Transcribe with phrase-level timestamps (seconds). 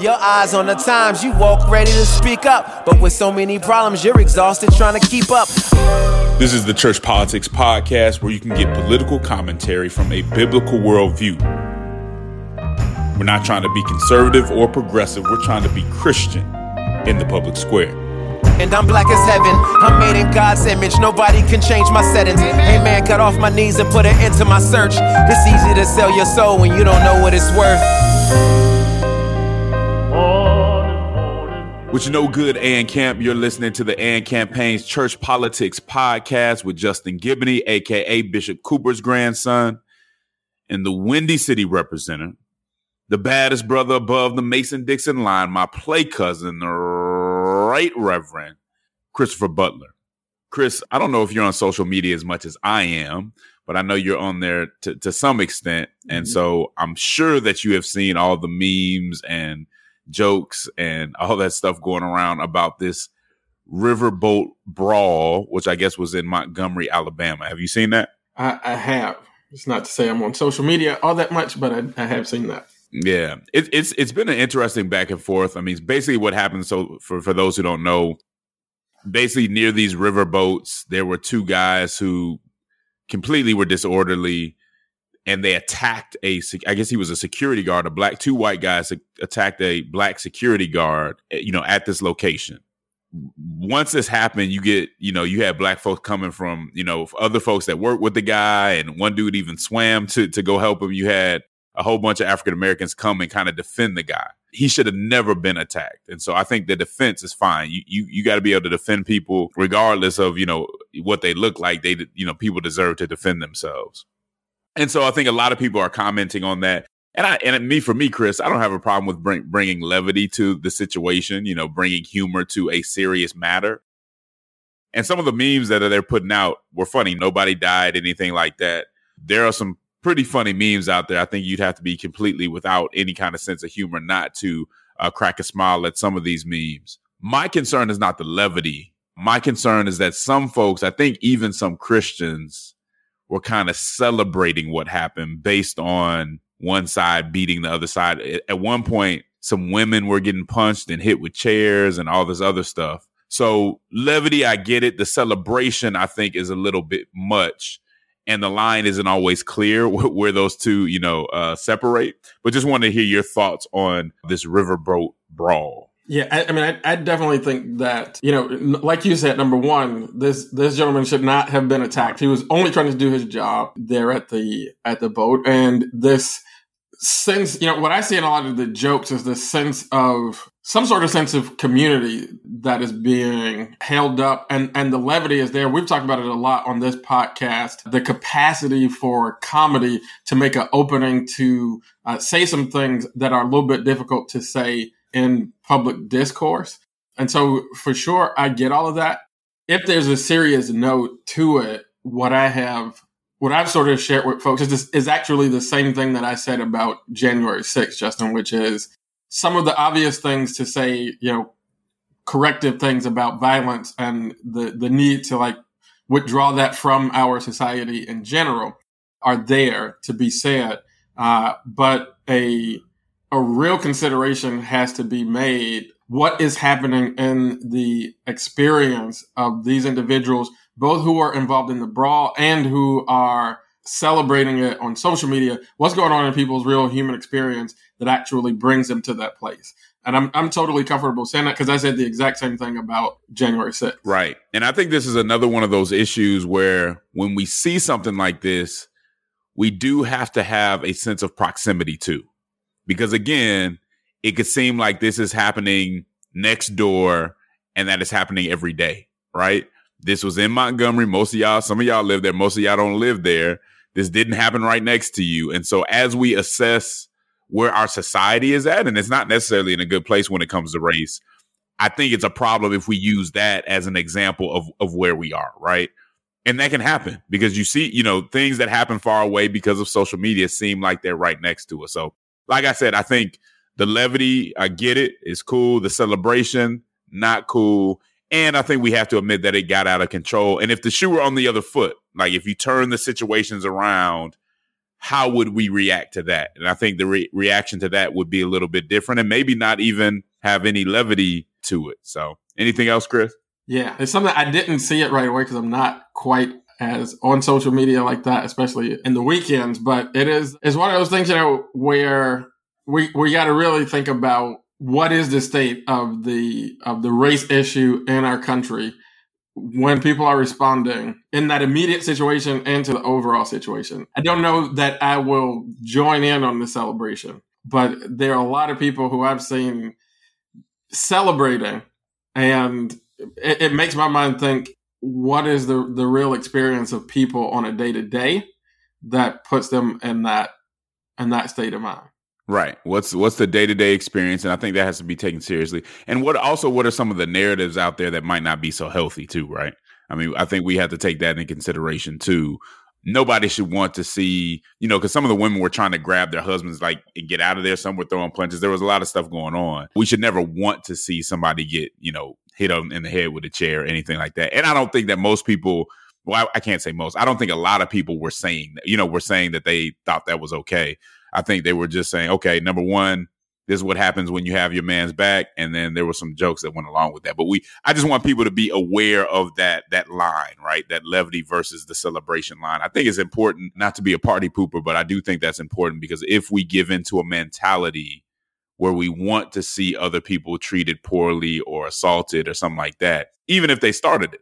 [0.00, 2.86] Your eyes on the times, you walk ready to speak up.
[2.86, 5.48] But with so many problems, you're exhausted trying to keep up.
[6.38, 10.78] This is the Church Politics Podcast where you can get political commentary from a biblical
[10.78, 11.36] worldview.
[13.18, 16.44] We're not trying to be conservative or progressive, we're trying to be Christian
[17.08, 17.90] in the public square.
[18.60, 19.52] And I'm black as heaven.
[19.82, 20.96] I'm made in God's image.
[21.00, 22.40] Nobody can change my settings.
[22.40, 24.94] Hey man, cut off my knees and put an end to my search.
[24.96, 28.77] It's easy to sell your soul when you don't know what it's worth.
[31.92, 36.62] With you no good, Ann Camp, you're listening to the AND Campaign's Church Politics Podcast
[36.62, 39.80] with Justin Giboney, aka Bishop Cooper's grandson,
[40.68, 42.36] and the Windy City representative,
[43.08, 48.56] the baddest brother above the Mason Dixon line, my play cousin, the Right Reverend
[49.14, 49.94] Christopher Butler.
[50.50, 53.32] Chris, I don't know if you're on social media as much as I am,
[53.66, 55.88] but I know you're on there to, to some extent.
[56.10, 56.32] And mm-hmm.
[56.32, 59.66] so I'm sure that you have seen all the memes and
[60.10, 63.08] jokes and all that stuff going around about this
[63.72, 67.48] riverboat brawl, which I guess was in Montgomery, Alabama.
[67.48, 68.10] Have you seen that?
[68.36, 69.16] I, I have.
[69.50, 72.28] It's not to say I'm on social media all that much, but I, I have
[72.28, 72.68] seen that.
[72.90, 75.56] Yeah, it, it's it's been an interesting back and forth.
[75.56, 76.66] I mean, basically what happened.
[76.66, 78.16] So for for those who don't know,
[79.10, 82.40] basically near these river boats, there were two guys who
[83.08, 84.56] completely were disorderly
[85.26, 88.60] and they attacked a i guess he was a security guard a black two white
[88.60, 92.58] guys attacked a black security guard eh, you know at this location.
[93.36, 97.08] Once this happened you get you know you had black folks coming from you know
[97.18, 100.58] other folks that worked with the guy and one dude even swam to to go
[100.58, 100.92] help him.
[100.92, 101.42] You had
[101.74, 104.28] a whole bunch of african americans come and kind of defend the guy.
[104.50, 106.08] He should have never been attacked.
[106.08, 107.70] And so i think the defense is fine.
[107.70, 110.68] You you, you got to be able to defend people regardless of you know
[111.02, 111.82] what they look like.
[111.82, 114.04] They you know people deserve to defend themselves
[114.76, 116.86] and so I think a lot of people are commenting on that.
[117.14, 119.80] And I and me for me, Chris, I don't have a problem with bring, bringing
[119.80, 121.46] levity to the situation.
[121.46, 123.82] You know, bringing humor to a serious matter.
[124.94, 127.14] And some of the memes that they're putting out were funny.
[127.14, 128.86] Nobody died, anything like that.
[129.22, 131.20] There are some pretty funny memes out there.
[131.20, 134.34] I think you'd have to be completely without any kind of sense of humor not
[134.36, 134.66] to
[135.00, 136.98] uh, crack a smile at some of these memes.
[137.20, 138.94] My concern is not the levity.
[139.16, 142.74] My concern is that some folks, I think even some Christians,
[143.28, 148.20] were kind of celebrating what happened based on one side beating the other side.
[148.48, 152.40] At one point, some women were getting punched and hit with chairs and all this
[152.40, 153.06] other stuff.
[153.28, 154.98] So levity, I get it.
[154.98, 157.80] The celebration, I think, is a little bit much,
[158.26, 162.16] and the line isn't always clear where those two, you know, uh, separate.
[162.42, 165.87] But just want to hear your thoughts on this riverboat brawl.
[166.10, 169.58] Yeah, I, I mean, I, I, definitely think that you know, like you said, number
[169.58, 172.18] one, this this gentleman should not have been attacked.
[172.18, 175.84] He was only trying to do his job there at the at the boat, and
[175.92, 176.42] this
[176.94, 179.86] sense, you know, what I see in a lot of the jokes is this sense
[179.92, 182.28] of some sort of sense of community
[182.62, 185.68] that is being held up, and and the levity is there.
[185.68, 187.90] We've talked about it a lot on this podcast.
[187.90, 193.42] The capacity for comedy to make an opening to uh, say some things that are
[193.42, 196.78] a little bit difficult to say in public discourse.
[197.16, 199.20] And so for sure, I get all of that.
[199.66, 203.02] If there's a serious note to it, what I have,
[203.38, 206.24] what I've sort of shared with folks is, this, is actually the same thing that
[206.24, 208.96] I said about January 6th, Justin, which is
[209.28, 211.52] some of the obvious things to say, you know,
[212.24, 215.56] corrective things about violence and the, the need to like
[216.08, 218.76] withdraw that from our society in general
[219.22, 220.78] are there to be said.
[221.16, 222.80] Uh, but a
[223.30, 225.88] a real consideration has to be made.
[226.08, 231.86] What is happening in the experience of these individuals, both who are involved in the
[231.86, 235.58] brawl and who are celebrating it on social media?
[235.76, 239.74] What's going on in people's real human experience that actually brings them to that place?
[240.04, 243.18] And I'm, I'm totally comfortable saying that because I said the exact same thing about
[243.32, 243.96] January 6th.
[244.04, 244.36] Right.
[244.54, 248.16] And I think this is another one of those issues where when we see something
[248.16, 248.88] like this,
[249.54, 252.24] we do have to have a sense of proximity to
[252.88, 253.78] because again,
[254.24, 257.36] it could seem like this is happening next door
[257.76, 259.68] and that is happening every day, right?
[260.00, 261.06] This was in Montgomery.
[261.06, 262.32] Most of y'all, some of y'all live there.
[262.32, 263.60] Most of y'all don't live there.
[263.94, 265.52] This didn't happen right next to you.
[265.52, 267.06] And so as we assess
[267.48, 270.48] where our society is at, and it's not necessarily in a good place when it
[270.48, 271.20] comes to race,
[271.78, 275.14] I think it's a problem if we use that as an example of of where
[275.14, 275.90] we are, right?
[276.44, 279.80] And that can happen because you see, you know, things that happen far away because
[279.80, 281.92] of social media seem like they're right next to us.
[281.92, 282.14] So,
[282.48, 283.38] like I said, I think
[283.76, 285.80] the levity, I get it, it's cool.
[285.80, 288.00] The celebration, not cool.
[288.30, 290.58] And I think we have to admit that it got out of control.
[290.58, 293.64] And if the shoe were on the other foot, like if you turn the situations
[293.64, 294.36] around,
[294.98, 296.50] how would we react to that?
[296.56, 299.28] And I think the re- reaction to that would be a little bit different and
[299.28, 301.98] maybe not even have any levity to it.
[302.02, 303.32] So, anything else, Chris?
[303.66, 307.42] Yeah, it's something I didn't see it right away because I'm not quite as on
[307.42, 309.78] social media like that, especially in the weekends.
[309.78, 312.46] But it is it's one of those things, you know, where
[312.86, 317.12] we we got to really think about what is the state of the of the
[317.12, 318.94] race issue in our country
[319.54, 324.06] when people are responding in that immediate situation and to the overall situation.
[324.16, 328.48] I don't know that I will join in on the celebration, but there are a
[328.48, 329.94] lot of people who I've seen
[330.92, 331.82] celebrating
[332.34, 337.48] and it, it makes my mind think what is the the real experience of people
[337.50, 338.44] on a day to day
[339.02, 340.50] that puts them in that
[341.18, 342.08] in that state of mind.
[342.46, 342.78] Right.
[342.84, 345.40] What's what's the day to day experience, and I think that has to be taken
[345.40, 345.84] seriously.
[346.06, 348.70] And what also what are some of the narratives out there that might not be
[348.70, 349.46] so healthy too?
[349.46, 349.74] Right.
[350.08, 352.58] I mean, I think we have to take that into consideration too.
[353.12, 355.98] Nobody should want to see, you know, because some of the women were trying to
[355.98, 357.76] grab their husbands, like and get out of there.
[357.76, 358.60] Some were throwing punches.
[358.60, 359.88] There was a lot of stuff going on.
[359.96, 363.28] We should never want to see somebody get, you know, hit on in the head
[363.28, 364.52] with a chair or anything like that.
[364.54, 365.86] And I don't think that most people
[366.24, 367.16] well, I, I, can't say most.
[367.16, 369.92] I don't think a lot of people were saying, you know, were saying that they
[370.04, 370.98] thought that was okay.
[371.32, 373.28] I think they were just saying, okay, number one,
[373.68, 376.34] this is what happens when you have your man's back, and then there were some
[376.34, 377.36] jokes that went along with that.
[377.36, 380.88] But we, I just want people to be aware of that that line, right?
[380.88, 382.80] That levity versus the celebration line.
[382.82, 385.60] I think it's important not to be a party pooper, but I do think that's
[385.60, 388.24] important because if we give into a mentality
[388.78, 393.28] where we want to see other people treated poorly or assaulted or something like that,
[393.48, 394.40] even if they started it,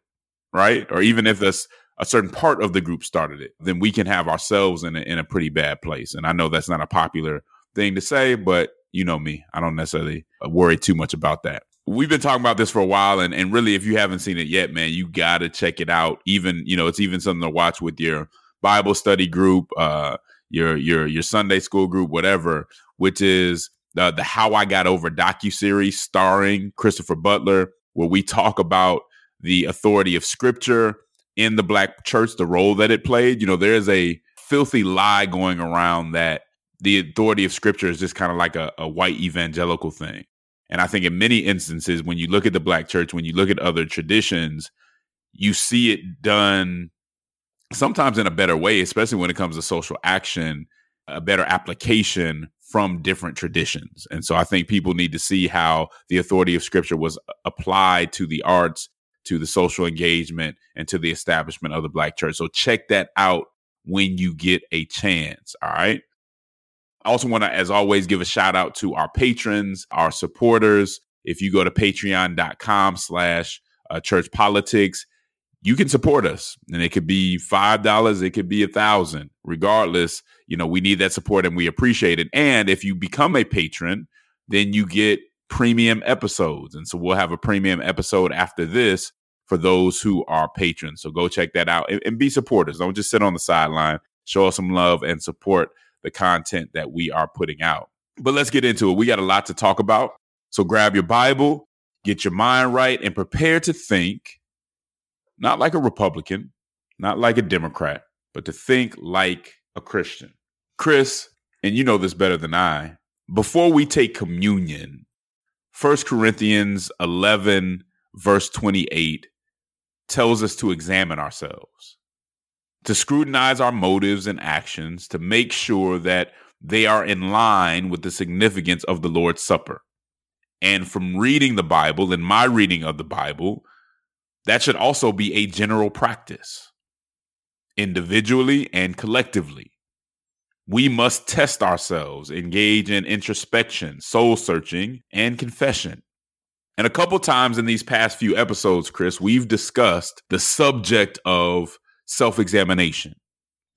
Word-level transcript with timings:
right? 0.53 0.87
Or 0.91 1.03
even 1.03 1.27
if 1.27 1.41
this 1.41 1.67
a 1.99 2.05
certain 2.05 2.31
part 2.31 2.63
of 2.63 2.75
the 2.75 2.81
group 2.81 3.03
started 3.03 3.41
it, 3.41 3.55
then 3.59 3.79
we 3.79 3.91
can 3.91 4.07
have 4.07 4.29
ourselves 4.29 4.85
in 4.85 4.95
a, 4.97 5.01
in 5.01 5.19
a 5.19 5.25
pretty 5.25 5.49
bad 5.49 5.81
place. 5.81 6.15
And 6.15 6.27
I 6.27 6.33
know 6.33 6.49
that's 6.49 6.69
not 6.69 6.83
a 6.83 6.87
popular 6.87 7.43
thing 7.75 7.95
to 7.95 8.01
say, 8.01 8.35
but 8.35 8.71
you 8.97 9.05
know 9.05 9.19
me, 9.19 9.45
I 9.53 9.61
don't 9.61 9.77
necessarily 9.77 10.25
uh, 10.45 10.49
worry 10.49 10.77
too 10.77 10.95
much 10.95 11.13
about 11.13 11.43
that. 11.43 11.65
We've 11.87 12.09
been 12.09 12.21
talking 12.21 12.41
about 12.41 12.57
this 12.57 12.71
for 12.71 12.81
a 12.81 12.87
while, 12.87 13.21
and, 13.21 13.33
and 13.33 13.53
really, 13.53 13.75
if 13.75 13.85
you 13.85 13.97
haven't 13.97 14.19
seen 14.21 14.39
it 14.39 14.49
yet, 14.49 14.73
man, 14.73 14.91
you 14.91 15.07
got 15.07 15.39
to 15.39 15.49
check 15.49 15.81
it 15.81 15.89
out. 15.89 16.21
Even 16.27 16.63
you 16.67 16.77
know, 16.77 16.87
it's 16.87 16.99
even 16.99 17.21
something 17.21 17.43
to 17.43 17.51
watch 17.51 17.81
with 17.81 18.01
your 18.01 18.29
Bible 18.63 18.95
study 18.95 19.27
group, 19.27 19.71
uh, 19.77 20.17
your 20.51 20.77
your 20.77 21.07
your 21.07 21.23
Sunday 21.23 21.61
school 21.61 21.87
group, 21.87 22.11
whatever. 22.11 22.67
Which 22.97 23.21
is 23.21 23.71
the 23.95 24.11
the 24.11 24.25
How 24.25 24.55
I 24.55 24.65
Got 24.65 24.87
Over 24.87 25.11
docu 25.11 25.53
series 25.53 26.01
starring 26.01 26.73
Christopher 26.77 27.15
Butler, 27.15 27.71
where 27.93 28.09
we 28.09 28.23
talk 28.23 28.59
about 28.59 29.03
the 29.41 29.67
authority 29.67 30.17
of 30.17 30.25
Scripture 30.25 30.97
in 31.37 31.57
the 31.57 31.63
black 31.63 32.05
church, 32.05 32.37
the 32.37 32.47
role 32.47 32.75
that 32.77 32.91
it 32.91 33.05
played. 33.05 33.41
You 33.41 33.47
know, 33.47 33.57
there's 33.57 33.89
a 33.89 34.21
filthy 34.39 34.83
lie 34.83 35.27
going 35.27 35.61
around 35.61 36.13
that 36.13 36.43
the 36.81 36.99
authority 37.01 37.45
of 37.45 37.53
scripture 37.53 37.89
is 37.89 37.99
just 37.99 38.15
kind 38.15 38.31
of 38.31 38.39
like 38.39 38.57
a, 38.57 38.73
a 38.79 38.89
white 38.89 39.19
evangelical 39.21 39.91
thing. 39.91 40.25
And 40.69 40.81
I 40.81 40.87
think 40.87 41.05
in 41.05 41.19
many 41.19 41.39
instances, 41.39 42.03
when 42.03 42.19
you 42.19 42.27
look 42.27 42.45
at 42.45 42.53
the 42.53 42.61
black 42.61 42.89
church, 42.89 43.15
when 43.15 43.25
you 43.25 43.33
look 43.33 43.51
at 43.51 43.59
other 43.61 43.85
traditions, 43.85 44.71
you 45.33 45.53
see 45.53 45.93
it 45.93 46.23
done 46.23 46.91
sometimes 47.73 48.19
in 48.19 48.27
a 48.27 48.33
better 48.33 48.57
way, 48.57 48.81
especially 48.81 49.19
when 49.19 49.31
it 49.31 49.37
comes 49.37 49.57
to 49.57 49.63
social 49.63 49.97
action, 50.05 50.67
a 51.09 51.21
better 51.21 51.45
application 51.45 52.49
from 52.61 53.01
different 53.01 53.37
traditions. 53.37 54.07
And 54.11 54.25
so 54.25 54.35
I 54.35 54.45
think 54.45 54.67
people 54.67 54.95
need 54.95 55.13
to 55.13 55.19
see 55.19 55.47
how 55.47 55.89
the 56.09 56.19
authority 56.19 56.55
of 56.57 56.65
scripture 56.65 56.97
was 56.97 57.17
uh, 57.17 57.33
applied 57.45 58.13
to 58.15 58.27
the 58.27 58.43
arts 58.43 58.89
to 59.25 59.39
the 59.39 59.47
social 59.47 59.87
engagement 59.87 60.57
and 60.75 60.87
to 60.89 60.99
the 60.99 61.11
establishment 61.11 61.75
of 61.75 61.83
the 61.83 61.89
black 61.89 62.17
church. 62.17 62.37
So 62.37 62.49
check 62.49 62.89
that 62.89 63.11
out 63.17 63.47
when 63.85 64.19
you 64.19 64.35
get 64.35 64.63
a 64.73 64.85
chance. 64.87 65.55
All 65.63 65.71
right. 65.71 66.01
I 67.07 67.11
also 67.11 67.29
want 67.29 67.45
to, 67.45 67.53
as 67.53 67.71
always, 67.71 68.07
give 68.07 68.21
a 68.21 68.25
shout 68.25 68.57
out 68.57 68.75
to 68.77 68.95
our 68.95 69.09
patrons, 69.09 69.87
our 69.91 70.11
supporters. 70.11 71.01
If 71.25 71.41
you 71.41 71.53
go 71.53 71.65
to 71.65 71.71
patreon.com 71.71 72.97
slash 72.97 73.61
uh, 73.91 74.01
church 74.01 74.31
politics, 74.33 75.07
you 75.63 75.75
can 75.77 75.89
support 75.89 76.27
us 76.27 76.57
and 76.73 76.83
it 76.83 76.93
could 76.93 77.07
be 77.07 77.39
five 77.39 77.83
dollars 77.83 78.23
it 78.23 78.31
could 78.31 78.49
be 78.49 78.63
a 78.63 78.69
thousand 78.69 79.31
regardless 79.43 80.23
you 80.47 80.57
know 80.57 80.67
we 80.67 80.81
need 80.81 80.97
that 81.01 81.13
support 81.13 81.45
and 81.45 81.57
we 81.57 81.67
appreciate 81.67 82.21
it 82.21 82.29
and 82.33 82.69
if 82.69 82.85
you 82.85 82.95
become 82.95 83.35
a 83.35 83.43
patron 83.43 84.07
then 84.47 84.73
you 84.73 84.87
get 84.87 85.19
premium 85.49 86.03
episodes 86.07 86.75
and 86.77 86.87
so 86.87 86.97
we'll 86.97 87.17
have 87.17 87.33
a 87.33 87.39
premium 87.39 87.81
episode 87.81 88.33
after 88.33 88.65
this 88.65 89.11
for 89.47 89.57
those 89.57 90.01
who 90.01 90.25
are 90.27 90.51
patrons. 90.51 91.01
So 91.01 91.11
go 91.11 91.29
check 91.29 91.53
that 91.55 91.69
out 91.69 91.91
and, 91.91 92.03
and 92.05 92.19
be 92.19 92.29
supporters. 92.29 92.79
Don't 92.79 92.95
just 92.95 93.11
sit 93.11 93.23
on 93.23 93.33
the 93.33 93.39
sideline. 93.39 94.01
Show 94.25 94.47
us 94.49 94.57
some 94.57 94.71
love 94.71 95.03
and 95.03 95.23
support 95.23 95.71
the 96.07 96.11
content 96.13 96.71
that 96.73 96.93
we 96.93 97.11
are 97.11 97.27
putting 97.27 97.61
out. 97.61 97.91
But 98.17 98.33
let's 98.33 98.49
get 98.49 98.65
into 98.65 98.89
it. 98.89 98.97
We 98.97 99.07
got 99.07 99.19
a 99.19 99.23
lot 99.23 99.45
to 99.47 99.55
talk 99.55 99.81
about. 99.81 100.13
So 100.51 100.63
grab 100.63 100.95
your 100.95 101.03
Bible, 101.03 101.69
get 102.05 102.25
your 102.25 102.33
mind 102.33 102.73
right, 102.73 103.03
and 103.03 103.13
prepare 103.13 103.59
to 103.59 103.73
think 103.73 104.39
not 105.37 105.59
like 105.59 105.75
a 105.75 105.79
Republican, 105.79 106.53
not 107.01 107.19
like 107.19 107.39
a 107.39 107.43
Democrat, 107.43 108.05
but 108.33 108.45
to 108.45 108.53
think 108.53 108.95
like 108.99 109.55
a 109.75 109.81
Christian. 109.81 110.33
Chris, 110.79 111.29
and 111.65 111.75
you 111.75 111.83
know 111.83 111.99
this 111.99 112.15
better 112.15 112.37
than 112.37 112.55
I, 112.55 112.99
before 113.35 113.73
we 113.73 113.85
take 113.85 114.15
communion, 114.15 115.07
1 115.81 115.97
Corinthians 116.07 116.93
11, 117.01 117.83
verse 118.15 118.49
28 118.49 119.27
tells 120.07 120.41
us 120.45 120.55
to 120.55 120.71
examine 120.71 121.19
ourselves, 121.19 121.96
to 122.87 122.95
scrutinize 122.95 123.61
our 123.61 123.73
motives 123.73 124.27
and 124.27 124.41
actions, 124.41 125.07
to 125.09 125.19
make 125.19 125.53
sure 125.53 125.99
that 125.99 126.33
they 126.61 126.87
are 126.87 127.05
in 127.05 127.31
line 127.31 127.91
with 127.91 128.03
the 128.03 128.11
significance 128.11 128.83
of 128.85 129.03
the 129.03 129.09
Lord's 129.09 129.43
Supper. 129.43 129.83
And 130.63 130.89
from 130.89 131.17
reading 131.17 131.57
the 131.57 131.63
Bible 131.63 132.13
and 132.13 132.25
my 132.25 132.45
reading 132.45 132.83
of 132.83 132.97
the 132.97 133.05
Bible, 133.05 133.63
that 134.47 134.63
should 134.63 134.77
also 134.77 135.13
be 135.13 135.35
a 135.35 135.47
general 135.47 135.91
practice, 135.91 136.73
individually 137.77 138.71
and 138.73 138.97
collectively. 138.97 139.73
We 140.69 140.89
must 140.89 141.29
test 141.29 141.63
ourselves, 141.63 142.31
engage 142.31 142.91
in 142.91 143.05
introspection, 143.05 144.01
soul 144.01 144.37
searching, 144.37 145.01
and 145.13 145.39
confession. 145.39 146.03
And 146.79 146.87
a 146.87 146.91
couple 146.91 147.19
times 147.19 147.59
in 147.59 147.67
these 147.67 147.83
past 147.83 148.19
few 148.19 148.37
episodes, 148.37 148.91
Chris, 148.91 149.21
we've 149.21 149.49
discussed 149.49 150.23
the 150.31 150.39
subject 150.39 151.19
of 151.25 151.79
self 152.07 152.39
examination 152.39 153.15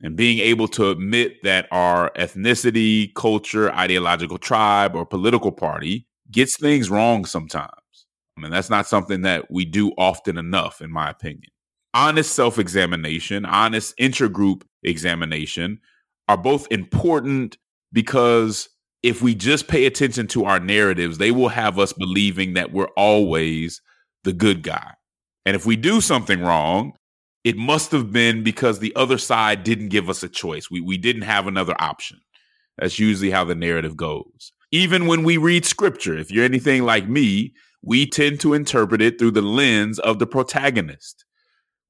and 0.02 0.16
being 0.16 0.40
able 0.40 0.68
to 0.70 0.90
admit 0.90 1.44
that 1.44 1.68
our 1.72 2.12
ethnicity, 2.12 3.14
culture, 3.16 3.72
ideological 3.74 4.38
tribe, 4.38 4.96
or 4.96 5.06
political 5.06 5.52
party 5.52 6.08
gets 6.32 6.58
things 6.58 6.90
wrong 6.90 7.26
sometimes. 7.26 7.72
I 8.38 8.42
mean, 8.42 8.52
that's 8.52 8.70
not 8.70 8.88
something 8.88 9.24
that 9.24 9.52
we 9.52 9.66
do 9.66 9.92
often 9.98 10.38
enough, 10.38 10.82
in 10.82 10.92
my 10.92 11.10
opinion. 11.10 11.52
Honest 11.94 12.34
self 12.34 12.58
examination, 12.58 13.46
honest 13.46 13.98
intergroup 13.98 14.62
examination 14.84 15.80
are 16.30 16.38
both 16.38 16.68
important 16.72 17.58
because 17.92 18.70
if 19.02 19.22
we 19.22 19.34
just 19.34 19.68
pay 19.68 19.86
attention 19.86 20.28
to 20.28 20.46
our 20.46 20.60
narratives, 20.60 21.18
they 21.18 21.32
will 21.32 21.50
have 21.50 21.80
us 21.80 21.92
believing 21.94 22.54
that 22.54 22.72
we're 22.72 22.90
always 22.96 23.82
the 24.24 24.34
good 24.34 24.62
guy. 24.62 24.94
And 25.46 25.56
if 25.56 25.66
we 25.66 25.76
do 25.76 26.00
something 26.00 26.42
wrong, 26.42 26.94
it 27.44 27.58
must 27.58 27.92
have 27.92 28.12
been 28.12 28.44
because 28.44 28.80
the 28.80 28.96
other 28.96 29.18
side 29.18 29.64
didn't 29.64 29.90
give 29.90 30.10
us 30.10 30.24
a 30.24 30.30
choice. 30.30 30.70
We, 30.70 30.82
we 30.82 30.98
didn't 30.98 31.24
have 31.24 31.48
another 31.48 31.76
option. 31.80 32.20
That's 32.78 33.00
usually 33.00 33.32
how 33.32 33.46
the 33.46 33.56
narrative 33.56 33.98
goes. 33.98 34.52
Even 34.72 35.08
when 35.08 35.24
we 35.24 35.38
read 35.38 35.66
scripture, 35.66 36.18
if 36.18 36.32
you're 36.32 36.46
anything 36.46 36.84
like 36.84 37.08
me, 37.08 37.54
we 37.82 38.06
tend 38.06 38.40
to 38.42 38.54
interpret 38.54 39.02
it 39.02 39.18
through 39.18 39.32
the 39.32 39.42
lens 39.42 40.00
of 40.00 40.20
the 40.20 40.28
protagonist. 40.28 41.26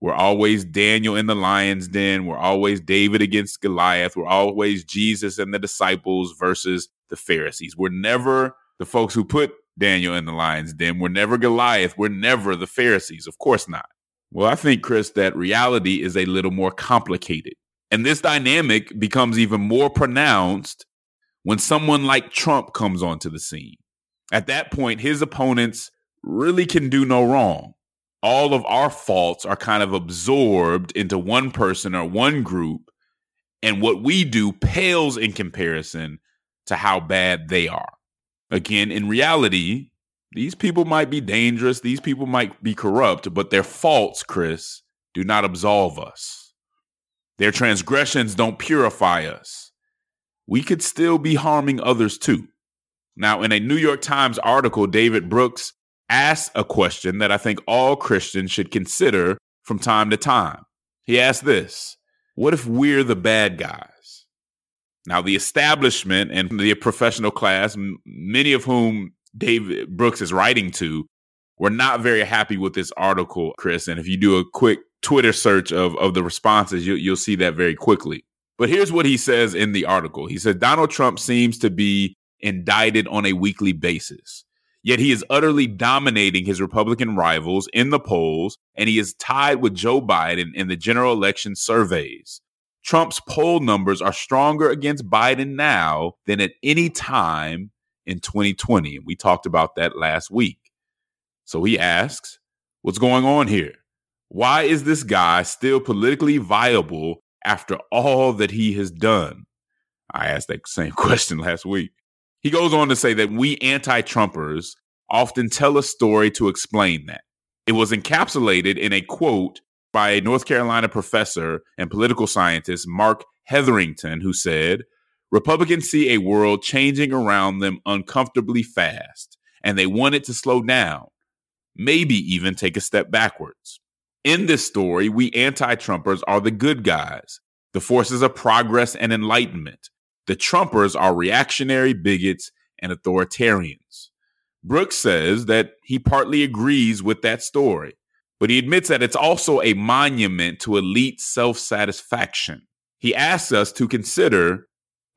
We're 0.02 0.14
always 0.14 0.64
Daniel 0.64 1.16
in 1.16 1.26
the 1.26 1.36
lion's 1.36 1.88
den. 1.88 2.26
We're 2.26 2.38
always 2.38 2.80
David 2.80 3.22
against 3.22 3.62
Goliath. 3.62 4.16
We're 4.16 4.28
always 4.28 4.86
Jesus 4.86 5.40
and 5.40 5.54
the 5.54 5.60
disciples 5.60 6.34
versus 6.40 6.88
the 7.10 7.18
Pharisees. 7.18 7.76
We're 7.76 7.90
never 7.90 8.56
the 8.78 8.86
folks 8.86 9.14
who 9.14 9.26
put 9.26 9.52
Daniel 9.78 10.16
in 10.16 10.26
the 10.26 10.32
lion's 10.32 10.74
den. 10.74 11.00
We're 11.00 11.10
never 11.10 11.38
Goliath. 11.38 11.98
We're 11.98 12.08
never 12.08 12.56
the 12.56 12.68
Pharisees. 12.68 13.28
Of 13.28 13.40
course 13.40 13.68
not. 13.68 13.90
Well, 14.32 14.48
I 14.48 14.56
think, 14.56 14.84
Chris, 14.84 15.12
that 15.12 15.36
reality 15.36 16.04
is 16.04 16.16
a 16.16 16.26
little 16.26 16.52
more 16.52 16.72
complicated. 16.72 17.54
And 17.92 18.06
this 18.06 18.22
dynamic 18.22 18.98
becomes 19.00 19.40
even 19.40 19.62
more 19.62 19.90
pronounced 19.90 20.86
when 21.44 21.58
someone 21.58 22.06
like 22.06 22.32
Trump 22.32 22.74
comes 22.74 23.02
onto 23.02 23.30
the 23.30 23.40
scene. 23.40 23.76
At 24.32 24.48
that 24.48 24.72
point, 24.72 25.02
his 25.02 25.22
opponents 25.22 25.90
really 26.24 26.66
can 26.66 26.90
do 26.90 27.06
no 27.06 27.24
wrong. 27.24 27.74
All 28.22 28.54
of 28.54 28.64
our 28.66 28.90
faults 28.90 29.46
are 29.46 29.56
kind 29.56 29.82
of 29.82 29.94
absorbed 29.94 30.92
into 30.92 31.18
one 31.18 31.50
person 31.52 31.96
or 31.96 32.06
one 32.06 32.44
group. 32.44 32.82
And 33.64 33.82
what 33.82 34.04
we 34.04 34.24
do 34.24 34.52
pales 34.54 35.18
in 35.18 35.34
comparison 35.34 36.20
to 36.68 36.76
how 36.76 37.00
bad 37.00 37.50
they 37.50 37.68
are. 37.68 37.94
Again, 38.52 38.92
in 38.92 39.10
reality, 39.10 39.89
these 40.34 40.56
people 40.56 40.86
might 40.86 41.10
be 41.10 41.22
dangerous, 41.22 41.80
these 41.80 42.00
people 42.00 42.26
might 42.26 42.62
be 42.62 42.76
corrupt, 42.76 43.34
but 43.34 43.50
their 43.50 43.64
faults, 43.64 44.24
Chris, 44.24 44.84
do 45.14 45.24
not 45.24 45.44
absolve 45.44 46.00
us. 46.00 46.54
Their 47.40 47.52
transgressions 47.52 48.36
don't 48.36 48.60
purify 48.60 49.26
us. 49.26 49.72
We 50.46 50.62
could 50.62 50.82
still 50.84 51.18
be 51.18 51.36
harming 51.36 51.80
others 51.80 52.18
too. 52.18 52.48
Now, 53.16 53.42
in 53.42 53.52
a 53.52 53.60
New 53.60 53.76
York 53.76 54.02
Times 54.02 54.40
article, 54.40 54.88
David 54.88 55.30
Brooks 55.30 55.74
asked 56.10 56.52
a 56.56 56.64
question 56.64 57.20
that 57.20 57.32
I 57.32 57.38
think 57.38 57.60
all 57.68 57.96
Christians 57.96 58.52
should 58.52 58.72
consider 58.72 59.38
from 59.64 59.80
time 59.80 60.10
to 60.10 60.18
time. 60.18 60.64
He 61.04 61.20
asked 61.20 61.46
this 61.46 61.98
What 62.36 62.54
if 62.54 62.66
we're 62.66 63.04
the 63.04 63.16
bad 63.16 63.58
guys? 63.58 64.26
Now, 65.06 65.22
the 65.22 65.36
establishment 65.36 66.32
and 66.32 66.60
the 66.60 66.76
professional 66.76 67.32
class, 67.32 67.76
many 68.06 68.54
of 68.54 68.64
whom 68.64 69.14
David 69.40 69.98
Brooks 69.98 70.22
is 70.22 70.34
writing 70.34 70.72
to, 70.72 71.08
were 71.58 71.70
not 71.70 72.02
very 72.02 72.24
happy 72.24 72.58
with 72.58 72.74
this 72.74 72.92
article, 72.98 73.54
Chris. 73.58 73.88
And 73.88 74.00
if 74.00 74.08
you 74.08 74.18
do 74.18 74.38
a 74.38 74.50
quick 74.50 74.80
Twitter 75.02 75.34
search 75.34 75.72
of, 75.72 75.96
of 75.98 76.14
the 76.14 76.24
responses, 76.24 76.86
you, 76.86 76.94
you'll 76.96 77.16
see 77.16 77.36
that 77.38 77.56
very 77.56 77.76
quickly. 77.76 78.24
But 78.58 78.70
here's 78.70 78.92
what 78.92 79.06
he 79.06 79.18
says 79.18 79.56
in 79.56 79.72
the 79.72 79.86
article. 79.86 80.28
He 80.28 80.38
said 80.38 80.60
Donald 80.60 80.92
Trump 80.92 81.20
seems 81.20 81.58
to 81.60 81.70
be 81.70 82.16
indicted 82.42 83.08
on 83.08 83.26
a 83.26 83.34
weekly 83.34 83.72
basis. 83.72 84.46
Yet 84.82 85.00
he 85.00 85.12
is 85.12 85.26
utterly 85.30 85.68
dominating 85.68 86.46
his 86.46 86.62
Republican 86.62 87.16
rivals 87.16 87.68
in 87.74 87.90
the 87.90 88.00
polls, 88.00 88.58
and 88.76 88.88
he 88.88 88.98
is 88.98 89.14
tied 89.14 89.62
with 89.62 89.76
Joe 89.76 90.02
Biden 90.02 90.54
in 90.56 90.70
the 90.70 90.78
general 90.78 91.14
election 91.14 91.56
surveys. 91.56 92.42
Trump's 92.84 93.20
poll 93.28 93.60
numbers 93.60 94.02
are 94.02 94.14
stronger 94.14 94.70
against 94.70 95.10
Biden 95.10 95.56
now 95.56 96.14
than 96.26 96.40
at 96.40 96.54
any 96.64 96.90
time 96.90 97.72
in 98.10 98.20
2020. 98.20 98.98
And 98.98 99.06
we 99.06 99.16
talked 99.16 99.46
about 99.46 99.76
that 99.76 99.98
last 99.98 100.32
week. 100.32 100.58
So 101.46 101.64
he 101.64 101.80
asks, 101.80 102.40
What's 102.82 102.98
going 102.98 103.26
on 103.26 103.48
here? 103.48 103.74
Why 104.30 104.64
is 104.64 104.84
this 104.84 105.04
guy 105.04 105.44
still 105.44 105.80
politically 105.80 106.38
viable 106.38 107.24
after 107.44 107.78
all 107.92 108.34
that 108.34 108.52
he 108.52 108.74
has 108.74 108.90
done? 108.90 109.46
I 110.12 110.28
asked 110.28 110.48
that 110.48 110.68
same 110.68 110.92
question 110.96 111.40
last 111.40 111.66
week. 111.66 111.92
He 112.42 112.50
goes 112.50 112.74
on 112.74 112.90
to 112.90 112.96
say 112.96 113.14
that 113.16 113.32
we 113.32 113.58
anti 113.58 114.02
Trumpers 114.02 114.76
often 115.10 115.50
tell 115.50 115.78
a 115.78 115.84
story 115.84 116.32
to 116.32 116.48
explain 116.48 117.06
that. 117.08 117.22
It 117.68 117.74
was 117.74 117.92
encapsulated 117.92 118.78
in 118.78 118.94
a 118.94 119.02
quote 119.02 119.62
by 119.92 120.12
a 120.12 120.22
North 120.22 120.46
Carolina 120.46 120.88
professor 120.88 121.62
and 121.78 121.92
political 121.92 122.28
scientist, 122.28 122.88
Marc 122.88 123.24
Hetherington, 123.44 124.22
who 124.22 124.34
said, 124.34 124.84
Republicans 125.32 125.90
see 125.90 126.10
a 126.10 126.20
world 126.20 126.62
changing 126.62 127.14
around 127.14 127.60
them 127.60 127.80
uncomfortably 127.86 128.64
fast, 128.64 129.38
and 129.64 129.78
they 129.78 129.86
want 129.86 130.16
it 130.16 130.24
to 130.26 130.34
slow 130.34 130.62
down, 130.62 131.08
maybe 131.76 132.16
even 132.16 132.56
take 132.56 132.76
a 132.76 132.82
step 132.82 133.12
backwards. 133.12 133.80
In 134.24 134.48
this 134.48 134.66
story, 134.66 135.10
we 135.10 135.32
anti 135.32 135.76
Trumpers 135.76 136.22
are 136.28 136.42
the 136.42 136.52
good 136.52 136.84
guys, 136.84 137.40
the 137.74 137.82
forces 137.82 138.22
of 138.22 138.36
progress 138.36 138.96
and 138.96 139.14
enlightenment. 139.14 139.90
The 140.28 140.36
Trumpers 140.36 141.00
are 141.00 141.16
reactionary 141.16 141.94
bigots 141.94 142.52
and 142.80 142.92
authoritarians. 142.92 144.10
Brooks 144.64 144.98
says 144.98 145.46
that 145.46 145.72
he 145.84 146.00
partly 146.00 146.44
agrees 146.44 147.02
with 147.02 147.22
that 147.22 147.42
story 147.42 147.94
but 148.40 148.50
he 148.50 148.58
admits 148.58 148.88
that 148.88 149.04
it's 149.04 149.16
also 149.16 149.62
a 149.62 149.74
monument 149.74 150.60
to 150.62 150.78
elite 150.78 151.20
self 151.20 151.58
satisfaction. 151.58 152.64
He 152.98 153.14
asks 153.14 153.52
us 153.52 153.72
to 153.74 153.88
consider 153.88 154.68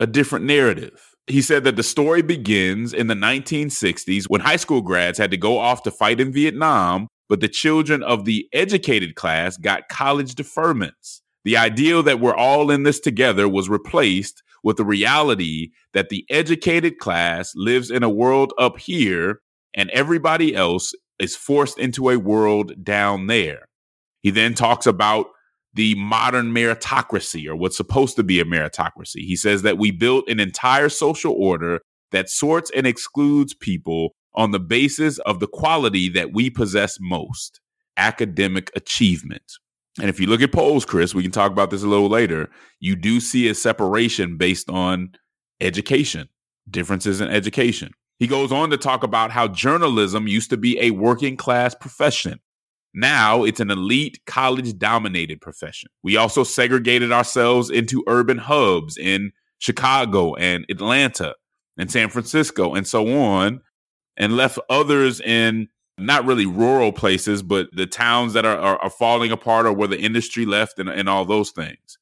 a 0.00 0.06
different 0.06 0.44
narrative. 0.44 1.14
He 1.26 1.42
said 1.42 1.64
that 1.64 1.76
the 1.76 1.82
story 1.82 2.22
begins 2.22 2.92
in 2.92 3.06
the 3.06 3.14
1960s 3.14 4.24
when 4.24 4.40
high 4.40 4.56
school 4.56 4.82
grads 4.82 5.18
had 5.18 5.30
to 5.30 5.36
go 5.36 5.58
off 5.58 5.82
to 5.84 5.90
fight 5.90 6.20
in 6.20 6.32
Vietnam, 6.32 7.08
but 7.28 7.40
the 7.40 7.48
children 7.48 8.02
of 8.02 8.24
the 8.24 8.48
educated 8.52 9.14
class 9.14 9.56
got 9.56 9.88
college 9.88 10.34
deferments. 10.34 11.20
The 11.44 11.56
ideal 11.56 12.02
that 12.04 12.20
we're 12.20 12.34
all 12.34 12.70
in 12.70 12.82
this 12.82 13.00
together 13.00 13.48
was 13.48 13.68
replaced 13.68 14.42
with 14.62 14.76
the 14.76 14.84
reality 14.84 15.70
that 15.92 16.08
the 16.08 16.24
educated 16.30 16.98
class 16.98 17.52
lives 17.54 17.90
in 17.90 18.02
a 18.02 18.10
world 18.10 18.52
up 18.58 18.78
here 18.78 19.40
and 19.74 19.90
everybody 19.90 20.54
else 20.54 20.92
is 21.18 21.36
forced 21.36 21.78
into 21.78 22.10
a 22.10 22.18
world 22.18 22.84
down 22.84 23.26
there. 23.26 23.68
He 24.22 24.30
then 24.30 24.54
talks 24.54 24.86
about 24.86 25.26
the 25.74 25.94
modern 25.94 26.52
meritocracy 26.52 27.46
or 27.46 27.56
what's 27.56 27.76
supposed 27.76 28.16
to 28.16 28.22
be 28.22 28.40
a 28.40 28.44
meritocracy. 28.44 29.24
He 29.24 29.36
says 29.36 29.62
that 29.62 29.78
we 29.78 29.90
built 29.90 30.28
an 30.28 30.40
entire 30.40 30.88
social 30.88 31.34
order 31.36 31.80
that 32.10 32.28
sorts 32.28 32.70
and 32.74 32.86
excludes 32.86 33.54
people 33.54 34.14
on 34.34 34.50
the 34.50 34.60
basis 34.60 35.18
of 35.20 35.40
the 35.40 35.46
quality 35.46 36.08
that 36.10 36.32
we 36.32 36.50
possess 36.50 36.98
most 37.00 37.60
academic 37.96 38.70
achievement. 38.74 39.52
And 40.00 40.08
if 40.08 40.18
you 40.18 40.26
look 40.26 40.40
at 40.40 40.52
polls, 40.52 40.84
Chris, 40.84 41.14
we 41.14 41.22
can 41.22 41.32
talk 41.32 41.52
about 41.52 41.70
this 41.70 41.82
a 41.82 41.88
little 41.88 42.08
later. 42.08 42.48
You 42.80 42.96
do 42.96 43.20
see 43.20 43.48
a 43.48 43.54
separation 43.54 44.36
based 44.36 44.70
on 44.70 45.12
education, 45.60 46.28
differences 46.70 47.20
in 47.20 47.28
education. 47.28 47.92
He 48.18 48.26
goes 48.26 48.52
on 48.52 48.70
to 48.70 48.76
talk 48.76 49.02
about 49.02 49.30
how 49.30 49.48
journalism 49.48 50.26
used 50.26 50.50
to 50.50 50.56
be 50.56 50.80
a 50.80 50.92
working 50.92 51.36
class 51.36 51.74
profession. 51.74 52.40
Now 52.94 53.44
it's 53.44 53.60
an 53.60 53.70
elite 53.70 54.20
college 54.26 54.78
dominated 54.78 55.40
profession. 55.40 55.90
We 56.02 56.16
also 56.16 56.44
segregated 56.44 57.10
ourselves 57.12 57.70
into 57.70 58.04
urban 58.06 58.38
hubs 58.38 58.98
in 58.98 59.32
Chicago 59.58 60.34
and 60.34 60.66
Atlanta 60.68 61.34
and 61.78 61.90
San 61.90 62.10
Francisco 62.10 62.74
and 62.74 62.86
so 62.86 63.08
on, 63.18 63.62
and 64.16 64.36
left 64.36 64.58
others 64.68 65.20
in 65.20 65.68
not 65.98 66.24
really 66.26 66.46
rural 66.46 66.92
places, 66.92 67.42
but 67.42 67.68
the 67.72 67.86
towns 67.86 68.32
that 68.34 68.44
are, 68.44 68.58
are, 68.58 68.78
are 68.78 68.90
falling 68.90 69.30
apart 69.30 69.66
or 69.66 69.72
where 69.72 69.88
the 69.88 70.00
industry 70.00 70.44
left 70.44 70.78
and, 70.78 70.88
and 70.88 71.08
all 71.08 71.24
those 71.24 71.50
things. 71.50 71.98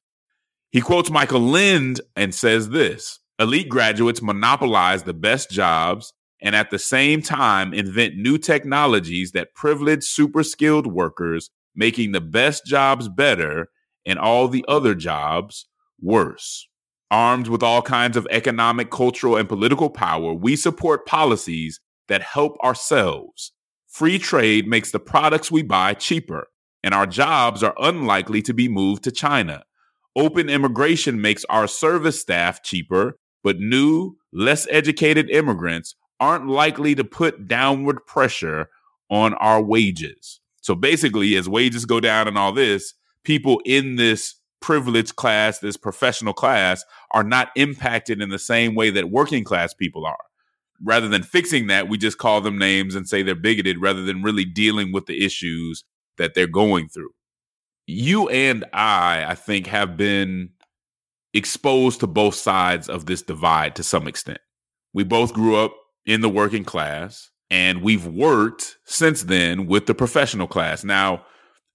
He 0.73 0.81
quotes 0.81 1.11
Michael 1.11 1.41
Lind 1.41 2.01
and 2.17 2.35
says 2.35 2.71
this 2.71 3.21
Elite 3.39 3.69
graduates 3.69 4.23
monopolize 4.23 5.03
the 5.03 5.15
best 5.15 5.51
jobs 5.51 6.13
and 6.43 6.55
at 6.57 6.71
the 6.71 6.79
same 6.79 7.23
time 7.23 7.75
invent 7.75 8.17
new 8.17 8.39
technologies 8.39 9.33
that 9.33 9.55
privilege 9.55 10.05
super 10.05 10.43
skilled 10.43 10.87
workers, 10.87 11.51
making 11.75 12.13
the 12.13 12.21
best 12.21 12.65
jobs 12.67 13.09
better 13.09 13.69
and 14.07 14.19
all 14.19 14.49
the 14.49 14.65
other 14.69 14.95
jobs 14.95 15.67
worse. 16.01 16.67
Armed 17.11 17.49
with 17.49 17.63
all 17.63 17.83
kinds 17.83 18.17
of 18.17 18.27
economic, 18.31 18.91
cultural, 18.91 19.37
and 19.37 19.49
political 19.49 19.91
power, 19.91 20.33
we 20.33 20.57
support 20.57 21.07
policies 21.07 21.81
that 22.09 22.23
help 22.23 22.57
ourselves. 22.63 23.53
Free 23.89 24.19
trade 24.19 24.69
makes 24.69 24.93
the 24.93 25.01
products 25.01 25.51
we 25.51 25.63
buy 25.63 25.95
cheaper, 25.95 26.47
and 26.85 26.95
our 26.95 27.07
jobs 27.07 27.63
are 27.63 27.75
unlikely 27.81 28.43
to 28.43 28.55
be 28.55 28.69
moved 28.69 29.03
to 29.05 29.11
China. 29.11 29.65
Open 30.15 30.49
immigration 30.49 31.21
makes 31.21 31.45
our 31.51 31.67
service 31.67 32.21
staff 32.21 32.63
cheaper 32.63 33.17
but 33.43 33.59
new, 33.59 34.17
less 34.33 34.67
educated 34.71 35.31
immigrants 35.31 35.95
aren't 36.21 36.47
likely 36.47 36.95
to 36.95 37.05
put 37.05 37.49
downward 37.49 38.05
pressure 38.07 38.69
on 39.11 39.35
our 39.35 39.63
wages. 39.63 40.41
So 40.61 40.75
basically, 40.75 41.35
as 41.37 41.49
wages 41.49 41.85
go 41.85 42.01
down 42.01 42.29
and 42.29 42.39
all 42.39 42.53
this, 42.53 42.95
people 43.25 43.61
in 43.65 43.97
this 43.97 44.37
privileged 44.61 45.17
class, 45.17 45.59
this 45.59 45.77
professional 45.77 46.35
class, 46.35 46.85
are 47.13 47.25
not 47.25 47.51
impacted 47.57 48.21
in 48.21 48.29
the 48.29 48.39
same 48.39 48.75
way 48.75 48.91
that 48.91 49.11
working 49.11 49.43
class 49.43 49.73
people 49.73 50.05
are. 50.07 50.25
Rather 50.83 51.09
than 51.09 51.23
fixing 51.23 51.67
that, 51.67 51.89
we 51.89 51.99
just 51.99 52.19
call 52.19 52.41
them 52.41 52.59
names 52.59 52.95
and 52.95 53.09
say 53.09 53.23
they're 53.23 53.35
bigoted 53.35 53.81
rather 53.81 54.03
than 54.03 54.23
really 54.23 54.45
dealing 54.45 54.93
with 54.93 55.07
the 55.07 55.25
issues 55.25 55.85
that 56.19 56.35
they're 56.35 56.47
going 56.47 56.89
through. 56.89 57.11
You 57.87 58.29
and 58.29 58.65
I, 58.73 59.25
I 59.27 59.35
think, 59.35 59.67
have 59.67 59.97
been 59.97 60.51
exposed 61.35 62.01
to 62.01 62.07
both 62.07 62.35
sides 62.35 62.89
of 62.89 63.07
this 63.07 63.23
divide 63.23 63.77
to 63.77 63.83
some 63.83 64.07
extent. 64.07 64.39
We 64.93 65.05
both 65.05 65.33
grew 65.33 65.57
up 65.57 65.75
in 66.07 66.21
the 66.21 66.29
working 66.29 66.65
class 66.65 67.31
and 67.51 67.83
we've 67.83 68.07
worked 68.07 68.77
since 68.85 69.25
then 69.25 69.67
with 69.67 69.87
the 69.87 69.95
professional 69.95 70.47
class. 70.47 70.85
Now, 70.85 71.25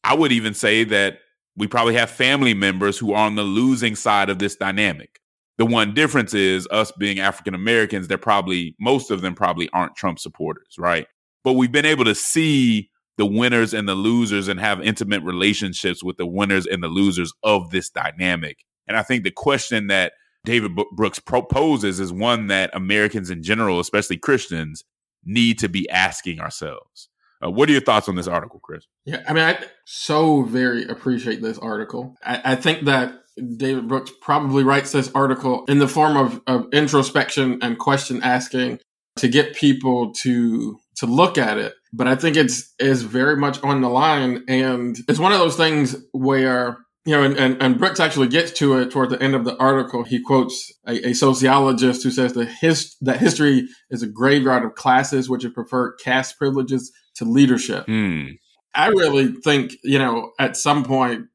I 0.04 0.14
would 0.14 0.32
even 0.32 0.54
say 0.54 0.84
that 0.86 1.20
we 1.58 1.68
probably 1.68 1.96
have 1.96 2.10
family 2.10 2.54
members 2.54 2.98
who 2.98 3.14
are 3.14 3.26
on 3.26 3.36
the 3.36 3.44
losing 3.44 3.96
side 3.96 4.30
of 4.30 4.40
this 4.40 4.56
dynamic. 4.56 5.20
The 5.58 5.66
one 5.66 5.94
difference 5.94 6.34
is 6.34 6.68
us 6.70 6.92
being 6.94 7.20
African 7.20 7.56
Americans, 7.56 8.08
they're 8.08 8.18
probably, 8.18 8.76
most 8.80 9.10
of 9.10 9.22
them 9.22 9.36
probably 9.36 9.70
aren't 9.72 9.96
Trump 9.96 10.20
supporters, 10.20 10.76
right? 10.78 11.08
But 11.44 11.54
we've 11.54 11.72
been 11.72 11.86
able 11.86 12.06
to 12.06 12.16
see 12.16 12.90
the 13.18 13.26
winners 13.26 13.74
and 13.74 13.88
the 13.88 13.96
losers 13.96 14.50
and 14.50 14.60
have 14.60 14.82
intimate 14.82 15.24
relationships 15.24 16.04
with 16.04 16.18
the 16.18 16.26
winners 16.26 16.66
and 16.66 16.84
the 16.84 16.90
losers 16.90 17.34
of 17.44 17.70
this 17.70 17.90
dynamic. 17.90 18.58
And 18.88 18.98
I 18.98 19.04
think 19.04 19.24
the 19.24 19.32
question 19.32 19.88
that 19.88 20.14
David 20.46 20.78
Brooks 20.94 21.20
proposes 21.20 22.00
is 22.00 22.14
one 22.14 22.48
that 22.48 22.70
Americans 22.74 23.30
in 23.30 23.44
general, 23.44 23.80
especially 23.80 24.18
Christians, 24.18 24.84
need 25.24 25.60
to 25.60 25.68
be 25.68 25.90
asking 25.90 26.40
ourselves. 26.40 27.10
Uh, 27.44 27.52
what 27.52 27.68
are 27.68 27.74
your 27.74 27.82
thoughts 27.82 28.08
on 28.08 28.16
this 28.16 28.28
article, 28.28 28.60
Chris? 28.60 28.86
Yeah, 29.06 29.24
I 29.28 29.34
mean, 29.34 29.44
I 29.44 29.60
so 29.86 30.44
very 30.44 30.86
appreciate 30.86 31.42
this 31.42 31.58
article. 31.58 32.16
I, 32.24 32.54
I 32.54 32.56
think 32.56 32.86
that 32.86 33.14
David 33.58 33.88
Brooks 33.88 34.12
probably 34.22 34.64
writes 34.64 34.92
this 34.92 35.12
article 35.14 35.66
in 35.66 35.80
the 35.80 35.88
form 35.88 36.16
of, 36.16 36.42
of 36.48 36.68
introspection 36.72 37.60
and 37.62 37.78
question 37.78 38.24
asking 38.24 38.80
to 39.18 39.28
get 39.28 39.56
people 39.56 40.14
to 40.14 40.80
to 40.98 41.06
look 41.06 41.38
at 41.38 41.58
it. 41.58 41.74
But 41.92 42.08
I 42.08 42.16
think 42.16 42.38
it's 42.38 42.74
is 42.80 43.04
very 43.04 43.36
much 43.36 43.62
on 43.64 43.82
the 43.82 43.90
line, 43.90 44.44
and 44.48 44.98
it's 45.08 45.20
one 45.20 45.34
of 45.34 45.40
those 45.40 45.58
things 45.58 45.96
where 46.14 46.78
you 47.06 47.16
know, 47.16 47.24
and, 47.24 47.38
and, 47.38 47.62
and 47.62 47.78
Brooks 47.78 48.00
actually 48.00 48.28
gets 48.28 48.52
to 48.54 48.78
it 48.80 48.90
toward 48.90 49.12
the 49.12 49.22
end 49.22 49.36
of 49.36 49.46
the 49.46 49.56
article. 49.58 50.04
He 50.04 50.20
quotes 50.20 50.74
a, 50.88 51.10
a 51.10 51.14
sociologist 51.14 52.04
who 52.04 52.10
says 52.10 52.34
that 52.34 52.48
his 52.48 52.96
that 53.02 53.20
history 53.20 53.68
is 53.92 54.02
a 54.02 54.08
graveyard 54.08 54.66
of 54.66 54.74
classes 54.74 55.30
which 55.30 55.44
have 55.44 55.54
preferred 55.54 56.00
caste 56.04 56.38
privileges 56.38 56.92
to 57.16 57.26
leadership. 57.26 57.86
Mm. 57.86 58.38
I 58.74 58.88
really 58.88 59.32
think, 59.32 59.78
you 59.84 60.00
know, 60.00 60.32
at 60.40 60.58
some 60.58 60.84
point, 60.84 61.28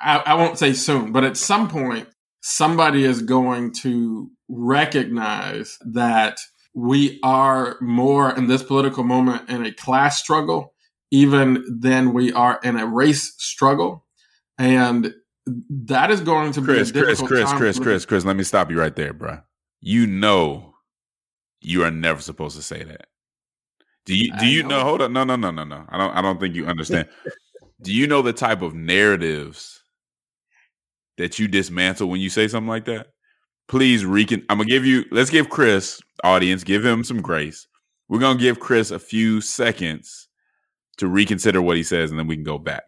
I, 0.00 0.18
I 0.18 0.34
won't 0.34 0.58
say 0.58 0.72
soon, 0.72 1.12
but 1.12 1.24
at 1.24 1.36
some 1.36 1.68
point, 1.68 2.08
somebody 2.40 3.04
is 3.04 3.20
going 3.20 3.72
to 3.82 4.30
recognize 4.48 5.76
that 5.92 6.38
we 6.72 7.18
are 7.22 7.76
more 7.80 8.34
in 8.34 8.46
this 8.46 8.62
political 8.62 9.04
moment 9.04 9.50
in 9.50 9.66
a 9.66 9.72
class 9.72 10.18
struggle, 10.18 10.72
even 11.10 11.64
than 11.80 12.14
we 12.14 12.32
are 12.32 12.60
in 12.62 12.78
a 12.78 12.86
race 12.86 13.34
struggle. 13.38 14.06
And 14.60 15.14
that 15.70 16.10
is 16.10 16.20
going 16.20 16.52
to 16.52 16.62
Chris, 16.62 16.92
be 16.92 17.00
Chris, 17.00 17.22
Chris, 17.22 17.50
Chris, 17.54 17.78
Chris, 17.78 18.04
Chris. 18.04 18.24
Let 18.26 18.36
me 18.36 18.44
stop 18.44 18.70
you 18.70 18.78
right 18.78 18.94
there, 18.94 19.14
bro. 19.14 19.38
You 19.80 20.06
know, 20.06 20.74
you 21.62 21.82
are 21.82 21.90
never 21.90 22.20
supposed 22.20 22.56
to 22.56 22.62
say 22.62 22.84
that. 22.84 23.06
Do 24.04 24.14
you? 24.14 24.36
Do 24.38 24.46
you 24.46 24.62
know. 24.62 24.68
know? 24.68 24.84
Hold 24.84 25.02
on. 25.02 25.14
No, 25.14 25.24
no, 25.24 25.36
no, 25.36 25.50
no, 25.50 25.64
no. 25.64 25.86
I 25.88 25.96
don't. 25.96 26.14
I 26.14 26.20
don't 26.20 26.38
think 26.38 26.54
you 26.54 26.66
understand. 26.66 27.08
do 27.80 27.94
you 27.94 28.06
know 28.06 28.20
the 28.20 28.34
type 28.34 28.60
of 28.60 28.74
narratives 28.74 29.82
that 31.16 31.38
you 31.38 31.48
dismantle 31.48 32.10
when 32.10 32.20
you 32.20 32.28
say 32.28 32.46
something 32.46 32.68
like 32.68 32.84
that? 32.84 33.06
Please 33.66 34.04
recon. 34.04 34.44
I'm 34.50 34.58
gonna 34.58 34.68
give 34.68 34.84
you. 34.84 35.06
Let's 35.10 35.30
give 35.30 35.48
Chris, 35.48 36.02
audience, 36.22 36.64
give 36.64 36.84
him 36.84 37.02
some 37.02 37.22
grace. 37.22 37.66
We're 38.10 38.18
gonna 38.18 38.38
give 38.38 38.60
Chris 38.60 38.90
a 38.90 38.98
few 38.98 39.40
seconds 39.40 40.28
to 40.98 41.08
reconsider 41.08 41.62
what 41.62 41.78
he 41.78 41.82
says, 41.82 42.10
and 42.10 42.18
then 42.18 42.26
we 42.26 42.36
can 42.36 42.44
go 42.44 42.58
back. 42.58 42.82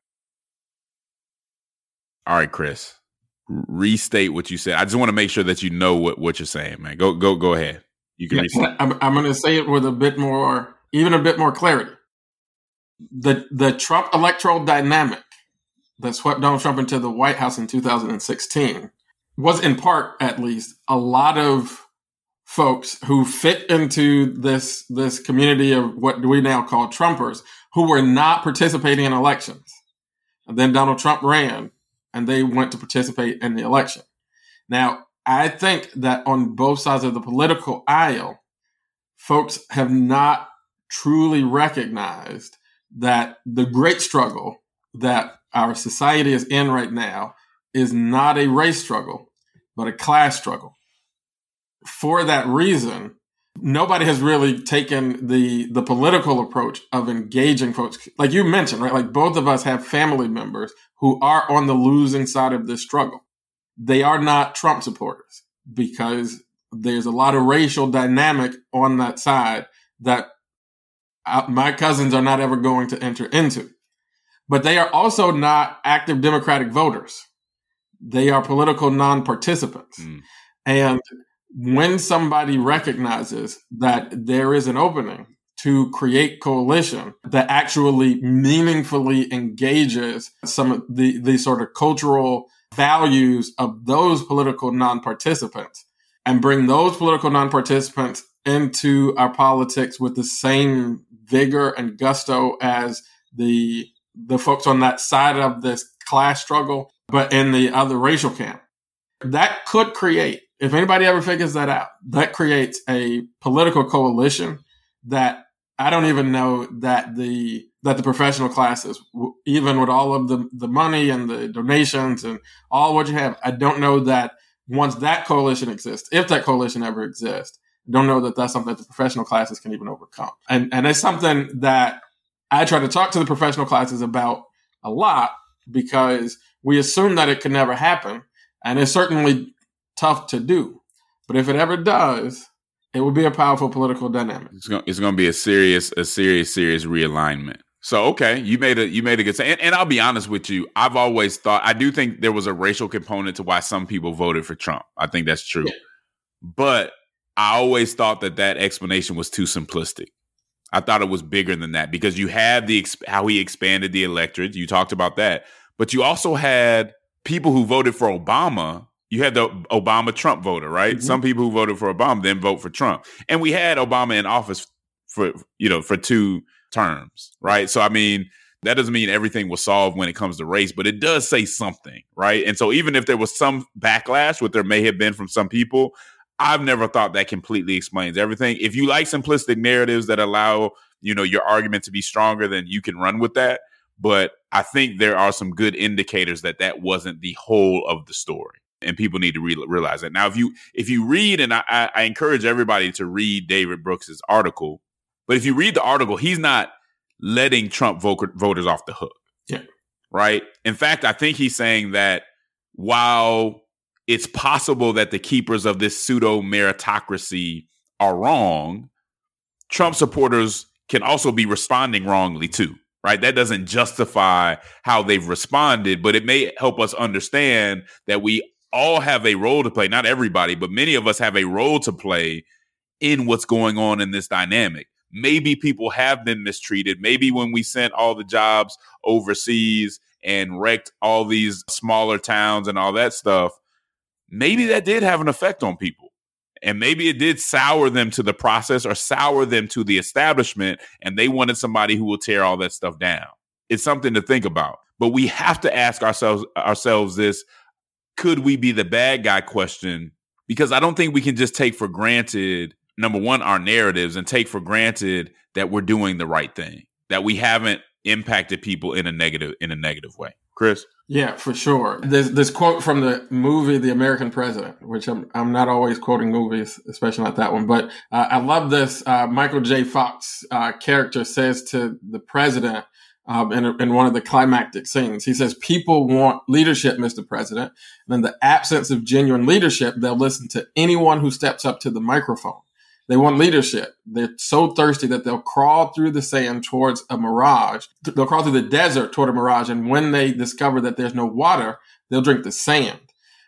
All 2.26 2.36
right, 2.36 2.50
Chris. 2.50 2.94
Restate 3.48 4.32
what 4.32 4.50
you 4.50 4.56
said. 4.56 4.74
I 4.74 4.85
just 4.85 4.96
want 4.96 5.08
to 5.08 5.14
make 5.14 5.30
sure 5.30 5.44
that 5.44 5.62
you 5.62 5.70
know 5.70 5.96
what, 5.96 6.18
what 6.18 6.38
you're 6.38 6.46
saying, 6.46 6.80
man. 6.80 6.96
Go 6.96 7.12
go 7.14 7.35
go 7.35 7.54
ahead. 7.54 7.82
You 8.16 8.28
can. 8.28 8.46
Yeah, 8.54 8.76
I'm, 8.78 8.96
I'm 9.00 9.14
going 9.14 9.26
to 9.26 9.35
say 9.35 9.56
it 9.56 9.68
with 9.68 9.85
a 9.85 9.92
bit 9.92 10.16
more, 10.16 10.76
even 10.92 11.12
a 11.12 11.18
bit 11.18 11.38
more 11.38 11.52
clarity. 11.52 11.92
The 13.11 13.46
the 13.50 13.72
Trump 13.72 14.14
electoral 14.14 14.64
dynamic 14.64 15.22
that 15.98 16.14
swept 16.14 16.40
Donald 16.40 16.61
Trump 16.61 16.78
into 16.78 16.98
the 16.98 17.11
White 17.11 17.37
House 17.37 17.58
in 17.58 17.66
2016 17.66 18.90
was, 19.37 19.61
in 19.61 19.76
part, 19.76 20.14
at 20.20 20.38
least, 20.38 20.76
a 20.88 20.96
lot 20.96 21.38
of 21.38 21.87
folks 22.44 23.02
who 23.06 23.24
fit 23.24 23.68
into 23.70 24.32
this 24.35 24.85
this 24.88 25.18
community 25.18 25.72
of 25.72 25.96
what 25.96 26.24
we 26.24 26.40
now 26.40 26.62
call 26.62 26.88
Trumpers, 26.88 27.42
who 27.74 27.88
were 27.88 28.02
not 28.02 28.42
participating 28.42 29.04
in 29.04 29.12
elections. 29.12 29.72
And 30.46 30.58
then 30.58 30.72
Donald 30.72 30.98
Trump 30.98 31.22
ran 31.22 31.70
and 32.12 32.27
they 32.27 32.42
went 32.42 32.72
to 32.72 32.79
participate 32.79 33.42
in 33.42 33.55
the 33.55 33.62
election. 33.62 34.03
Now, 34.68 35.05
I 35.25 35.48
think 35.48 35.90
that 35.92 36.27
on 36.27 36.55
both 36.55 36.81
sides 36.81 37.05
of 37.05 37.14
the 37.14 37.20
political 37.20 37.85
aisle, 37.87 38.40
folks 39.16 39.61
have 39.70 39.90
not 39.90 40.48
truly 40.90 41.44
recognized 41.44 42.57
that 42.98 43.38
the 43.46 43.64
great 43.64 44.01
struggle 44.01 44.62
that 44.94 45.37
our 45.55 45.75
society 45.75 46.33
is 46.33 46.44
in 46.44 46.70
right 46.70 46.92
now 46.92 47.35
is 47.72 47.92
not 47.92 48.37
a 48.37 48.48
race 48.48 48.83
struggle, 48.83 49.31
but 49.77 49.88
a 49.88 49.92
class 49.92 50.38
struggle. 50.38 50.77
For 51.87 52.25
that 52.25 52.46
reason, 52.46 53.16
nobody 53.60 54.04
has 54.04 54.20
really 54.20 54.60
taken 54.60 55.26
the 55.26 55.70
the 55.70 55.82
political 55.82 56.40
approach 56.40 56.80
of 56.92 57.08
engaging 57.08 57.72
folks. 57.72 58.08
Like 58.18 58.32
you 58.32 58.44
mentioned 58.44 58.82
right? 58.82 58.92
Like 58.92 59.12
both 59.12 59.36
of 59.36 59.48
us 59.48 59.64
have 59.64 59.86
family 59.86 60.28
members 60.28 60.72
who 61.00 61.18
are 61.20 61.50
on 61.50 61.66
the 61.66 61.74
losing 61.74 62.26
side 62.26 62.52
of 62.52 62.66
this 62.66 62.82
struggle. 62.82 63.24
They 63.76 64.02
are 64.02 64.20
not 64.20 64.54
trump 64.54 64.82
supporters 64.82 65.42
because 65.72 66.42
there's 66.72 67.06
a 67.06 67.10
lot 67.10 67.34
of 67.34 67.42
racial 67.42 67.86
dynamic 67.86 68.52
on 68.72 68.96
that 68.98 69.18
side 69.18 69.66
that 70.00 70.28
uh, 71.26 71.44
my 71.48 71.72
cousins 71.72 72.14
are 72.14 72.22
not 72.22 72.40
ever 72.40 72.56
going 72.56 72.88
to 72.88 73.02
enter 73.02 73.26
into. 73.26 73.70
But 74.48 74.64
they 74.64 74.78
are 74.78 74.88
also 74.88 75.30
not 75.30 75.78
active 75.84 76.20
democratic 76.20 76.68
voters. 76.68 77.26
They 78.00 78.30
are 78.30 78.42
political 78.42 78.90
non-participants. 78.90 80.00
Mm. 80.00 80.22
and 80.66 81.00
when 81.54 81.98
somebody 81.98 82.58
recognizes 82.58 83.60
that 83.78 84.26
there 84.26 84.54
is 84.54 84.66
an 84.66 84.76
opening 84.76 85.26
to 85.58 85.90
create 85.90 86.40
coalition 86.40 87.14
that 87.24 87.48
actually 87.48 88.20
meaningfully 88.20 89.32
engages 89.32 90.32
some 90.44 90.72
of 90.72 90.82
the, 90.88 91.18
the 91.18 91.38
sort 91.38 91.62
of 91.62 91.74
cultural 91.74 92.48
values 92.74 93.52
of 93.58 93.86
those 93.86 94.24
political 94.24 94.72
non-participants 94.72 95.84
and 96.24 96.40
bring 96.40 96.66
those 96.66 96.96
political 96.96 97.30
non-participants 97.30 98.24
into 98.44 99.14
our 99.16 99.32
politics 99.32 100.00
with 100.00 100.16
the 100.16 100.24
same 100.24 101.04
vigor 101.24 101.70
and 101.70 101.98
gusto 101.98 102.56
as 102.60 103.02
the 103.34 103.86
the 104.14 104.38
folks 104.38 104.66
on 104.66 104.80
that 104.80 105.00
side 105.00 105.36
of 105.36 105.62
this 105.62 105.88
class 106.06 106.42
struggle, 106.42 106.92
but 107.08 107.32
in 107.32 107.52
the 107.52 107.70
other 107.70 107.98
racial 107.98 108.30
camp. 108.30 108.60
That 109.22 109.64
could 109.64 109.94
create 109.94 110.41
if 110.62 110.75
anybody 110.75 111.05
ever 111.05 111.20
figures 111.20 111.55
that 111.55 111.68
out, 111.68 111.88
that 112.11 112.33
creates 112.33 112.81
a 112.88 113.25
political 113.40 113.85
coalition 113.85 114.61
that 115.09 115.46
I 115.77 115.90
don't 115.90 116.05
even 116.05 116.31
know 116.31 116.66
that 116.66 117.16
the 117.16 117.66
that 117.83 117.96
the 117.96 118.03
professional 118.05 118.48
classes, 118.48 119.05
even 119.44 119.81
with 119.81 119.88
all 119.88 120.14
of 120.14 120.29
the 120.29 120.48
the 120.53 120.68
money 120.68 121.11
and 121.11 121.29
the 121.29 121.48
donations 121.48 122.22
and 122.22 122.38
all 122.70 122.94
what 122.94 123.09
you 123.09 123.14
have, 123.14 123.37
I 123.42 123.51
don't 123.51 123.81
know 123.81 123.98
that 124.01 124.35
once 124.68 124.94
that 124.96 125.27
coalition 125.27 125.68
exists, 125.68 126.09
if 126.12 126.29
that 126.29 126.44
coalition 126.44 126.85
ever 126.85 127.03
exists, 127.03 127.59
don't 127.90 128.07
know 128.07 128.20
that 128.20 128.37
that's 128.37 128.53
something 128.53 128.72
that 128.72 128.79
the 128.79 128.87
professional 128.87 129.25
classes 129.25 129.59
can 129.59 129.72
even 129.72 129.88
overcome. 129.88 130.31
And 130.48 130.72
and 130.72 130.87
it's 130.87 131.01
something 131.01 131.51
that 131.59 132.03
I 132.53 132.66
try 132.66 132.79
to 132.79 132.88
talk 132.88 133.11
to 133.12 133.18
the 133.18 133.27
professional 133.27 133.66
classes 133.66 134.01
about 134.01 134.44
a 134.85 134.90
lot 134.90 135.33
because 135.68 136.38
we 136.62 136.79
assume 136.79 137.16
that 137.16 137.29
it 137.29 137.40
can 137.40 137.53
never 137.53 137.75
happen, 137.75 138.22
and 138.64 138.79
it 138.79 138.87
certainly 138.87 139.53
tough 140.02 140.26
to 140.26 140.40
do. 140.40 140.80
But 141.28 141.36
if 141.36 141.48
it 141.48 141.54
ever 141.54 141.76
does, 141.76 142.50
it 142.92 143.00
will 143.00 143.12
be 143.12 143.24
a 143.24 143.30
powerful 143.30 143.68
political 143.68 144.08
dynamic. 144.08 144.48
It's 144.52 144.66
going, 144.66 144.82
it's 144.86 144.98
going 144.98 145.12
to 145.12 145.16
be 145.16 145.28
a 145.28 145.32
serious, 145.32 145.92
a 145.96 146.04
serious, 146.04 146.52
serious 146.52 146.84
realignment. 146.84 147.60
So 147.84 148.04
okay, 148.06 148.38
you 148.40 148.58
made 148.58 148.78
a 148.78 148.86
you 148.86 149.02
made 149.02 149.18
a 149.18 149.24
good 149.24 149.34
say, 149.34 149.50
and, 149.50 149.60
and, 149.60 149.74
I'll 149.74 149.84
be 149.84 149.98
honest 149.98 150.28
with 150.28 150.48
you. 150.48 150.68
I've 150.76 150.94
always 150.94 151.36
thought 151.36 151.62
I 151.64 151.72
do 151.72 151.90
think 151.90 152.20
there 152.20 152.30
was 152.30 152.46
a 152.46 152.52
racial 152.52 152.88
component 152.88 153.36
to 153.36 153.42
why 153.42 153.58
some 153.58 153.88
people 153.88 154.12
voted 154.12 154.46
for 154.46 154.54
Trump. 154.54 154.84
I 154.96 155.08
think 155.08 155.26
that's 155.26 155.44
true, 155.44 155.64
yeah. 155.66 155.74
but 156.42 156.92
I 157.36 157.56
always 157.56 157.94
thought 157.94 158.20
that 158.20 158.36
that 158.36 158.56
explanation 158.56 159.16
was 159.16 159.30
too 159.30 159.44
simplistic. 159.44 160.06
I 160.72 160.80
thought 160.80 161.02
it 161.02 161.08
was 161.08 161.22
bigger 161.22 161.56
than 161.56 161.72
that 161.72 161.90
because 161.90 162.16
you 162.16 162.28
had 162.28 162.68
the 162.68 162.86
how 163.08 163.26
he 163.26 163.40
expanded 163.40 163.90
the 163.90 164.04
electorate. 164.04 164.54
You 164.54 164.68
talked 164.68 164.92
about 164.92 165.16
that, 165.16 165.44
but 165.76 165.92
you 165.92 166.04
also 166.04 166.36
had 166.36 166.92
people 167.24 167.50
who 167.50 167.64
voted 167.64 167.96
for 167.96 168.06
Obama, 168.06 168.86
you 169.12 169.22
had 169.22 169.35
the 169.35 169.46
Obama 169.70 170.14
Trump 170.14 170.42
voter, 170.42 170.70
right? 170.70 170.96
Mm-hmm. 170.96 171.05
Some 171.05 171.20
people 171.20 171.44
who 171.44 171.51
voted 171.51 171.79
for 171.79 171.92
Obama 171.92 172.22
then 172.22 172.40
vote 172.40 172.62
for 172.62 172.70
Trump. 172.70 173.05
And 173.29 173.42
we 173.42 173.53
had 173.53 173.77
Obama 173.77 174.18
in 174.18 174.25
office 174.25 174.66
for, 175.07 175.35
you 175.59 175.68
know, 175.68 175.83
for 175.83 175.98
two 175.98 176.40
terms, 176.72 177.33
right? 177.42 177.68
So, 177.68 177.83
I 177.83 177.90
mean, 177.90 178.31
that 178.62 178.79
doesn't 178.79 178.94
mean 178.94 179.11
everything 179.11 179.51
was 179.51 179.62
solved 179.62 179.98
when 179.98 180.09
it 180.09 180.14
comes 180.14 180.38
to 180.38 180.46
race, 180.46 180.72
but 180.72 180.87
it 180.87 180.98
does 180.98 181.29
say 181.29 181.44
something, 181.44 182.01
right? 182.16 182.42
And 182.46 182.57
so, 182.57 182.72
even 182.72 182.96
if 182.96 183.05
there 183.05 183.18
was 183.18 183.37
some 183.37 183.66
backlash, 183.79 184.40
what 184.40 184.55
there 184.55 184.64
may 184.64 184.83
have 184.85 184.96
been 184.96 185.12
from 185.12 185.29
some 185.29 185.51
people, 185.51 185.90
I've 186.38 186.62
never 186.62 186.88
thought 186.88 187.12
that 187.12 187.29
completely 187.29 187.75
explains 187.77 188.16
everything. 188.16 188.57
If 188.62 188.75
you 188.75 188.87
like 188.87 189.09
simplistic 189.09 189.59
narratives 189.59 190.07
that 190.07 190.20
allow, 190.20 190.70
you 191.03 191.14
know, 191.14 191.22
your 191.22 191.42
argument 191.42 191.85
to 191.85 191.90
be 191.90 192.01
stronger, 192.01 192.48
then 192.48 192.64
you 192.66 192.81
can 192.81 192.96
run 192.96 193.18
with 193.18 193.35
that. 193.35 193.61
But 194.01 194.33
I 194.53 194.62
think 194.62 194.98
there 194.98 195.18
are 195.18 195.33
some 195.33 195.51
good 195.51 195.77
indicators 195.77 196.40
that 196.40 196.61
that 196.61 196.81
wasn't 196.81 197.20
the 197.20 197.37
whole 197.38 197.87
of 197.87 198.07
the 198.07 198.14
story, 198.14 198.57
and 198.85 198.97
people 198.97 199.18
need 199.18 199.35
to 199.35 199.40
re- 199.40 199.64
realize 199.66 200.01
that. 200.01 200.12
Now, 200.12 200.27
if 200.27 200.37
you 200.37 200.55
if 200.75 200.88
you 200.88 201.07
read, 201.07 201.40
and 201.40 201.53
I, 201.53 201.90
I 201.95 202.03
encourage 202.03 202.45
everybody 202.45 202.92
to 202.92 203.07
read 203.07 203.47
David 203.49 203.83
Brooks's 203.83 204.21
article, 204.29 204.81
but 205.27 205.37
if 205.37 205.45
you 205.45 205.55
read 205.55 205.75
the 205.75 205.83
article, 205.83 206.16
he's 206.16 206.38
not 206.38 206.73
letting 207.21 207.68
Trump 207.68 208.01
voters 208.01 208.66
off 208.66 208.87
the 208.87 208.95
hook. 208.95 209.14
Yeah. 209.49 209.62
Right. 210.11 210.42
In 210.64 210.75
fact, 210.75 211.05
I 211.05 211.12
think 211.12 211.37
he's 211.37 211.57
saying 211.57 211.92
that 211.92 212.25
while 212.75 213.62
it's 214.07 214.27
possible 214.27 214.92
that 214.95 215.11
the 215.11 215.18
keepers 215.18 215.64
of 215.64 215.79
this 215.79 215.99
pseudo 216.03 216.42
meritocracy 216.42 217.68
are 218.01 218.16
wrong, 218.16 218.90
Trump 219.71 219.95
supporters 219.95 220.66
can 220.88 221.03
also 221.03 221.33
be 221.33 221.47
responding 221.47 222.05
wrongly 222.05 222.49
too 222.49 222.75
right? 223.05 223.21
That 223.21 223.35
doesn't 223.35 223.66
justify 223.66 224.57
how 224.83 225.03
they've 225.03 225.27
responded, 225.27 226.03
but 226.03 226.14
it 226.14 226.25
may 226.25 226.53
help 226.59 226.79
us 226.79 226.95
understand 226.95 227.85
that 228.07 228.23
we 228.23 228.51
all 228.72 229.00
have 229.00 229.26
a 229.26 229.35
role 229.35 229.62
to 229.62 229.70
play. 229.70 229.88
Not 229.88 230.06
everybody, 230.06 230.54
but 230.54 230.70
many 230.70 230.94
of 230.94 231.06
us 231.06 231.18
have 231.18 231.37
a 231.37 231.44
role 231.44 231.80
to 231.80 231.92
play 231.92 232.44
in 233.00 233.26
what's 233.26 233.44
going 233.44 233.78
on 233.78 234.00
in 234.00 234.11
this 234.11 234.28
dynamic. 234.28 234.88
Maybe 235.11 235.56
people 235.56 235.90
have 235.90 236.24
been 236.24 236.42
mistreated. 236.42 237.00
Maybe 237.00 237.30
when 237.30 237.52
we 237.52 237.62
sent 237.62 237.92
all 237.92 238.14
the 238.14 238.24
jobs 238.24 238.78
overseas 239.04 240.00
and 240.24 240.61
wrecked 240.61 240.92
all 241.02 241.24
these 241.24 241.64
smaller 241.68 242.16
towns 242.16 242.68
and 242.68 242.78
all 242.78 242.92
that 242.92 243.12
stuff, 243.12 243.52
maybe 244.30 244.66
that 244.66 244.85
did 244.85 245.02
have 245.02 245.20
an 245.20 245.28
effect 245.28 245.62
on 245.62 245.76
people. 245.76 246.12
And 246.62 246.78
maybe 246.78 247.08
it 247.08 247.18
did 247.18 247.40
sour 247.40 247.90
them 247.90 248.11
to 248.12 248.22
the 248.22 248.32
process 248.32 248.87
or 248.87 248.94
sour 248.94 249.44
them 249.44 249.66
to 249.68 249.82
the 249.82 249.98
establishment, 249.98 250.80
and 251.02 251.18
they 251.18 251.26
wanted 251.26 251.58
somebody 251.58 251.96
who 251.96 252.04
will 252.04 252.18
tear 252.18 252.44
all 252.44 252.56
that 252.58 252.72
stuff 252.72 253.00
down. 253.00 253.26
It's 253.68 253.82
something 253.82 254.14
to 254.14 254.22
think 254.22 254.44
about. 254.44 254.78
But 255.00 255.08
we 255.08 255.26
have 255.26 255.61
to 255.62 255.76
ask 255.76 256.02
ourselves 256.02 256.44
ourselves 256.56 257.16
this: 257.16 257.44
Could 258.16 258.40
we 258.40 258.57
be 258.57 258.72
the 258.72 258.85
bad 258.85 259.25
guy? 259.25 259.40
Question 259.40 260.12
because 260.48 260.72
I 260.72 260.81
don't 260.81 260.96
think 260.96 261.14
we 261.14 261.22
can 261.22 261.37
just 261.37 261.55
take 261.55 261.75
for 261.75 261.88
granted 261.88 262.75
number 262.98 263.18
one 263.18 263.42
our 263.42 263.59
narratives 263.59 264.16
and 264.16 264.27
take 264.27 264.48
for 264.48 264.61
granted 264.61 265.33
that 265.55 265.70
we're 265.70 265.81
doing 265.81 266.18
the 266.18 266.27
right 266.27 266.55
thing, 266.55 266.85
that 267.09 267.25
we 267.25 267.37
haven't 267.37 267.81
impacted 268.05 268.62
people 268.62 268.92
in 268.92 269.07
a 269.07 269.12
negative 269.12 269.55
in 269.61 269.70
a 269.70 269.77
negative 269.77 270.16
way. 270.18 270.35
Chris. 270.55 270.85
Yeah, 271.09 271.37
for 271.37 271.53
sure. 271.53 272.01
There's 272.03 272.31
this 272.31 272.51
quote 272.51 272.83
from 272.83 273.01
the 273.01 273.27
movie 273.31 273.77
The 273.77 273.90
American 273.90 274.31
President, 274.31 274.81
which 274.83 275.09
I'm 275.09 275.31
I'm 275.35 275.53
not 275.53 275.68
always 275.68 275.98
quoting 275.98 276.31
movies, 276.31 276.81
especially 276.88 277.25
not 277.25 277.37
that 277.37 277.53
one, 277.53 277.66
but 277.66 277.87
uh, 278.11 278.29
I 278.31 278.38
love 278.38 278.70
this. 278.70 279.03
Uh, 279.07 279.27
Michael 279.27 279.61
J. 279.61 279.85
Fox 279.85 280.44
uh, 280.51 280.72
character 280.72 281.25
says 281.25 281.64
to 281.70 281.98
the 282.09 282.20
president 282.20 282.85
um, 283.26 283.52
in, 283.52 283.64
in 283.80 283.94
one 283.94 284.06
of 284.06 284.14
the 284.14 284.20
climactic 284.20 284.87
scenes, 284.87 285.24
he 285.24 285.35
says, 285.35 285.54
"People 285.54 286.06
want 286.08 286.42
leadership, 286.48 286.98
Mr. 286.98 287.26
President, 287.26 287.72
and 288.06 288.14
in 288.16 288.20
the 288.22 288.37
absence 288.42 288.90
of 288.90 289.04
genuine 289.04 289.46
leadership, 289.46 289.94
they'll 289.96 290.16
listen 290.16 290.48
to 290.48 290.66
anyone 290.76 291.20
who 291.20 291.30
steps 291.30 291.64
up 291.64 291.80
to 291.80 291.90
the 291.90 292.00
microphone." 292.00 292.61
They 293.08 293.16
want 293.16 293.38
leadership. 293.38 293.96
They're 294.06 294.35
so 294.38 294.70
thirsty 294.70 295.06
that 295.08 295.24
they'll 295.24 295.42
crawl 295.42 295.88
through 295.88 296.12
the 296.12 296.22
sand 296.22 296.64
towards 296.64 297.04
a 297.11 297.18
mirage. 297.18 297.87
They'll 298.02 298.26
crawl 298.26 298.42
through 298.42 298.52
the 298.52 298.62
desert 298.62 299.12
toward 299.12 299.28
a 299.28 299.32
mirage. 299.32 299.68
And 299.68 299.88
when 299.88 300.12
they 300.12 300.32
discover 300.32 300.80
that 300.80 300.96
there's 300.96 301.14
no 301.14 301.26
water, 301.26 301.78
they'll 302.08 302.22
drink 302.22 302.44
the 302.44 302.52
sand. 302.52 303.00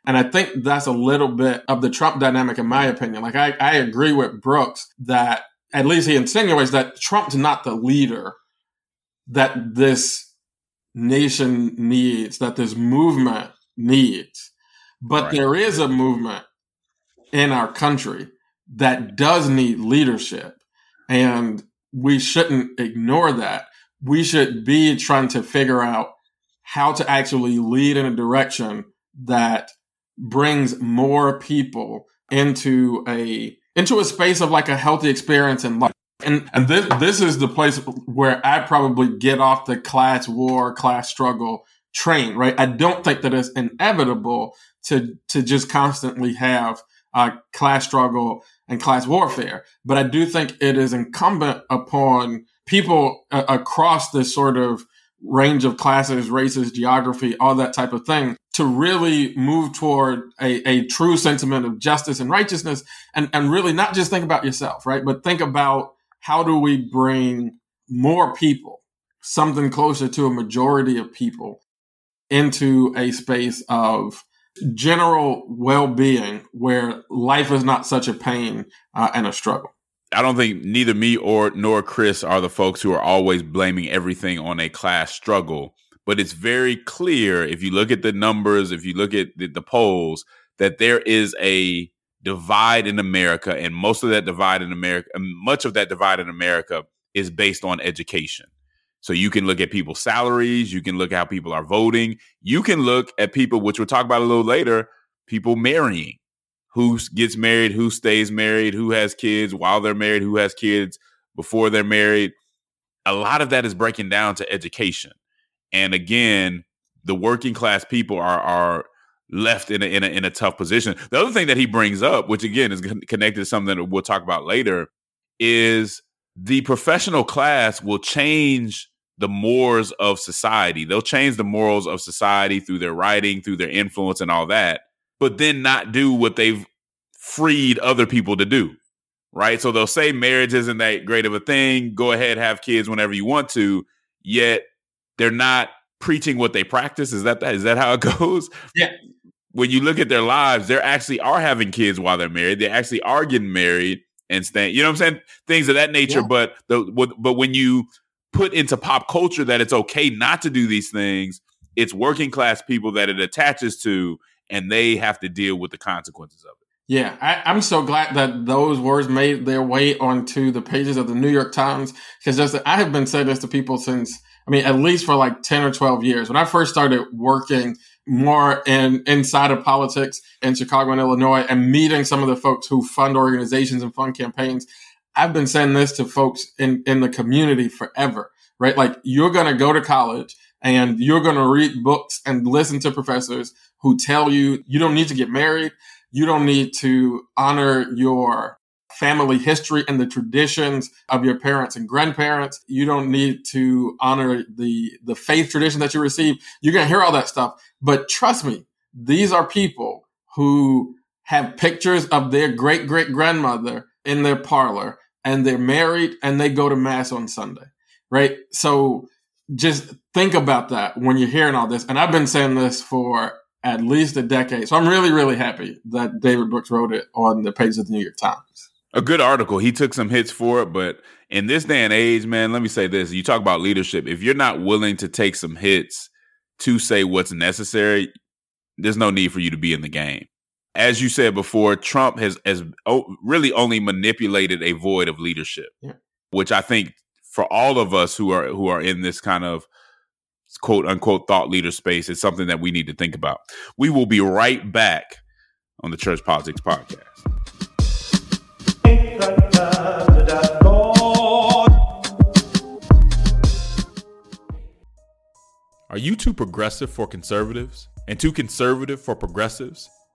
And 0.06 0.18
I 0.18 0.24
think 0.24 0.64
that's 0.64 0.86
a 0.86 0.92
little 0.92 1.28
bit 1.28 1.64
of 1.66 1.80
the 1.80 1.88
Trump 1.88 2.20
dynamic, 2.20 2.58
in 2.58 2.66
my 2.66 2.84
opinion. 2.86 3.22
Like, 3.22 3.36
I, 3.36 3.52
I 3.52 3.76
agree 3.76 4.12
with 4.12 4.40
Brooks 4.40 4.92
that 4.98 5.44
at 5.72 5.86
least 5.86 6.08
he 6.08 6.16
insinuates 6.16 6.72
that 6.72 7.00
Trump's 7.00 7.34
not 7.34 7.64
the 7.64 7.74
leader 7.74 8.34
that 9.28 9.74
this 9.74 10.34
nation 10.94 11.74
needs, 11.76 12.38
that 12.38 12.56
this 12.56 12.74
movement 12.76 13.50
needs. 13.76 14.52
But 15.02 15.24
right. 15.24 15.32
there 15.32 15.54
is 15.54 15.78
a 15.78 15.88
movement 15.88 16.44
in 17.32 17.52
our 17.52 17.72
country 17.72 18.28
that 18.76 19.16
does 19.16 19.48
need 19.48 19.78
leadership. 19.78 20.56
And 21.08 21.62
we 21.92 22.18
shouldn't 22.18 22.78
ignore 22.80 23.32
that. 23.32 23.66
We 24.02 24.22
should 24.22 24.64
be 24.64 24.96
trying 24.96 25.28
to 25.28 25.42
figure 25.42 25.82
out 25.82 26.10
how 26.62 26.92
to 26.92 27.08
actually 27.08 27.58
lead 27.58 27.96
in 27.96 28.06
a 28.06 28.14
direction 28.14 28.84
that 29.24 29.70
brings 30.16 30.80
more 30.80 31.38
people 31.38 32.06
into 32.30 33.04
a 33.06 33.56
into 33.76 33.98
a 33.98 34.04
space 34.04 34.40
of 34.40 34.50
like 34.50 34.68
a 34.68 34.76
healthy 34.76 35.08
experience 35.08 35.64
in 35.64 35.78
life. 35.78 35.92
And 36.24 36.50
and 36.52 36.68
this 36.68 36.86
this 36.98 37.20
is 37.20 37.38
the 37.38 37.48
place 37.48 37.78
where 38.06 38.44
I 38.44 38.60
probably 38.60 39.16
get 39.18 39.40
off 39.40 39.66
the 39.66 39.76
class 39.76 40.28
war, 40.28 40.72
class 40.74 41.08
struggle 41.08 41.64
train, 41.94 42.34
right? 42.34 42.58
I 42.58 42.66
don't 42.66 43.04
think 43.04 43.22
that 43.22 43.34
it's 43.34 43.50
inevitable 43.50 44.54
to 44.84 45.16
to 45.28 45.42
just 45.42 45.68
constantly 45.68 46.34
have 46.34 46.82
a 47.14 47.38
class 47.52 47.86
struggle 47.86 48.44
and 48.68 48.82
class 48.82 49.06
warfare. 49.06 49.64
But 49.84 49.98
I 49.98 50.02
do 50.02 50.26
think 50.26 50.56
it 50.60 50.76
is 50.76 50.92
incumbent 50.92 51.62
upon 51.70 52.46
people 52.66 53.26
uh, 53.30 53.44
across 53.48 54.10
this 54.10 54.34
sort 54.34 54.56
of 54.56 54.84
range 55.22 55.64
of 55.64 55.76
classes, 55.76 56.28
races, 56.28 56.72
geography, 56.72 57.36
all 57.38 57.54
that 57.54 57.72
type 57.72 57.92
of 57.92 58.04
thing 58.04 58.36
to 58.54 58.64
really 58.64 59.34
move 59.36 59.72
toward 59.72 60.30
a, 60.40 60.68
a 60.68 60.86
true 60.86 61.16
sentiment 61.16 61.66
of 61.66 61.78
justice 61.78 62.20
and 62.20 62.30
righteousness 62.30 62.84
and, 63.14 63.28
and 63.32 63.50
really 63.50 63.72
not 63.72 63.94
just 63.94 64.10
think 64.10 64.24
about 64.24 64.44
yourself, 64.44 64.86
right? 64.86 65.04
But 65.04 65.24
think 65.24 65.40
about 65.40 65.94
how 66.24 66.42
do 66.42 66.58
we 66.58 66.78
bring 66.78 67.58
more 67.86 68.34
people, 68.34 68.80
something 69.20 69.68
closer 69.68 70.08
to 70.08 70.24
a 70.24 70.30
majority 70.30 70.96
of 70.96 71.12
people 71.12 71.60
into 72.30 72.94
a 72.96 73.10
space 73.12 73.62
of 73.68 74.24
general 74.72 75.44
well-being 75.48 76.40
where 76.52 77.02
life 77.10 77.50
is 77.50 77.62
not 77.62 77.86
such 77.86 78.08
a 78.08 78.14
pain 78.14 78.64
uh, 78.94 79.10
and 79.14 79.26
a 79.26 79.32
struggle. 79.34 79.74
I 80.12 80.22
don't 80.22 80.36
think 80.36 80.64
neither 80.64 80.94
me 80.94 81.18
or 81.18 81.50
nor 81.50 81.82
Chris 81.82 82.24
are 82.24 82.40
the 82.40 82.48
folks 82.48 82.80
who 82.80 82.92
are 82.92 83.02
always 83.02 83.42
blaming 83.42 83.90
everything 83.90 84.38
on 84.38 84.58
a 84.60 84.70
class 84.70 85.12
struggle. 85.12 85.74
But 86.06 86.18
it's 86.18 86.32
very 86.32 86.76
clear 86.76 87.44
if 87.44 87.62
you 87.62 87.70
look 87.70 87.90
at 87.90 88.00
the 88.00 88.12
numbers, 88.12 88.72
if 88.72 88.82
you 88.86 88.94
look 88.94 89.12
at 89.12 89.28
the, 89.36 89.48
the 89.48 89.62
polls, 89.62 90.24
that 90.58 90.78
there 90.78 91.00
is 91.00 91.36
a 91.38 91.90
divide 92.24 92.86
in 92.86 92.98
America, 92.98 93.54
and 93.56 93.74
most 93.74 94.02
of 94.02 94.10
that 94.10 94.24
divide 94.24 94.62
in 94.62 94.72
America, 94.72 95.10
much 95.18 95.64
of 95.64 95.74
that 95.74 95.88
divide 95.88 96.18
in 96.18 96.28
America 96.28 96.84
is 97.12 97.30
based 97.30 97.64
on 97.64 97.80
education. 97.80 98.46
So 99.00 99.12
you 99.12 99.30
can 99.30 99.46
look 99.46 99.60
at 99.60 99.70
people's 99.70 100.00
salaries, 100.00 100.72
you 100.72 100.80
can 100.80 100.96
look 100.96 101.12
at 101.12 101.16
how 101.16 101.24
people 101.26 101.52
are 101.52 101.62
voting, 101.62 102.16
you 102.40 102.62
can 102.62 102.80
look 102.80 103.12
at 103.18 103.34
people, 103.34 103.60
which 103.60 103.78
we'll 103.78 103.86
talk 103.86 104.06
about 104.06 104.22
a 104.22 104.24
little 104.24 104.42
later, 104.42 104.88
people 105.26 105.54
marrying. 105.54 106.18
Who 106.72 106.98
gets 107.14 107.36
married, 107.36 107.70
who 107.70 107.88
stays 107.90 108.32
married, 108.32 108.74
who 108.74 108.90
has 108.90 109.14
kids 109.14 109.54
while 109.54 109.80
they're 109.80 109.94
married, 109.94 110.22
who 110.22 110.36
has 110.36 110.54
kids 110.54 110.98
before 111.36 111.70
they're 111.70 111.84
married. 111.84 112.32
A 113.06 113.12
lot 113.12 113.42
of 113.42 113.50
that 113.50 113.64
is 113.64 113.74
breaking 113.74 114.08
down 114.08 114.34
to 114.36 114.50
education. 114.50 115.12
And 115.72 115.94
again, 115.94 116.64
the 117.04 117.14
working 117.14 117.54
class 117.54 117.84
people 117.84 118.18
are 118.18 118.40
are 118.40 118.86
left 119.30 119.70
in 119.70 119.82
a, 119.82 119.86
in 119.86 120.04
a, 120.04 120.06
in 120.06 120.24
a 120.24 120.30
tough 120.30 120.56
position. 120.56 120.96
The 121.10 121.20
other 121.20 121.32
thing 121.32 121.46
that 121.46 121.56
he 121.56 121.66
brings 121.66 122.02
up, 122.02 122.28
which 122.28 122.44
again 122.44 122.72
is 122.72 122.80
connected 122.80 123.40
to 123.40 123.44
something 123.44 123.76
that 123.76 123.84
we'll 123.84 124.02
talk 124.02 124.22
about 124.22 124.44
later, 124.44 124.88
is 125.38 126.02
the 126.36 126.60
professional 126.62 127.24
class 127.24 127.82
will 127.82 127.98
change 127.98 128.90
the 129.18 129.28
mores 129.28 129.92
of 129.92 130.18
society. 130.18 130.84
They'll 130.84 131.02
change 131.02 131.36
the 131.36 131.44
morals 131.44 131.86
of 131.86 132.00
society 132.00 132.60
through 132.60 132.78
their 132.80 132.92
writing, 132.92 133.40
through 133.40 133.56
their 133.56 133.70
influence, 133.70 134.20
and 134.20 134.30
all 134.30 134.46
that, 134.46 134.82
but 135.20 135.38
then 135.38 135.62
not 135.62 135.92
do 135.92 136.12
what 136.12 136.36
they've 136.36 136.66
freed 137.18 137.78
other 137.78 138.06
people 138.06 138.36
to 138.36 138.44
do. 138.44 138.74
Right. 139.32 139.60
So 139.60 139.72
they'll 139.72 139.88
say 139.88 140.12
marriage 140.12 140.54
isn't 140.54 140.78
that 140.78 141.04
great 141.04 141.26
of 141.26 141.34
a 141.34 141.40
thing. 141.40 141.94
Go 141.94 142.12
ahead, 142.12 142.38
have 142.38 142.62
kids 142.62 142.88
whenever 142.88 143.12
you 143.12 143.24
want 143.24 143.48
to. 143.50 143.84
Yet 144.22 144.62
they're 145.18 145.32
not 145.32 145.70
preaching 145.98 146.38
what 146.38 146.52
they 146.52 146.62
practice. 146.62 147.12
Is 147.12 147.24
that 147.24 147.40
that? 147.40 147.54
Is 147.54 147.64
that 147.64 147.76
how 147.76 147.94
it 147.94 148.00
goes? 148.18 148.48
Yeah. 148.76 148.92
When 149.54 149.70
you 149.70 149.80
look 149.80 149.98
at 149.98 150.08
their 150.08 150.20
lives, 150.20 150.68
they 150.68 150.78
actually 150.78 151.20
are 151.20 151.40
having 151.40 151.70
kids 151.70 151.98
while 151.98 152.18
they're 152.18 152.28
married. 152.28 152.58
They 152.58 152.68
actually 152.68 153.00
are 153.02 153.24
getting 153.24 153.52
married 153.52 154.02
and 154.28 154.44
staying. 154.44 154.74
You 154.74 154.82
know 154.82 154.88
what 154.88 155.00
I'm 155.00 155.12
saying? 155.12 155.20
Things 155.46 155.68
of 155.68 155.76
that 155.76 155.92
nature. 155.92 156.20
Yeah. 156.20 156.26
But 156.28 156.54
the 156.68 157.14
but 157.18 157.34
when 157.34 157.54
you 157.54 157.86
put 158.32 158.52
into 158.52 158.76
pop 158.76 159.08
culture 159.08 159.44
that 159.44 159.60
it's 159.60 159.72
okay 159.72 160.10
not 160.10 160.42
to 160.42 160.50
do 160.50 160.66
these 160.66 160.90
things, 160.90 161.40
It's 161.76 161.94
working 161.94 162.30
class 162.30 162.62
people 162.62 162.92
that 162.92 163.08
it 163.08 163.18
attaches 163.20 163.80
to, 163.82 164.18
and 164.50 164.70
they 164.70 164.96
have 164.96 165.18
to 165.20 165.28
deal 165.28 165.56
with 165.56 165.70
the 165.70 165.78
consequences 165.78 166.44
of 166.44 166.50
it. 166.60 166.68
Yeah, 166.86 167.16
I, 167.20 167.50
am 167.50 167.62
so 167.62 167.82
glad 167.82 168.14
that 168.14 168.44
those 168.44 168.78
words 168.78 169.08
made 169.08 169.46
their 169.46 169.62
way 169.62 169.96
onto 169.98 170.50
the 170.50 170.60
pages 170.60 170.96
of 170.98 171.08
the 171.08 171.14
New 171.14 171.30
York 171.30 171.52
Times 171.52 171.94
because 172.18 172.36
just 172.36 172.56
I 172.66 172.76
have 172.76 172.92
been 172.92 173.06
saying 173.06 173.26
this 173.26 173.38
to 173.38 173.48
people 173.48 173.78
since 173.78 174.20
I 174.46 174.50
mean 174.50 174.64
at 174.66 174.76
least 174.76 175.06
for 175.06 175.14
like 175.14 175.42
ten 175.42 175.62
or 175.62 175.72
twelve 175.72 176.04
years. 176.04 176.28
When 176.28 176.36
I 176.36 176.44
first 176.44 176.72
started 176.72 177.06
working 177.12 177.76
more 178.06 178.62
in 178.66 179.02
inside 179.06 179.50
of 179.50 179.64
politics 179.64 180.20
in 180.42 180.54
Chicago 180.54 180.92
and 180.92 181.00
Illinois 181.00 181.46
and 181.48 181.70
meeting 181.70 182.04
some 182.04 182.22
of 182.22 182.28
the 182.28 182.36
folks 182.36 182.66
who 182.66 182.84
fund 182.84 183.16
organizations 183.16 183.82
and 183.82 183.94
fund 183.94 184.16
campaigns, 184.16 184.66
I've 185.16 185.32
been 185.32 185.46
saying 185.46 185.74
this 185.74 185.92
to 185.92 186.04
folks 186.04 186.46
in 186.58 186.82
in 186.86 187.00
the 187.00 187.08
community 187.08 187.68
forever. 187.68 188.30
Right, 188.60 188.76
like 188.76 188.96
you're 189.02 189.30
going 189.30 189.52
to 189.52 189.58
go 189.58 189.72
to 189.72 189.80
college 189.80 190.36
and 190.62 191.00
you're 191.00 191.20
going 191.20 191.34
to 191.34 191.46
read 191.46 191.82
books 191.82 192.20
and 192.24 192.46
listen 192.46 192.78
to 192.80 192.92
professors 192.92 193.52
who 193.80 193.96
tell 193.98 194.30
you 194.30 194.62
you 194.66 194.78
don't 194.78 194.94
need 194.94 195.08
to 195.08 195.14
get 195.14 195.28
married 195.28 195.72
you 196.14 196.26
don't 196.26 196.46
need 196.46 196.72
to 196.72 197.26
honor 197.36 197.90
your 197.96 198.56
family 198.94 199.38
history 199.38 199.84
and 199.88 200.00
the 200.00 200.06
traditions 200.06 200.90
of 201.08 201.24
your 201.24 201.38
parents 201.38 201.76
and 201.76 201.88
grandparents. 201.88 202.60
You 202.66 202.84
don't 202.84 203.10
need 203.10 203.44
to 203.46 203.96
honor 204.00 204.44
the, 204.48 204.92
the 205.02 205.14
faith 205.14 205.50
tradition 205.50 205.80
that 205.80 205.94
you 205.94 206.00
receive. 206.00 206.36
You're 206.60 206.72
going 206.74 206.84
to 206.84 206.88
hear 206.88 207.02
all 207.02 207.12
that 207.12 207.28
stuff. 207.28 207.62
But 207.82 208.08
trust 208.08 208.44
me, 208.44 208.66
these 208.94 209.32
are 209.32 209.46
people 209.46 210.08
who 210.36 210.96
have 211.24 211.56
pictures 211.56 212.06
of 212.06 212.30
their 212.30 212.52
great 212.52 212.86
great 212.86 213.10
grandmother 213.12 213.86
in 214.04 214.22
their 214.22 214.36
parlor 214.36 214.98
and 215.24 215.46
they're 215.46 215.58
married 215.58 216.16
and 216.22 216.40
they 216.40 216.50
go 216.50 216.68
to 216.68 216.76
mass 216.76 217.10
on 217.10 217.28
Sunday, 217.28 217.64
right? 218.10 218.38
So 218.50 219.08
just 219.54 219.94
think 220.12 220.34
about 220.34 220.68
that 220.68 220.98
when 220.98 221.16
you're 221.16 221.28
hearing 221.28 221.54
all 221.54 221.66
this. 221.66 221.84
And 221.86 221.98
I've 221.98 222.12
been 222.12 222.26
saying 222.26 222.54
this 222.54 222.82
for 222.82 223.32
at 223.62 223.80
least 223.82 224.16
a 224.16 224.22
decade. 224.22 224.68
So 224.68 224.76
I'm 224.76 224.88
really, 224.88 225.10
really 225.10 225.36
happy 225.36 225.80
that 225.86 226.20
David 226.20 226.50
Brooks 226.50 226.70
wrote 226.70 226.92
it 226.92 227.06
on 227.14 227.42
the 227.42 227.52
page 227.52 227.78
of 227.78 227.86
the 227.86 227.92
New 227.92 228.00
York 228.02 228.16
Times. 228.16 228.70
A 228.94 229.02
good 229.02 229.20
article. 229.20 229.58
He 229.58 229.72
took 229.72 229.92
some 229.92 230.08
hits 230.08 230.30
for 230.30 230.62
it, 230.62 230.72
but 230.72 231.00
in 231.28 231.46
this 231.46 231.64
day 231.64 231.82
and 231.82 231.92
age, 231.92 232.26
man, 232.26 232.52
let 232.52 232.62
me 232.62 232.68
say 232.68 232.86
this. 232.86 233.12
You 233.12 233.22
talk 233.22 233.40
about 233.40 233.60
leadership. 233.60 234.06
If 234.06 234.22
you're 234.22 234.34
not 234.34 234.62
willing 234.62 234.96
to 234.98 235.08
take 235.08 235.34
some 235.34 235.56
hits 235.56 236.08
to 236.60 236.78
say 236.78 237.02
what's 237.02 237.32
necessary, 237.32 238.12
there's 238.78 238.96
no 238.96 239.10
need 239.10 239.32
for 239.32 239.40
you 239.40 239.50
to 239.50 239.56
be 239.56 239.72
in 239.72 239.80
the 239.80 239.88
game. 239.88 240.26
As 240.76 241.02
you 241.02 241.08
said 241.08 241.34
before, 241.34 241.76
Trump 241.76 242.18
has 242.18 242.38
has 242.44 242.62
really 243.22 243.52
only 243.52 243.80
manipulated 243.80 244.62
a 244.62 244.72
void 244.72 245.08
of 245.08 245.20
leadership, 245.20 245.68
yeah. 245.82 245.92
which 246.30 246.50
I 246.50 246.60
think 246.60 246.94
for 247.22 247.52
all 247.52 247.78
of 247.78 247.94
us 247.94 248.16
who 248.16 248.30
are 248.30 248.48
who 248.48 248.68
are 248.68 248.80
in 248.80 249.02
this 249.02 249.20
kind 249.20 249.44
of 249.44 249.64
quote 250.60 250.86
unquote 250.86 251.26
thought 251.26 251.48
leader 251.48 251.70
space 251.70 252.08
is 252.08 252.20
something 252.20 252.46
that 252.46 252.60
we 252.60 252.70
need 252.70 252.86
to 252.86 252.94
think 252.94 253.14
about. 253.14 253.38
We 253.76 253.90
will 253.90 254.06
be 254.06 254.20
right 254.20 254.70
back 254.72 255.16
on 255.82 255.90
the 255.90 255.96
Church 255.96 256.24
Politics 256.24 256.60
Podcast. 256.60 257.13
Are 265.94 265.98
you 265.98 266.16
too 266.16 266.32
progressive 266.34 266.90
for 266.90 267.06
conservatives 267.06 267.86
and 268.08 268.18
too 268.18 268.32
conservative 268.32 269.00
for 269.00 269.14
progressives? 269.14 269.88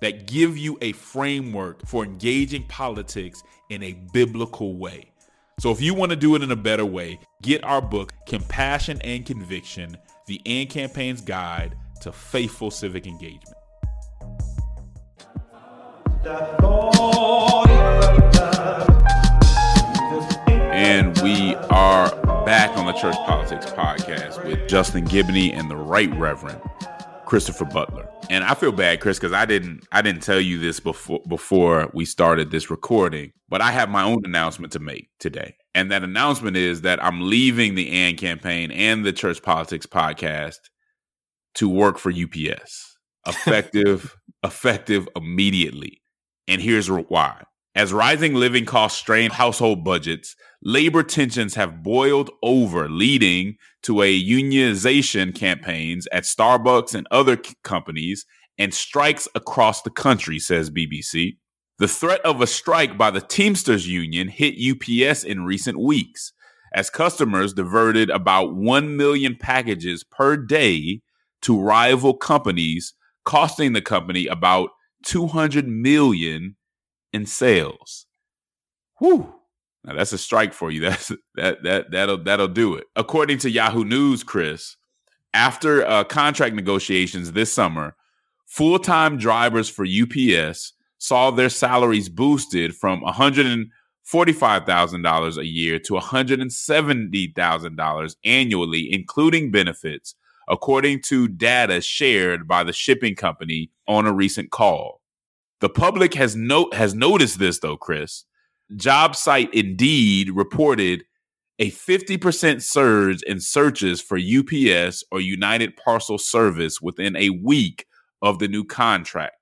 that 0.00 0.26
give 0.26 0.56
you 0.56 0.78
a 0.80 0.92
framework 0.92 1.86
for 1.86 2.04
engaging 2.04 2.64
politics 2.64 3.42
in 3.70 3.82
a 3.82 3.92
biblical 4.12 4.76
way. 4.76 5.10
So 5.58 5.70
if 5.70 5.80
you 5.80 5.94
want 5.94 6.10
to 6.10 6.16
do 6.16 6.34
it 6.34 6.42
in 6.42 6.50
a 6.50 6.56
better 6.56 6.84
way, 6.84 7.18
get 7.42 7.64
our 7.64 7.80
book, 7.80 8.12
Compassion 8.26 9.00
and 9.02 9.24
Conviction 9.24 9.96
The 10.26 10.40
AND 10.44 10.68
Campaign's 10.68 11.22
Guide 11.22 11.76
to 12.02 12.12
Faithful 12.12 12.70
Civic 12.70 13.06
Engagement. 13.06 13.56
And 20.72 21.18
we 21.20 21.54
are 21.70 22.10
back 22.44 22.76
on 22.76 22.84
the 22.84 22.92
Church 22.92 23.14
Politics 23.14 23.66
Podcast 23.66 24.44
with 24.44 24.68
Justin 24.68 25.06
Giboney 25.06 25.54
and 25.54 25.70
the 25.70 25.76
Right 25.76 26.12
Reverend 26.16 26.60
Christopher 27.26 27.66
Butler. 27.66 28.08
And 28.30 28.44
I 28.44 28.54
feel 28.54 28.72
bad, 28.72 29.00
Chris, 29.00 29.18
because 29.18 29.32
I 29.32 29.44
didn't 29.44 29.86
I 29.92 30.00
didn't 30.00 30.22
tell 30.22 30.40
you 30.40 30.58
this 30.58 30.80
before 30.80 31.20
before 31.28 31.90
we 31.92 32.04
started 32.04 32.50
this 32.50 32.70
recording, 32.70 33.32
but 33.48 33.60
I 33.60 33.72
have 33.72 33.90
my 33.90 34.02
own 34.02 34.22
announcement 34.24 34.72
to 34.72 34.78
make 34.78 35.10
today. 35.18 35.56
And 35.74 35.90
that 35.90 36.02
announcement 36.02 36.56
is 36.56 36.80
that 36.82 37.04
I'm 37.04 37.28
leaving 37.28 37.74
the 37.74 37.90
AND 37.90 38.16
campaign 38.16 38.70
and 38.70 39.04
the 39.04 39.12
Church 39.12 39.42
Politics 39.42 39.86
podcast 39.86 40.56
to 41.56 41.68
work 41.68 41.98
for 41.98 42.10
UPS. 42.10 42.96
Effective, 43.26 44.16
effective 44.44 45.08
immediately. 45.16 46.00
And 46.46 46.62
here's 46.62 46.88
why. 46.88 47.42
As 47.76 47.92
rising 47.92 48.32
living 48.32 48.64
costs 48.64 48.98
strain 48.98 49.30
household 49.30 49.84
budgets, 49.84 50.34
labor 50.62 51.02
tensions 51.02 51.56
have 51.56 51.82
boiled 51.82 52.30
over, 52.42 52.88
leading 52.88 53.56
to 53.82 54.00
a 54.00 54.18
unionization 54.18 55.34
campaigns 55.34 56.08
at 56.10 56.22
Starbucks 56.22 56.94
and 56.94 57.06
other 57.10 57.36
companies 57.64 58.24
and 58.56 58.72
strikes 58.72 59.28
across 59.34 59.82
the 59.82 59.90
country, 59.90 60.38
says 60.38 60.70
BBC. 60.70 61.36
The 61.78 61.86
threat 61.86 62.22
of 62.22 62.40
a 62.40 62.46
strike 62.46 62.96
by 62.96 63.10
the 63.10 63.20
Teamsters 63.20 63.86
Union 63.86 64.28
hit 64.28 64.54
UPS 64.54 65.22
in 65.22 65.44
recent 65.44 65.78
weeks 65.78 66.32
as 66.72 66.88
customers 66.88 67.52
diverted 67.52 68.08
about 68.08 68.54
1 68.56 68.96
million 68.96 69.36
packages 69.38 70.02
per 70.02 70.38
day 70.38 71.02
to 71.42 71.60
rival 71.60 72.14
companies, 72.14 72.94
costing 73.26 73.74
the 73.74 73.82
company 73.82 74.26
about 74.26 74.70
200 75.04 75.68
million 75.68 76.56
in 77.12 77.26
sales. 77.26 78.06
Whew. 78.98 79.32
Now 79.84 79.94
that's 79.94 80.12
a 80.12 80.18
strike 80.18 80.52
for 80.52 80.70
you. 80.70 80.80
That's 80.82 81.10
that 81.36 81.62
that 81.62 81.90
that'll 81.92 82.22
that'll 82.24 82.48
do 82.48 82.74
it. 82.74 82.86
According 82.96 83.38
to 83.38 83.50
Yahoo 83.50 83.84
News, 83.84 84.24
Chris, 84.24 84.76
after 85.32 85.86
uh, 85.86 86.04
contract 86.04 86.56
negotiations 86.56 87.32
this 87.32 87.52
summer, 87.52 87.94
full-time 88.46 89.18
drivers 89.18 89.68
for 89.68 89.84
UPS 89.84 90.72
saw 90.98 91.30
their 91.30 91.50
salaries 91.50 92.08
boosted 92.08 92.74
from 92.74 93.02
$145,000 93.02 95.36
a 95.36 95.46
year 95.46 95.78
to 95.78 95.92
$170,000 95.92 98.16
annually, 98.24 98.90
including 98.92 99.50
benefits, 99.50 100.14
according 100.48 101.02
to 101.02 101.28
data 101.28 101.82
shared 101.82 102.48
by 102.48 102.64
the 102.64 102.72
shipping 102.72 103.14
company 103.14 103.70
on 103.86 104.06
a 104.06 104.12
recent 104.12 104.50
call. 104.50 104.95
The 105.60 105.68
public 105.68 106.14
has 106.14 106.36
no 106.36 106.68
has 106.72 106.94
noticed 106.94 107.38
this 107.38 107.58
though, 107.60 107.76
Chris. 107.76 108.24
Job 108.74 109.16
site 109.16 109.52
Indeed 109.54 110.30
reported 110.30 111.04
a 111.58 111.70
50% 111.70 112.60
surge 112.62 113.22
in 113.22 113.40
searches 113.40 114.02
for 114.02 114.18
UPS 114.18 115.04
or 115.10 115.20
United 115.20 115.76
Parcel 115.76 116.18
Service 116.18 116.82
within 116.82 117.16
a 117.16 117.30
week 117.30 117.86
of 118.20 118.38
the 118.38 118.48
new 118.48 118.64
contract. 118.64 119.36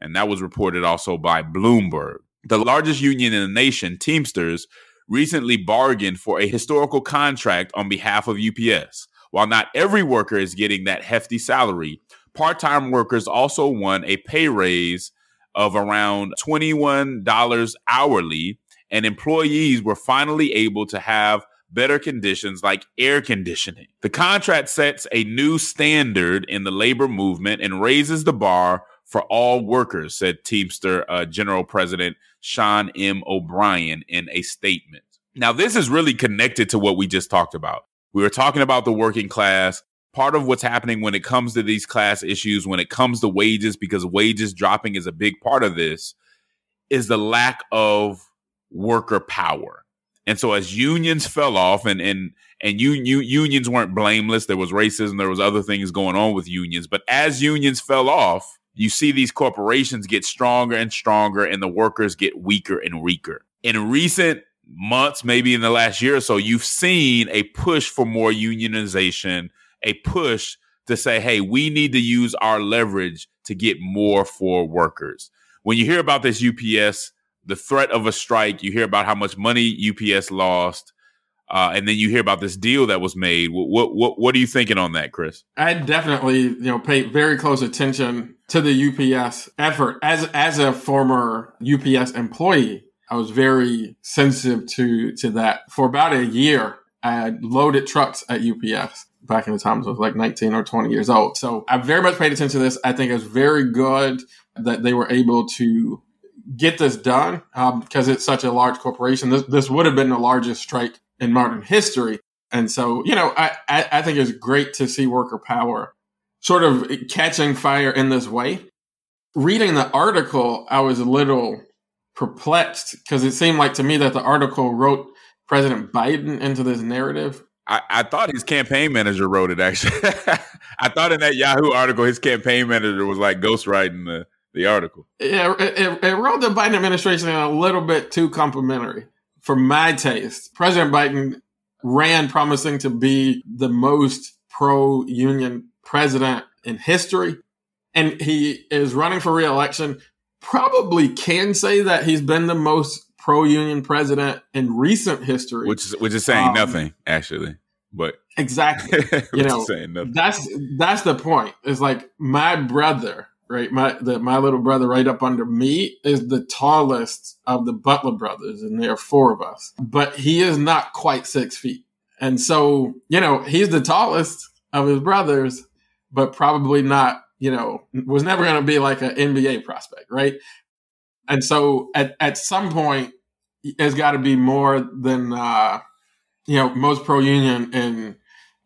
And 0.00 0.16
that 0.16 0.28
was 0.28 0.40
reported 0.40 0.84
also 0.84 1.18
by 1.18 1.42
Bloomberg. 1.42 2.18
The 2.44 2.58
largest 2.58 3.02
union 3.02 3.34
in 3.34 3.42
the 3.42 3.52
nation, 3.60 3.98
Teamsters, 3.98 4.66
recently 5.08 5.58
bargained 5.58 6.18
for 6.18 6.40
a 6.40 6.48
historical 6.48 7.02
contract 7.02 7.72
on 7.74 7.90
behalf 7.90 8.26
of 8.26 8.38
UPS. 8.38 9.08
While 9.30 9.46
not 9.46 9.68
every 9.74 10.02
worker 10.02 10.38
is 10.38 10.54
getting 10.54 10.84
that 10.84 11.04
hefty 11.04 11.38
salary, 11.38 12.00
part 12.32 12.58
time 12.58 12.90
workers 12.90 13.26
also 13.26 13.66
won 13.66 14.04
a 14.04 14.16
pay 14.18 14.48
raise 14.48 15.12
of 15.54 15.76
around 15.76 16.34
$21 16.44 17.74
hourly, 17.88 18.58
and 18.90 19.06
employees 19.06 19.82
were 19.82 19.96
finally 19.96 20.52
able 20.52 20.86
to 20.86 20.98
have 20.98 21.44
better 21.72 21.98
conditions 21.98 22.62
like 22.62 22.86
air 22.98 23.20
conditioning. 23.22 23.86
The 24.02 24.10
contract 24.10 24.68
sets 24.68 25.06
a 25.12 25.24
new 25.24 25.58
standard 25.58 26.44
in 26.48 26.64
the 26.64 26.70
labor 26.70 27.08
movement 27.08 27.62
and 27.62 27.80
raises 27.80 28.24
the 28.24 28.32
bar 28.32 28.84
for 29.04 29.22
all 29.22 29.64
workers, 29.64 30.14
said 30.14 30.44
Teamster 30.44 31.04
uh, 31.10 31.24
General 31.24 31.64
President 31.64 32.16
Sean 32.40 32.90
M. 32.96 33.22
O'Brien 33.26 34.02
in 34.08 34.28
a 34.30 34.42
statement. 34.42 35.04
Now, 35.34 35.52
this 35.52 35.76
is 35.76 35.88
really 35.88 36.14
connected 36.14 36.70
to 36.70 36.78
what 36.78 36.96
we 36.96 37.06
just 37.06 37.30
talked 37.30 37.54
about. 37.54 37.84
We 38.12 38.22
were 38.22 38.30
talking 38.30 38.62
about 38.62 38.84
the 38.84 38.92
working 38.92 39.28
class. 39.28 39.82
Part 40.12 40.34
of 40.34 40.46
what's 40.46 40.62
happening 40.62 41.00
when 41.00 41.14
it 41.14 41.22
comes 41.22 41.54
to 41.54 41.62
these 41.62 41.86
class 41.86 42.22
issues, 42.22 42.66
when 42.66 42.80
it 42.80 42.90
comes 42.90 43.20
to 43.20 43.28
wages, 43.28 43.76
because 43.76 44.04
wages 44.04 44.52
dropping 44.52 44.96
is 44.96 45.06
a 45.06 45.12
big 45.12 45.34
part 45.40 45.62
of 45.62 45.76
this, 45.76 46.14
is 46.88 47.06
the 47.06 47.18
lack 47.18 47.64
of 47.70 48.28
worker 48.72 49.20
power. 49.20 49.84
And 50.26 50.38
so 50.38 50.52
as 50.52 50.76
unions 50.76 51.26
fell 51.26 51.56
off 51.56 51.86
and 51.86 52.00
and 52.00 52.32
and 52.60 52.80
you, 52.80 52.92
you 52.92 53.20
unions 53.20 53.68
weren't 53.68 53.94
blameless, 53.94 54.46
there 54.46 54.56
was 54.56 54.70
racism, 54.70 55.16
there 55.18 55.30
was 55.30 55.40
other 55.40 55.62
things 55.62 55.90
going 55.90 56.14
on 56.14 56.34
with 56.34 56.48
unions, 56.48 56.86
but 56.86 57.02
as 57.08 57.42
unions 57.42 57.80
fell 57.80 58.08
off, 58.08 58.58
you 58.74 58.90
see 58.90 59.12
these 59.12 59.30
corporations 59.30 60.06
get 60.06 60.24
stronger 60.24 60.76
and 60.76 60.92
stronger 60.92 61.44
and 61.44 61.62
the 61.62 61.68
workers 61.68 62.14
get 62.14 62.40
weaker 62.40 62.78
and 62.78 63.02
weaker. 63.02 63.44
In 63.62 63.90
recent 63.90 64.42
months, 64.68 65.24
maybe 65.24 65.54
in 65.54 65.60
the 65.60 65.70
last 65.70 66.00
year 66.00 66.16
or 66.16 66.20
so, 66.20 66.36
you've 66.36 66.64
seen 66.64 67.28
a 67.30 67.44
push 67.44 67.88
for 67.88 68.06
more 68.06 68.30
unionization, 68.30 69.50
a 69.82 69.94
push 69.94 70.56
to 70.86 70.96
say, 70.96 71.20
hey, 71.20 71.40
we 71.40 71.70
need 71.70 71.92
to 71.92 72.00
use 72.00 72.34
our 72.36 72.60
leverage 72.60 73.28
to 73.44 73.54
get 73.54 73.78
more 73.80 74.24
for 74.24 74.66
workers. 74.66 75.30
When 75.62 75.76
you 75.76 75.84
hear 75.84 76.00
about 76.00 76.22
this 76.22 76.44
UPS 76.44 77.12
the 77.44 77.56
threat 77.56 77.90
of 77.90 78.06
a 78.06 78.12
strike. 78.12 78.62
You 78.62 78.72
hear 78.72 78.84
about 78.84 79.06
how 79.06 79.14
much 79.14 79.36
money 79.36 79.76
UPS 79.90 80.30
lost, 80.30 80.92
uh, 81.50 81.72
and 81.74 81.86
then 81.88 81.96
you 81.96 82.08
hear 82.08 82.20
about 82.20 82.40
this 82.40 82.56
deal 82.56 82.86
that 82.86 83.00
was 83.00 83.16
made. 83.16 83.50
What, 83.52 83.94
what 83.94 84.18
what 84.18 84.34
are 84.34 84.38
you 84.38 84.46
thinking 84.46 84.78
on 84.78 84.92
that, 84.92 85.12
Chris? 85.12 85.44
I 85.56 85.74
definitely 85.74 86.40
you 86.40 86.60
know 86.60 86.78
pay 86.78 87.02
very 87.02 87.36
close 87.36 87.62
attention 87.62 88.36
to 88.48 88.60
the 88.60 89.14
UPS 89.16 89.50
effort 89.58 89.98
as 90.02 90.28
as 90.32 90.58
a 90.58 90.72
former 90.72 91.54
UPS 91.60 92.12
employee. 92.12 92.84
I 93.10 93.16
was 93.16 93.30
very 93.30 93.96
sensitive 94.02 94.66
to 94.68 95.12
to 95.16 95.30
that 95.30 95.70
for 95.70 95.86
about 95.86 96.12
a 96.12 96.24
year. 96.24 96.76
I 97.02 97.32
loaded 97.40 97.86
trucks 97.86 98.22
at 98.28 98.42
UPS 98.42 99.06
back 99.22 99.46
in 99.46 99.52
the 99.52 99.58
times 99.58 99.86
I 99.86 99.90
was 99.90 99.98
like 99.98 100.16
19 100.16 100.54
or 100.54 100.64
20 100.64 100.90
years 100.90 101.10
old. 101.10 101.36
So 101.36 101.64
I 101.68 101.78
very 101.78 102.02
much 102.02 102.18
paid 102.18 102.32
attention 102.32 102.60
to 102.60 102.64
this. 102.64 102.78
I 102.84 102.92
think 102.92 103.12
it's 103.12 103.24
very 103.24 103.70
good 103.70 104.22
that 104.56 104.82
they 104.82 104.94
were 104.94 105.10
able 105.10 105.46
to 105.46 106.02
get 106.56 106.78
this 106.78 106.96
done 106.96 107.42
um, 107.54 107.80
because 107.80 108.08
it's 108.08 108.24
such 108.24 108.44
a 108.44 108.52
large 108.52 108.78
corporation. 108.78 109.30
This, 109.30 109.42
this 109.44 109.70
would 109.70 109.86
have 109.86 109.94
been 109.94 110.08
the 110.08 110.18
largest 110.18 110.62
strike 110.62 110.98
in 111.18 111.32
modern 111.32 111.62
history. 111.62 112.18
And 112.50 112.70
so, 112.70 113.04
you 113.04 113.14
know, 113.14 113.32
I, 113.36 113.56
I, 113.68 113.88
I 113.92 114.02
think 114.02 114.18
it's 114.18 114.32
great 114.32 114.74
to 114.74 114.88
see 114.88 115.06
worker 115.06 115.38
power 115.38 115.94
sort 116.40 116.62
of 116.62 116.90
catching 117.08 117.54
fire 117.54 117.90
in 117.90 118.08
this 118.08 118.26
way. 118.26 118.60
Reading 119.34 119.74
the 119.74 119.90
article, 119.90 120.66
I 120.68 120.80
was 120.80 120.98
a 120.98 121.04
little 121.04 121.62
perplexed 122.16 122.96
because 123.04 123.22
it 123.22 123.32
seemed 123.32 123.58
like 123.58 123.74
to 123.74 123.82
me 123.82 123.96
that 123.98 124.12
the 124.12 124.22
article 124.22 124.74
wrote 124.74 125.06
President 125.46 125.92
Biden 125.92 126.40
into 126.40 126.62
this 126.62 126.80
narrative. 126.80 127.44
I, 127.70 127.82
I 127.88 128.02
thought 128.02 128.32
his 128.32 128.42
campaign 128.42 128.92
manager 128.92 129.28
wrote 129.28 129.52
it 129.52 129.60
actually. 129.60 129.92
I 130.80 130.88
thought 130.88 131.12
in 131.12 131.20
that 131.20 131.36
Yahoo 131.36 131.70
article, 131.70 132.04
his 132.04 132.18
campaign 132.18 132.66
manager 132.68 133.06
was 133.06 133.16
like 133.16 133.40
ghostwriting 133.40 134.04
the 134.04 134.26
the 134.52 134.66
article. 134.66 135.06
Yeah, 135.20 135.54
it, 135.58 136.02
it, 136.02 136.14
wrote 136.16 136.40
the 136.40 136.48
Biden 136.48 136.74
administration 136.74 137.28
in 137.28 137.36
a 137.36 137.48
little 137.48 137.82
bit 137.82 138.10
too 138.10 138.28
complimentary 138.28 139.06
for 139.40 139.54
my 139.54 139.92
taste. 139.92 140.54
President 140.54 140.92
Biden 140.92 141.40
ran 141.84 142.28
promising 142.28 142.78
to 142.78 142.90
be 142.90 143.44
the 143.46 143.68
most 143.68 144.36
pro 144.48 145.04
union 145.06 145.68
president 145.84 146.44
in 146.64 146.78
history, 146.78 147.36
and 147.94 148.20
he 148.20 148.66
is 148.72 148.92
running 148.92 149.20
for 149.20 149.32
reelection. 149.32 150.00
Probably 150.40 151.08
can 151.08 151.54
say 151.54 151.82
that 151.82 152.02
he's 152.02 152.22
been 152.22 152.48
the 152.48 152.54
most 152.56 153.06
pro 153.20 153.44
union 153.44 153.82
president 153.82 154.42
in 154.54 154.76
recent 154.76 155.24
history, 155.24 155.68
which 155.68 155.84
is 155.84 155.96
which 155.98 156.14
is 156.14 156.24
saying 156.24 156.48
um, 156.48 156.54
nothing 156.54 156.94
actually. 157.06 157.56
But 157.92 158.16
exactly, 158.36 159.00
you 159.32 159.42
know, 159.42 159.66
that's 160.12 160.48
that's 160.78 161.02
the 161.02 161.14
point. 161.14 161.54
It's 161.64 161.80
like 161.80 162.08
my 162.18 162.56
brother 162.56 163.28
right? 163.50 163.72
My 163.72 163.96
the, 164.00 164.18
my 164.20 164.38
little 164.38 164.60
brother 164.60 164.86
right 164.86 165.06
up 165.06 165.22
under 165.22 165.44
me 165.44 165.98
is 166.04 166.28
the 166.28 166.44
tallest 166.44 167.38
of 167.46 167.66
the 167.66 167.72
Butler 167.72 168.12
brothers, 168.12 168.62
and 168.62 168.80
there 168.80 168.92
are 168.92 168.96
four 168.96 169.32
of 169.32 169.42
us. 169.42 169.74
But 169.78 170.14
he 170.14 170.40
is 170.40 170.56
not 170.56 170.92
quite 170.94 171.26
six 171.26 171.58
feet, 171.58 171.84
and 172.20 172.40
so 172.40 172.94
you 173.08 173.20
know 173.20 173.40
he's 173.42 173.68
the 173.68 173.80
tallest 173.80 174.48
of 174.72 174.86
his 174.86 175.00
brothers, 175.00 175.66
but 176.10 176.32
probably 176.32 176.80
not. 176.80 177.24
You 177.40 177.50
know, 177.50 177.86
was 178.06 178.22
never 178.22 178.44
going 178.44 178.60
to 178.60 178.66
be 178.66 178.78
like 178.78 179.02
an 179.02 179.16
NBA 179.16 179.64
prospect, 179.64 180.10
right? 180.10 180.34
And 181.30 181.42
so 181.42 181.90
at 181.94 182.16
at 182.20 182.36
some 182.36 182.70
point, 182.70 183.12
it's 183.62 183.94
got 183.94 184.12
to 184.12 184.18
be 184.18 184.36
more 184.36 184.80
than 184.80 185.32
uh, 185.32 185.80
you 186.46 186.56
know 186.56 186.74
most 186.74 187.04
pro 187.04 187.20
union 187.20 187.72
in 187.72 188.16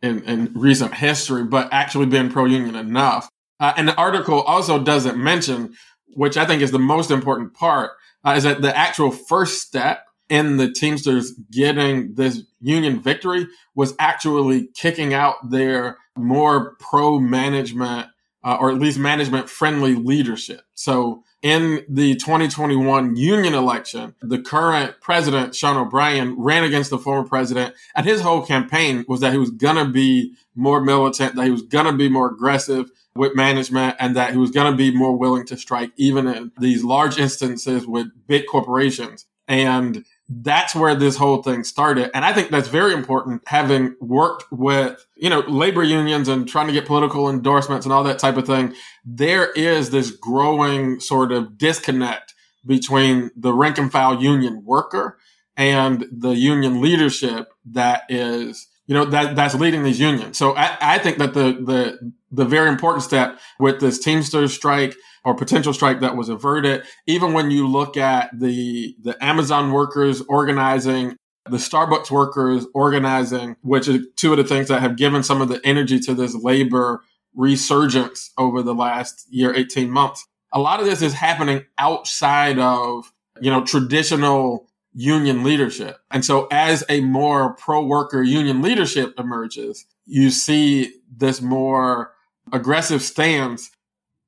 in, 0.02 0.22
in 0.24 0.52
recent 0.54 0.94
history, 0.94 1.44
but 1.44 1.68
actually 1.72 2.06
being 2.06 2.30
pro 2.30 2.46
union 2.46 2.74
enough 2.74 3.28
uh, 3.60 3.72
and 3.76 3.88
the 3.88 3.96
article 3.96 4.42
also 4.42 4.82
doesn't 4.82 5.16
mention, 5.16 5.74
which 6.14 6.36
I 6.36 6.44
think 6.44 6.62
is 6.62 6.70
the 6.70 6.78
most 6.78 7.10
important 7.10 7.54
part, 7.54 7.92
uh, 8.24 8.34
is 8.36 8.44
that 8.44 8.62
the 8.62 8.76
actual 8.76 9.10
first 9.10 9.62
step 9.62 10.04
in 10.28 10.56
the 10.56 10.72
Teamsters 10.72 11.32
getting 11.50 12.14
this 12.14 12.42
union 12.60 13.00
victory 13.00 13.46
was 13.74 13.94
actually 13.98 14.68
kicking 14.74 15.14
out 15.14 15.50
their 15.50 15.98
more 16.16 16.76
pro 16.78 17.18
management 17.18 18.08
uh, 18.42 18.56
or 18.60 18.70
at 18.70 18.78
least 18.78 18.98
management 18.98 19.48
friendly 19.48 19.94
leadership. 19.94 20.62
So 20.74 21.22
in 21.44 21.84
the 21.90 22.16
2021 22.16 23.16
union 23.16 23.52
election, 23.52 24.14
the 24.22 24.40
current 24.40 24.94
president, 25.02 25.54
Sean 25.54 25.76
O'Brien, 25.76 26.40
ran 26.40 26.64
against 26.64 26.88
the 26.88 26.98
former 26.98 27.28
president. 27.28 27.74
And 27.94 28.06
his 28.06 28.22
whole 28.22 28.44
campaign 28.44 29.04
was 29.06 29.20
that 29.20 29.32
he 29.32 29.38
was 29.38 29.50
going 29.50 29.76
to 29.76 29.84
be 29.84 30.32
more 30.56 30.80
militant, 30.80 31.36
that 31.36 31.44
he 31.44 31.50
was 31.50 31.62
going 31.62 31.84
to 31.84 31.92
be 31.92 32.08
more 32.08 32.30
aggressive, 32.30 32.90
with 33.16 33.36
management 33.36 33.96
and 34.00 34.16
that 34.16 34.32
he 34.32 34.36
was 34.36 34.50
going 34.50 34.70
to 34.70 34.76
be 34.76 34.90
more 34.90 35.16
willing 35.16 35.46
to 35.46 35.56
strike 35.56 35.92
even 35.96 36.26
in 36.26 36.50
these 36.58 36.82
large 36.82 37.18
instances 37.18 37.86
with 37.86 38.08
big 38.26 38.44
corporations. 38.50 39.26
And 39.46 40.04
that's 40.28 40.74
where 40.74 40.94
this 40.94 41.16
whole 41.16 41.42
thing 41.42 41.64
started. 41.64 42.10
And 42.14 42.24
I 42.24 42.32
think 42.32 42.50
that's 42.50 42.68
very 42.68 42.94
important 42.94 43.42
having 43.46 43.94
worked 44.00 44.50
with, 44.50 45.04
you 45.16 45.28
know, 45.28 45.40
labor 45.40 45.82
unions 45.82 46.28
and 46.28 46.48
trying 46.48 46.66
to 46.66 46.72
get 46.72 46.86
political 46.86 47.28
endorsements 47.28 47.84
and 47.84 47.92
all 47.92 48.04
that 48.04 48.18
type 48.18 48.36
of 48.36 48.46
thing. 48.46 48.74
There 49.04 49.50
is 49.52 49.90
this 49.90 50.10
growing 50.10 51.00
sort 51.00 51.30
of 51.30 51.58
disconnect 51.58 52.34
between 52.64 53.30
the 53.36 53.52
rank 53.52 53.76
and 53.76 53.92
file 53.92 54.22
union 54.22 54.64
worker 54.64 55.18
and 55.56 56.06
the 56.10 56.30
union 56.30 56.80
leadership 56.80 57.52
that 57.66 58.04
is 58.08 58.68
you 58.86 58.94
know, 58.94 59.04
that, 59.06 59.34
that's 59.34 59.54
leading 59.54 59.82
these 59.82 60.00
unions. 60.00 60.36
So 60.36 60.54
I, 60.54 60.76
I 60.80 60.98
think 60.98 61.18
that 61.18 61.32
the, 61.32 61.52
the, 61.52 62.12
the 62.30 62.44
very 62.44 62.68
important 62.68 63.02
step 63.02 63.38
with 63.58 63.80
this 63.80 63.98
Teamsters 63.98 64.52
strike 64.52 64.94
or 65.24 65.34
potential 65.34 65.72
strike 65.72 66.00
that 66.00 66.16
was 66.16 66.28
averted, 66.28 66.84
even 67.06 67.32
when 67.32 67.50
you 67.50 67.66
look 67.66 67.96
at 67.96 68.30
the, 68.38 68.94
the 69.02 69.16
Amazon 69.24 69.72
workers 69.72 70.22
organizing, 70.28 71.16
the 71.50 71.56
Starbucks 71.56 72.10
workers 72.10 72.66
organizing, 72.74 73.56
which 73.62 73.88
are 73.88 73.98
two 74.16 74.32
of 74.32 74.38
the 74.38 74.44
things 74.44 74.68
that 74.68 74.80
have 74.80 74.96
given 74.96 75.22
some 75.22 75.40
of 75.40 75.48
the 75.48 75.60
energy 75.64 75.98
to 76.00 76.14
this 76.14 76.34
labor 76.34 77.02
resurgence 77.34 78.30
over 78.38 78.62
the 78.62 78.74
last 78.74 79.26
year, 79.30 79.54
18 79.54 79.90
months. 79.90 80.26
A 80.52 80.60
lot 80.60 80.80
of 80.80 80.86
this 80.86 81.02
is 81.02 81.14
happening 81.14 81.64
outside 81.78 82.58
of, 82.58 83.12
you 83.40 83.50
know, 83.50 83.64
traditional 83.64 84.68
union 84.94 85.42
leadership. 85.42 85.98
And 86.10 86.24
so 86.24 86.46
as 86.52 86.84
a 86.88 87.00
more 87.00 87.54
pro 87.54 87.84
worker 87.84 88.22
union 88.22 88.62
leadership 88.62 89.14
emerges, 89.18 89.86
you 90.06 90.30
see 90.30 90.92
this 91.16 91.40
more 91.40 92.12
aggressive 92.52 93.02
stance 93.02 93.70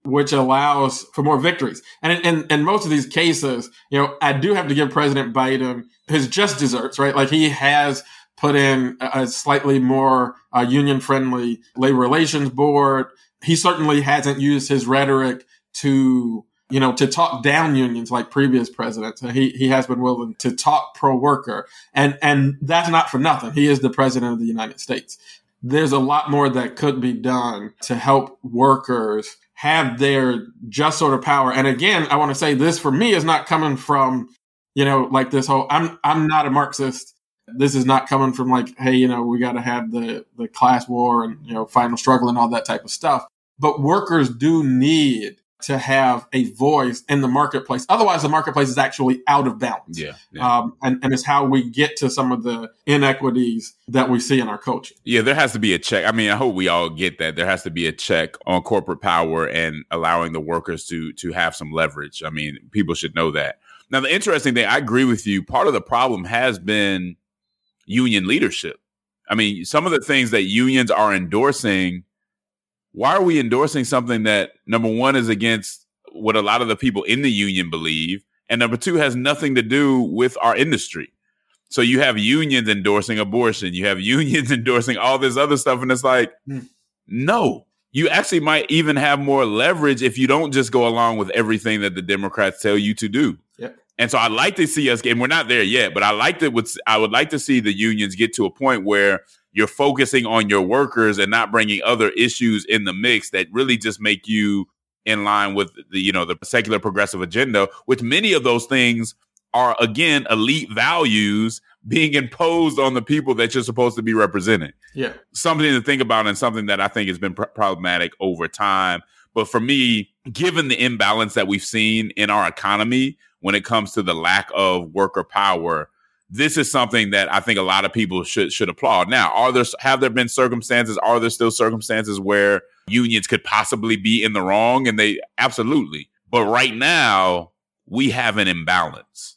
which 0.07 0.33
allows 0.33 1.03
for 1.13 1.23
more 1.23 1.39
victories. 1.39 1.83
And 2.03 2.25
in, 2.25 2.47
in, 2.51 2.63
most 2.65 2.85
of 2.85 2.91
these 2.91 3.07
cases, 3.07 3.71
you 3.91 3.99
know, 3.99 4.17
I 4.23 4.33
do 4.33 4.55
have 4.55 4.69
to 4.69 4.75
give 4.75 4.91
President 4.91 5.35
Biden 5.35 5.85
his 6.07 6.29
just 6.29 6.59
desserts, 6.59 6.99
right? 6.99 7.15
Like 7.15 7.31
he 7.31 7.49
has 7.51 8.03
put 8.37 8.55
in 8.55 8.97
a 9.01 9.27
slightly 9.27 9.79
more 9.79 10.37
uh, 10.55 10.67
union 10.69 11.01
friendly 11.01 11.61
labor 11.77 11.99
relations 11.99 12.51
board. 12.51 13.07
He 13.43 13.57
certainly 13.57 14.03
hasn't 14.03 14.41
used 14.41 14.69
his 14.69 14.87
rhetoric 14.87 15.45
to 15.75 16.45
you 16.69 16.81
know, 16.81 16.93
to 16.95 17.07
talk 17.07 17.43
down 17.43 17.77
unions 17.77 18.11
like 18.11 18.31
previous 18.31 18.69
presidents. 18.69 19.21
He, 19.21 19.51
he 19.51 19.69
has 19.69 19.87
been 19.87 20.01
willing 20.01 20.35
to 20.39 20.55
talk 20.55 20.95
pro 20.95 21.17
worker. 21.17 21.69
And, 21.95 22.19
and 22.23 22.59
that's 22.61 22.89
not 22.89 23.09
for 23.09 23.19
nothing. 23.19 23.53
He 23.53 23.69
is 23.69 23.81
the 23.81 23.91
president 23.91 24.33
of 24.33 24.41
the 24.41 24.47
United 24.47 24.81
States. 24.81 25.19
There's 25.63 25.93
a 25.93 25.99
lot 25.99 26.31
more 26.31 26.49
that 26.49 26.77
could 26.77 27.01
be 27.01 27.13
done 27.13 27.75
to 27.83 27.95
help 27.95 28.39
workers 28.43 29.37
have 29.57 29.99
their 29.99 30.47
just 30.69 30.99
sort 30.99 31.15
of 31.15 31.23
power. 31.23 31.53
And 31.53 31.67
again, 31.67 32.07
I 32.11 32.17
want 32.17 32.31
to 32.31 32.35
say 32.35 32.55
this 32.55 32.79
for 32.79 32.93
me 32.93 33.13
is 33.13 33.25
not 33.25 33.47
coming 33.47 33.77
from, 33.77 34.29
you 34.75 34.85
know, 34.85 35.09
like 35.11 35.31
this 35.31 35.47
whole, 35.47 35.67
I'm, 35.71 35.99
I'm 36.05 36.27
not 36.27 36.47
a 36.47 36.51
Marxist. 36.51 37.15
this 37.47 37.75
is 37.75 37.87
not 37.87 38.09
coming 38.09 38.33
from 38.33 38.51
like, 38.51 38.77
hey, 38.79 38.95
you 38.95 39.09
know, 39.09 39.23
we 39.23 39.39
got 39.39 39.53
to 39.53 39.63
have 39.63 39.91
the, 39.91 40.27
the 40.37 40.47
class 40.47 40.87
war 40.89 41.25
and, 41.25 41.39
you 41.47 41.55
know, 41.55 41.65
final 41.65 41.97
struggle 41.97 42.29
and 42.29 42.37
all 42.37 42.51
that 42.51 42.67
type 42.67 42.85
of 42.85 42.91
stuff. 42.91 43.27
But 43.59 43.81
workers 43.81 44.29
do 44.29 44.63
need 44.63 45.39
to 45.63 45.79
have 45.79 46.27
a 46.33 46.51
voice 46.53 47.03
in 47.09 47.21
the 47.23 47.29
marketplace. 47.29 47.87
Otherwise, 47.89 48.23
the 48.23 48.29
marketplace 48.29 48.69
is 48.69 48.79
actually 48.79 49.23
out 49.27 49.47
of 49.47 49.59
balance. 49.59 49.99
Yeah. 49.99 50.13
yeah. 50.31 50.59
Um, 50.59 50.77
and, 50.83 51.03
and 51.03 51.13
it's 51.13 51.25
how 51.25 51.45
we 51.45 51.69
get 51.71 51.97
to 51.97 52.11
some 52.11 52.31
of 52.31 52.43
the 52.43 52.71
inequities 52.87 53.75
that 53.89 54.11
we 54.11 54.21
see 54.21 54.39
in 54.39 54.49
our 54.49 54.59
culture. 54.59 54.95
Yeah, 55.05 55.23
there 55.23 55.35
has 55.35 55.53
to 55.53 55.59
be 55.59 55.73
a 55.73 55.79
check. 55.79 56.05
I 56.07 56.13
mean, 56.13 56.31
I 56.31 56.37
hope 56.37 56.55
we 56.55 56.69
all 56.69 56.91
get 56.91 57.19
that. 57.19 57.37
There 57.37 57.47
has 57.47 57.63
to 57.63 57.71
be 57.71 57.87
a 57.87 57.93
check 57.93 58.37
on 58.47 58.63
corporate 58.63 59.01
power 59.01 59.49
and 59.49 59.85
allowing 59.91 60.33
the 60.33 60.41
workers 60.41 60.87
to 60.87 61.13
to 61.15 61.33
have 61.33 61.57
some 61.57 61.73
leverage. 61.73 62.23
I 62.23 62.31
mean, 62.31 62.59
people 62.71 62.95
should 62.95 63.15
know 63.15 63.31
that. 63.31 63.59
Now, 63.91 64.01
the 64.01 64.13
interesting 64.13 64.55
thing, 64.55 64.67
I 64.67 64.79
agree 64.79 65.05
with 65.05 65.27
you. 65.27 65.43
Part 65.43 65.69
of 65.69 65.73
the 65.73 65.81
problem 65.81 66.25
has 66.25 66.59
been 66.59 67.17
union 67.87 68.27
leadership. 68.27 68.81
I 69.29 69.35
mean, 69.35 69.65
some 69.65 69.87
of 69.87 69.93
the 69.93 70.01
things 70.01 70.31
that 70.33 70.43
unions 70.43 70.91
are 70.91 71.15
endorsing 71.15 72.05
why 72.97 73.15
are 73.15 73.23
we 73.23 73.39
endorsing 73.39 73.85
something 73.85 74.23
that 74.23 74.53
number 74.67 74.89
one 74.89 75.17
is 75.17 75.29
against 75.29 75.87
what 76.13 76.35
a 76.35 76.41
lot 76.41 76.63
of 76.63 76.69
the 76.69 76.77
people 76.77 77.03
in 77.03 77.21
the 77.21 77.31
union 77.31 77.69
believe, 77.69 78.25
and 78.49 78.59
number 78.59 78.79
two 78.79 78.95
has 78.95 79.15
nothing 79.15 79.55
to 79.55 79.63
do 79.63 80.01
with 80.01 80.35
our 80.41 80.57
industry? 80.57 81.13
So 81.69 81.83
you 81.83 82.01
have 82.01 82.17
unions 82.17 82.71
endorsing 82.71 83.19
abortion, 83.19 83.75
you 83.75 83.85
have 83.85 84.01
unions 84.17 84.51
endorsing 84.51 84.97
all 84.97 85.19
this 85.19 85.37
other 85.37 85.59
stuff, 85.59 85.83
and 85.83 85.93
it's 85.93 86.05
like, 86.05 86.33
hmm. 86.47 86.61
no, 87.07 87.67
you 87.93 88.09
actually 88.09 88.41
might 88.41 88.71
even 88.71 88.97
have 88.97 89.21
more 89.21 89.45
leverage 89.45 90.03
if 90.03 90.17
you 90.17 90.27
don't 90.27 90.51
just 90.51 90.73
go 90.73 90.89
along 90.89 91.19
with 91.19 91.29
everything 91.31 91.83
that 91.83 91.95
the 91.95 92.03
Democrats 92.03 92.63
tell 92.63 92.79
you 92.79 92.95
to 92.95 93.11
do. 93.11 93.37
Yep. 93.59 93.77
And 93.99 94.11
so 94.11 94.17
I'd 94.17 94.33
like 94.33 94.57
to 94.57 94.67
see 94.67 94.89
us, 94.89 95.03
and 95.05 95.21
we're 95.21 95.27
not 95.27 95.49
there 95.49 95.63
yet, 95.63 95.93
but 95.93 96.03
I 96.03 96.13
like 96.13 96.39
to, 96.39 96.65
I 96.87 96.97
would 96.97 97.11
like 97.11 97.29
to 97.29 97.39
see 97.39 97.61
the 97.61 97.77
unions 97.77 98.15
get 98.15 98.33
to 98.37 98.47
a 98.47 98.51
point 98.51 98.85
where 98.85 99.21
you're 99.57 99.67
focusing 99.67 100.27
on 100.27 100.51
your 100.51 100.61
workers 100.61 101.17
and 101.17 101.31
not 101.31 101.51
bringing 101.51 101.81
other 101.83 102.11
issues 102.11 102.67
in 102.67 102.85
the 102.85 102.93
mix 102.93 103.31
that 103.31 103.47
really 103.51 103.79
just 103.79 104.01
make 104.01 104.29
you 104.29 104.67
in 105.07 105.25
line 105.25 105.55
with 105.55 105.73
the 105.91 105.99
you 105.99 106.13
know 106.13 106.25
the 106.25 106.37
secular 106.45 106.79
progressive 106.79 107.23
agenda 107.23 107.67
which 107.87 108.03
many 108.03 108.35
of 108.35 108.45
those 108.45 108.67
things 108.67 109.15
are 109.55 109.75
again 109.81 110.27
elite 110.31 110.71
values 110.73 111.63
being 111.89 112.13
imposed 112.15 112.79
on 112.79 112.95
the 112.95 113.01
people 113.01 113.35
that 113.35 113.55
you're 113.55 113.63
supposed 113.63 113.97
to 113.97 114.03
be 114.03 114.13
representing. 114.13 114.73
Yeah. 114.93 115.13
Something 115.33 115.73
to 115.73 115.81
think 115.81 116.03
about 116.03 116.27
and 116.27 116.37
something 116.37 116.67
that 116.67 116.81
i 116.81 116.89
think 116.89 117.09
has 117.09 117.19
been 117.19 117.35
pr- 117.35 117.45
problematic 117.45 118.13
over 118.21 118.47
time. 118.49 119.03
But 119.35 119.49
for 119.49 119.61
me 119.61 120.11
given 120.31 120.69
the 120.69 120.83
imbalance 120.83 121.35
that 121.35 121.49
we've 121.49 121.63
seen 121.63 122.11
in 122.11 122.29
our 122.29 122.47
economy 122.47 123.17
when 123.41 123.55
it 123.55 123.65
comes 123.65 123.93
to 123.93 124.03
the 124.03 124.15
lack 124.15 124.51
of 124.55 124.93
worker 124.93 125.25
power 125.25 125.89
this 126.29 126.57
is 126.57 126.71
something 126.71 127.11
that 127.11 127.33
I 127.33 127.41
think 127.41 127.59
a 127.59 127.63
lot 127.63 127.85
of 127.85 127.93
people 127.93 128.25
should 128.25 128.53
should 128.53 128.69
applaud. 128.69 129.09
Now, 129.09 129.31
are 129.33 129.53
there 129.53 129.65
have 129.81 130.01
there 130.01 130.11
been 130.11 130.29
circumstances? 130.29 130.99
Are 130.99 131.21
there 131.21 131.31
still 131.31 131.51
circumstances 131.51 132.19
where 132.19 132.63
unions 132.89 133.27
could 133.27 133.45
possibly 133.45 133.97
be 133.97 134.23
in 134.23 134.33
the 134.33 134.43
wrong? 134.43 134.89
And 134.89 134.99
they 134.99 135.21
absolutely. 135.39 136.09
But 136.31 136.47
right 136.47 136.75
now, 136.75 137.53
we 137.87 138.11
have 138.11 138.39
an 138.39 138.49
imbalance. 138.49 139.37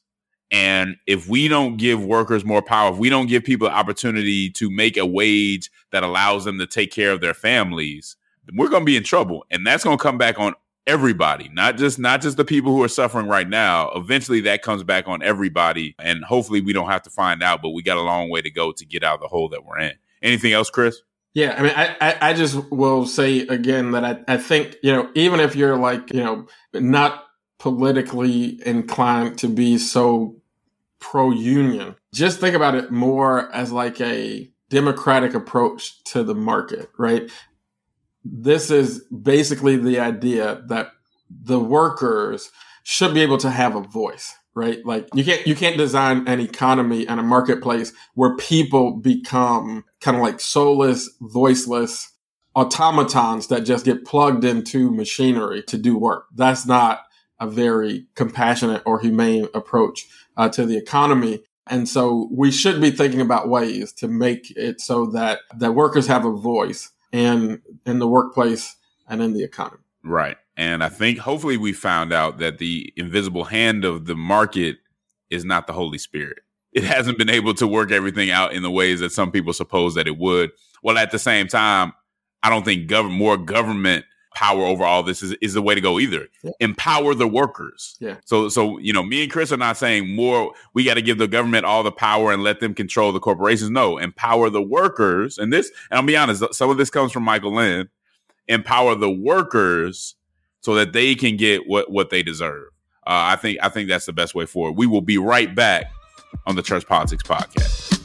And 0.52 0.96
if 1.06 1.28
we 1.28 1.48
don't 1.48 1.78
give 1.78 2.04
workers 2.04 2.44
more 2.44 2.64
power, 2.64 2.92
if 2.92 2.98
we 2.98 3.10
don't 3.10 3.28
give 3.28 3.44
people 3.44 3.68
opportunity 3.68 4.50
to 4.52 4.72
make 4.72 4.98
a 4.98 5.06
wage 5.06 5.70
that 5.92 6.04
allows 6.04 6.46
them 6.46 6.58
to 6.58 6.66
take 6.66 6.92
care 6.92 7.12
of 7.12 7.22
their 7.22 7.36
families, 7.36 8.16
we're 8.56 8.70
going 8.70 8.82
to 8.82 8.86
be 8.86 8.98
in 8.98 9.04
trouble. 9.04 9.46
And 9.52 9.66
that's 9.66 9.84
going 9.84 10.00
to 10.00 10.02
come 10.02 10.18
back 10.18 10.40
on 10.40 10.56
everybody, 10.88 11.50
not 11.54 11.78
just 11.78 12.00
not 12.00 12.22
just 12.22 12.38
the 12.38 12.46
people 12.46 12.72
who 12.74 12.84
are 12.84 12.90
suffering 12.90 13.28
right 13.28 13.48
now. 13.48 13.92
Eventually 13.96 14.42
that 14.42 14.62
comes 14.62 14.84
back 14.84 15.08
on 15.08 15.22
everybody 15.22 15.96
and 16.00 16.24
hopefully 16.24 16.62
we 16.62 16.74
don't 16.74 16.90
have 16.90 17.04
to 17.04 17.10
find 17.10 17.44
out, 17.44 17.62
but 17.62 17.70
we 17.70 17.84
got 17.84 17.98
a 17.98 18.02
long 18.02 18.30
way 18.30 18.42
to 18.42 18.50
go 18.50 18.72
to 18.72 18.86
get 18.86 19.04
out 19.04 19.16
of 19.16 19.22
the 19.22 19.28
hole 19.28 19.50
that 19.50 19.66
we're 19.66 19.80
in. 19.80 19.94
Anything 20.22 20.54
else, 20.54 20.70
Chris? 20.70 21.02
Yeah, 21.34 21.56
I 21.58 21.62
mean, 21.62 21.74
I, 21.76 21.96
I, 22.02 22.30
I 22.30 22.34
just 22.34 22.56
will 22.72 23.06
say 23.06 23.42
again 23.42 23.92
that 23.92 24.04
I, 24.04 24.20
I 24.28 24.38
think, 24.38 24.78
you 24.82 24.92
know, 24.92 25.10
even 25.14 25.40
if 25.40 25.56
you're 25.56 25.78
like, 25.78 26.12
you 26.12 26.24
know, 26.24 26.48
not 26.74 27.24
politically 27.60 28.60
inclined 28.66 29.38
to 29.40 29.48
be 29.48 29.78
so 29.78 30.36
pro 31.00 31.30
union, 31.30 31.96
just 32.14 32.40
think 32.40 32.56
about 32.56 32.76
it 32.76 32.92
more 32.92 33.54
as 33.54 33.72
like 33.72 34.02
a 34.02 34.50
democratic 34.70 35.34
approach 35.34 36.04
to 36.06 36.24
the 36.24 36.36
market, 36.36 36.90
right? 36.98 37.30
This 38.24 38.70
is 38.72 39.04
basically 39.06 39.78
the 39.78 40.00
idea 40.00 40.64
that 40.68 40.92
the 41.30 41.60
workers 41.60 42.52
should 42.84 43.14
be 43.14 43.22
able 43.22 43.38
to 43.38 43.50
have 43.50 43.76
a 43.76 43.82
voice 43.82 44.36
right? 44.60 44.86
Like 44.86 45.08
you 45.14 45.24
can't 45.24 45.46
you 45.48 45.56
can't 45.56 45.78
design 45.78 46.28
an 46.28 46.42
economy 46.42 47.08
and 47.08 47.20
a 47.20 47.24
marketplace 47.24 47.94
where 48.16 48.36
people 48.36 48.92
become 48.98 49.86
kind 50.02 50.18
of 50.18 50.24
like 50.24 50.42
soulless 50.42 51.10
voiceless 51.22 52.12
automatons 52.56 53.48
that 53.48 53.62
just 53.62 53.86
get 53.86 54.06
plugged 54.06 54.44
into 54.44 54.92
machinery 54.92 55.64
to 55.64 55.78
do 55.78 55.98
work. 55.98 56.26
That's 56.36 56.66
not 56.66 57.02
a 57.40 57.48
very 57.48 58.08
compassionate 58.16 58.82
or 58.86 59.00
humane 59.00 59.48
approach 59.54 60.08
uh, 60.36 60.50
to 60.50 60.66
the 60.66 60.78
economy. 60.78 61.44
And 61.68 61.88
so 61.88 62.28
we 62.32 62.52
should 62.52 62.82
be 62.82 62.92
thinking 62.92 63.22
about 63.22 63.48
ways 63.48 63.94
to 63.94 64.08
make 64.08 64.52
it 64.58 64.82
so 64.82 65.06
that 65.12 65.40
that 65.58 65.74
workers 65.74 66.08
have 66.08 66.26
a 66.26 66.34
voice 66.34 66.92
and 67.12 67.62
in 67.86 68.00
the 68.00 68.08
workplace 68.08 68.76
and 69.08 69.22
in 69.22 69.34
the 69.34 69.44
economy. 69.44 69.84
Right. 70.04 70.38
And 70.56 70.84
I 70.84 70.90
think 70.90 71.20
hopefully 71.20 71.58
we 71.58 71.74
found 71.74 72.14
out 72.14 72.38
that 72.40 72.58
the 72.58 72.94
invisible 72.96 73.46
hand 73.46 73.86
of 73.86 74.06
the 74.06 74.16
market 74.16 74.78
is 75.30 75.46
not 75.46 75.68
the 75.68 75.74
Holy 75.74 75.98
Spirit. 75.98 76.40
It 76.72 76.84
hasn't 76.84 77.18
been 77.18 77.30
able 77.30 77.54
to 77.56 77.68
work 77.68 77.92
everything 77.92 78.30
out 78.30 78.54
in 78.54 78.62
the 78.62 78.72
ways 78.72 79.00
that 79.00 79.12
some 79.12 79.32
people 79.32 79.54
suppose 79.54 79.96
that 79.96 80.08
it 80.08 80.18
would. 80.18 80.52
Well, 80.84 80.98
at 80.98 81.12
the 81.12 81.20
same 81.20 81.48
time, 81.48 81.94
I 82.44 82.50
don't 82.50 82.64
think 82.64 82.90
gov- 82.90 83.12
more 83.12 83.38
government 83.38 84.06
power 84.40 84.64
over 84.64 84.86
all 84.86 85.04
this 85.04 85.22
is, 85.22 85.34
is 85.42 85.54
the 85.54 85.62
way 85.62 85.76
to 85.76 85.82
go 85.82 86.00
either. 86.00 86.30
Yeah. 86.44 86.52
Empower 86.62 87.14
the 87.14 87.28
workers. 87.28 87.98
Yeah. 88.00 88.16
So 88.24 88.48
so 88.48 88.78
you 88.78 88.94
know, 88.94 89.04
me 89.04 89.24
and 89.24 89.30
Chris 89.32 89.52
are 89.52 89.58
not 89.58 89.76
saying 89.76 90.16
more 90.16 90.54
we 90.74 90.86
got 90.86 90.94
to 90.94 91.02
give 91.02 91.18
the 91.18 91.28
government 91.28 91.66
all 91.66 91.84
the 91.84 91.92
power 91.92 92.32
and 92.32 92.42
let 92.42 92.62
them 92.62 92.74
control 92.74 93.12
the 93.12 93.20
corporations. 93.20 93.70
No, 93.70 93.98
empower 93.98 94.50
the 94.50 94.62
workers. 94.62 95.38
And 95.38 95.52
this, 95.52 95.70
and 95.92 96.00
I'll 96.00 96.06
be 96.06 96.16
honest, 96.16 96.54
some 96.54 96.70
of 96.70 96.78
this 96.78 96.90
comes 96.90 97.12
from 97.12 97.24
Michael 97.24 97.54
Lind. 97.54 97.90
Empower 98.48 98.96
the 98.96 99.12
workers 99.12 100.16
so 100.62 100.74
that 100.76 100.94
they 100.94 101.16
can 101.16 101.36
get 101.36 101.68
what 101.68 101.92
what 101.92 102.10
they 102.10 102.24
deserve. 102.24 102.70
Uh, 103.06 103.34
I 103.34 103.36
think 103.36 103.60
I 103.62 103.68
think 103.68 103.90
that's 103.90 104.06
the 104.06 104.14
best 104.14 104.36
way 104.36 104.46
forward. 104.46 104.78
We 104.78 104.88
will 104.88 105.02
be 105.02 105.18
right 105.18 105.54
back 105.54 105.92
on 106.48 106.56
the 106.56 106.64
Church 106.64 106.88
Politics 106.88 107.24
Podcast. 107.24 108.00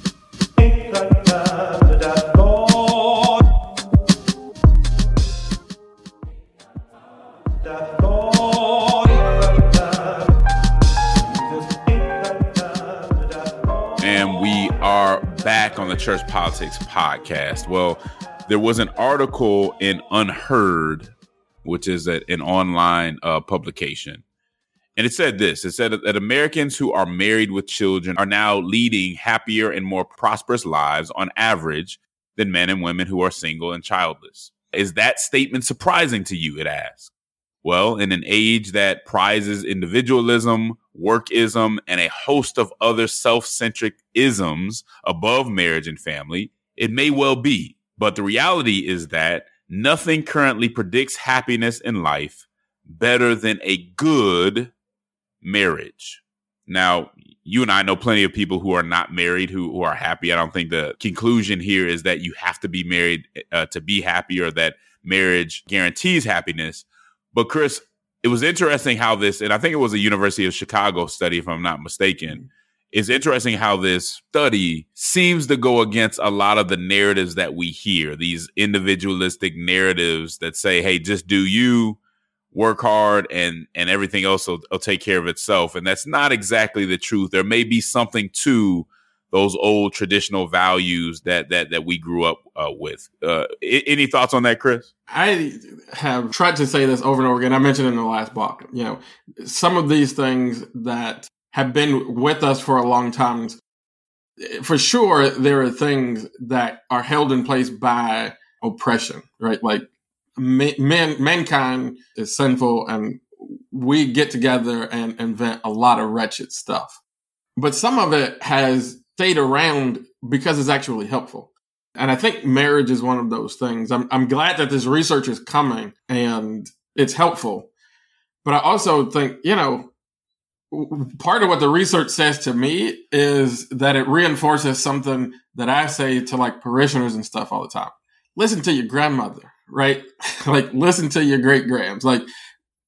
Back 15.44 15.78
on 15.78 15.88
the 15.88 15.96
Church 15.96 16.26
Politics 16.26 16.78
podcast. 16.78 17.68
Well, 17.68 17.98
there 18.48 18.58
was 18.58 18.78
an 18.78 18.88
article 18.90 19.74
in 19.80 20.00
UnHerd, 20.10 21.10
which 21.64 21.86
is 21.86 22.08
a, 22.08 22.22
an 22.30 22.40
online 22.40 23.18
uh, 23.22 23.40
publication. 23.40 24.24
And 24.96 25.06
it 25.06 25.12
said 25.12 25.38
this 25.38 25.64
it 25.64 25.72
said 25.72 25.92
that 25.92 26.16
Americans 26.16 26.78
who 26.78 26.92
are 26.92 27.04
married 27.04 27.50
with 27.50 27.66
children 27.66 28.16
are 28.16 28.26
now 28.26 28.58
leading 28.58 29.16
happier 29.16 29.70
and 29.70 29.84
more 29.84 30.04
prosperous 30.04 30.64
lives 30.64 31.10
on 31.14 31.28
average 31.36 32.00
than 32.36 32.50
men 32.50 32.70
and 32.70 32.82
women 32.82 33.06
who 33.06 33.22
are 33.22 33.30
single 33.30 33.72
and 33.72 33.84
childless. 33.84 34.50
Is 34.72 34.94
that 34.94 35.18
statement 35.18 35.64
surprising 35.64 36.24
to 36.24 36.36
you? 36.36 36.58
It 36.58 36.66
asks. 36.66 37.10
Well, 37.64 37.96
in 37.96 38.12
an 38.12 38.22
age 38.26 38.72
that 38.72 39.06
prizes 39.06 39.64
individualism, 39.64 40.74
workism, 41.00 41.78
and 41.88 41.98
a 41.98 42.08
host 42.08 42.58
of 42.58 42.72
other 42.80 43.08
self 43.08 43.46
centric 43.46 43.94
isms 44.12 44.84
above 45.04 45.48
marriage 45.48 45.88
and 45.88 45.98
family, 45.98 46.52
it 46.76 46.90
may 46.92 47.10
well 47.10 47.36
be. 47.36 47.76
But 47.96 48.16
the 48.16 48.22
reality 48.22 48.86
is 48.86 49.08
that 49.08 49.46
nothing 49.68 50.22
currently 50.22 50.68
predicts 50.68 51.16
happiness 51.16 51.80
in 51.80 52.02
life 52.02 52.46
better 52.84 53.34
than 53.34 53.58
a 53.62 53.78
good 53.96 54.70
marriage. 55.40 56.22
Now, 56.66 57.10
you 57.44 57.62
and 57.62 57.70
I 57.70 57.82
know 57.82 57.96
plenty 57.96 58.24
of 58.24 58.32
people 58.32 58.58
who 58.60 58.72
are 58.72 58.82
not 58.82 59.12
married 59.12 59.50
who, 59.50 59.70
who 59.70 59.82
are 59.82 59.94
happy. 59.94 60.32
I 60.32 60.36
don't 60.36 60.52
think 60.52 60.70
the 60.70 60.94
conclusion 61.00 61.60
here 61.60 61.86
is 61.86 62.02
that 62.02 62.20
you 62.20 62.34
have 62.38 62.58
to 62.60 62.68
be 62.68 62.84
married 62.84 63.26
uh, 63.52 63.66
to 63.66 63.80
be 63.80 64.00
happy 64.00 64.40
or 64.40 64.50
that 64.52 64.76
marriage 65.02 65.64
guarantees 65.66 66.24
happiness. 66.24 66.84
But 67.34 67.48
Chris, 67.48 67.82
it 68.22 68.28
was 68.28 68.42
interesting 68.42 68.96
how 68.96 69.16
this, 69.16 69.40
and 69.40 69.52
I 69.52 69.58
think 69.58 69.72
it 69.72 69.76
was 69.76 69.92
a 69.92 69.98
University 69.98 70.46
of 70.46 70.54
Chicago 70.54 71.06
study, 71.06 71.38
if 71.38 71.48
I'm 71.48 71.62
not 71.62 71.82
mistaken. 71.82 72.38
Mm-hmm. 72.38 72.46
It's 72.92 73.08
interesting 73.08 73.56
how 73.56 73.76
this 73.76 74.22
study 74.30 74.86
seems 74.94 75.48
to 75.48 75.56
go 75.56 75.80
against 75.80 76.20
a 76.22 76.30
lot 76.30 76.58
of 76.58 76.68
the 76.68 76.76
narratives 76.76 77.34
that 77.34 77.54
we 77.54 77.66
hear, 77.66 78.14
these 78.14 78.48
individualistic 78.54 79.56
narratives 79.56 80.38
that 80.38 80.56
say, 80.56 80.80
hey, 80.80 81.00
just 81.00 81.26
do 81.26 81.44
you 81.44 81.98
work 82.52 82.80
hard 82.80 83.26
and 83.32 83.66
and 83.74 83.90
everything 83.90 84.24
else 84.24 84.46
will, 84.46 84.60
will 84.70 84.78
take 84.78 85.00
care 85.00 85.18
of 85.18 85.26
itself. 85.26 85.74
And 85.74 85.84
that's 85.84 86.06
not 86.06 86.30
exactly 86.30 86.86
the 86.86 86.96
truth. 86.96 87.32
There 87.32 87.42
may 87.42 87.64
be 87.64 87.80
something 87.80 88.30
to 88.44 88.86
those 89.34 89.56
old 89.56 89.92
traditional 89.92 90.46
values 90.46 91.22
that 91.22 91.48
that 91.48 91.70
that 91.70 91.84
we 91.84 91.98
grew 91.98 92.22
up 92.22 92.38
uh, 92.54 92.70
with. 92.70 93.08
Uh, 93.20 93.46
any 93.60 94.06
thoughts 94.06 94.32
on 94.32 94.44
that, 94.44 94.60
Chris? 94.60 94.94
I 95.08 95.58
have 95.92 96.30
tried 96.30 96.54
to 96.56 96.68
say 96.68 96.86
this 96.86 97.02
over 97.02 97.20
and 97.20 97.28
over 97.28 97.40
again. 97.40 97.52
I 97.52 97.58
mentioned 97.58 97.88
in 97.88 97.96
the 97.96 98.04
last 98.04 98.32
block. 98.32 98.64
You 98.72 98.84
know, 98.84 98.98
some 99.44 99.76
of 99.76 99.88
these 99.88 100.12
things 100.12 100.64
that 100.74 101.26
have 101.50 101.72
been 101.72 102.14
with 102.14 102.44
us 102.44 102.60
for 102.60 102.76
a 102.76 102.86
long 102.86 103.10
time. 103.10 103.48
For 104.62 104.78
sure, 104.78 105.28
there 105.30 105.62
are 105.62 105.70
things 105.70 106.28
that 106.40 106.82
are 106.90 107.02
held 107.02 107.32
in 107.32 107.44
place 107.44 107.70
by 107.70 108.34
oppression, 108.62 109.20
right? 109.40 109.62
Like 109.64 109.82
man, 110.38 111.20
mankind 111.20 111.98
is 112.16 112.36
sinful, 112.36 112.86
and 112.86 113.18
we 113.72 114.12
get 114.12 114.30
together 114.30 114.88
and 114.92 115.20
invent 115.20 115.60
a 115.64 115.70
lot 115.70 115.98
of 115.98 116.10
wretched 116.10 116.52
stuff. 116.52 117.00
But 117.56 117.74
some 117.74 117.98
of 117.98 118.12
it 118.12 118.40
has 118.42 119.00
stayed 119.16 119.38
around 119.38 120.04
because 120.28 120.58
it's 120.58 120.68
actually 120.68 121.06
helpful. 121.06 121.52
And 121.94 122.10
I 122.10 122.16
think 122.16 122.44
marriage 122.44 122.90
is 122.90 123.02
one 123.02 123.18
of 123.18 123.30
those 123.30 123.54
things. 123.54 123.92
I'm, 123.92 124.08
I'm 124.10 124.26
glad 124.26 124.56
that 124.56 124.70
this 124.70 124.86
research 124.86 125.28
is 125.28 125.38
coming 125.38 125.92
and 126.08 126.68
it's 126.96 127.12
helpful. 127.12 127.70
But 128.44 128.54
I 128.54 128.58
also 128.58 129.10
think, 129.10 129.38
you 129.44 129.54
know, 129.54 129.90
part 131.20 131.42
of 131.42 131.48
what 131.48 131.60
the 131.60 131.68
research 131.68 132.10
says 132.10 132.40
to 132.40 132.52
me 132.52 133.04
is 133.12 133.68
that 133.68 133.94
it 133.94 134.08
reinforces 134.08 134.82
something 134.82 135.32
that 135.54 135.68
I 135.68 135.86
say 135.86 136.20
to 136.24 136.36
like 136.36 136.60
parishioners 136.60 137.14
and 137.14 137.24
stuff 137.24 137.52
all 137.52 137.62
the 137.62 137.68
time. 137.68 137.90
Listen 138.36 138.60
to 138.62 138.72
your 138.72 138.86
grandmother, 138.86 139.52
right? 139.68 140.02
like 140.46 140.72
listen 140.72 141.08
to 141.10 141.24
your 141.24 141.38
great 141.38 141.68
grams. 141.68 142.04
Like 142.04 142.22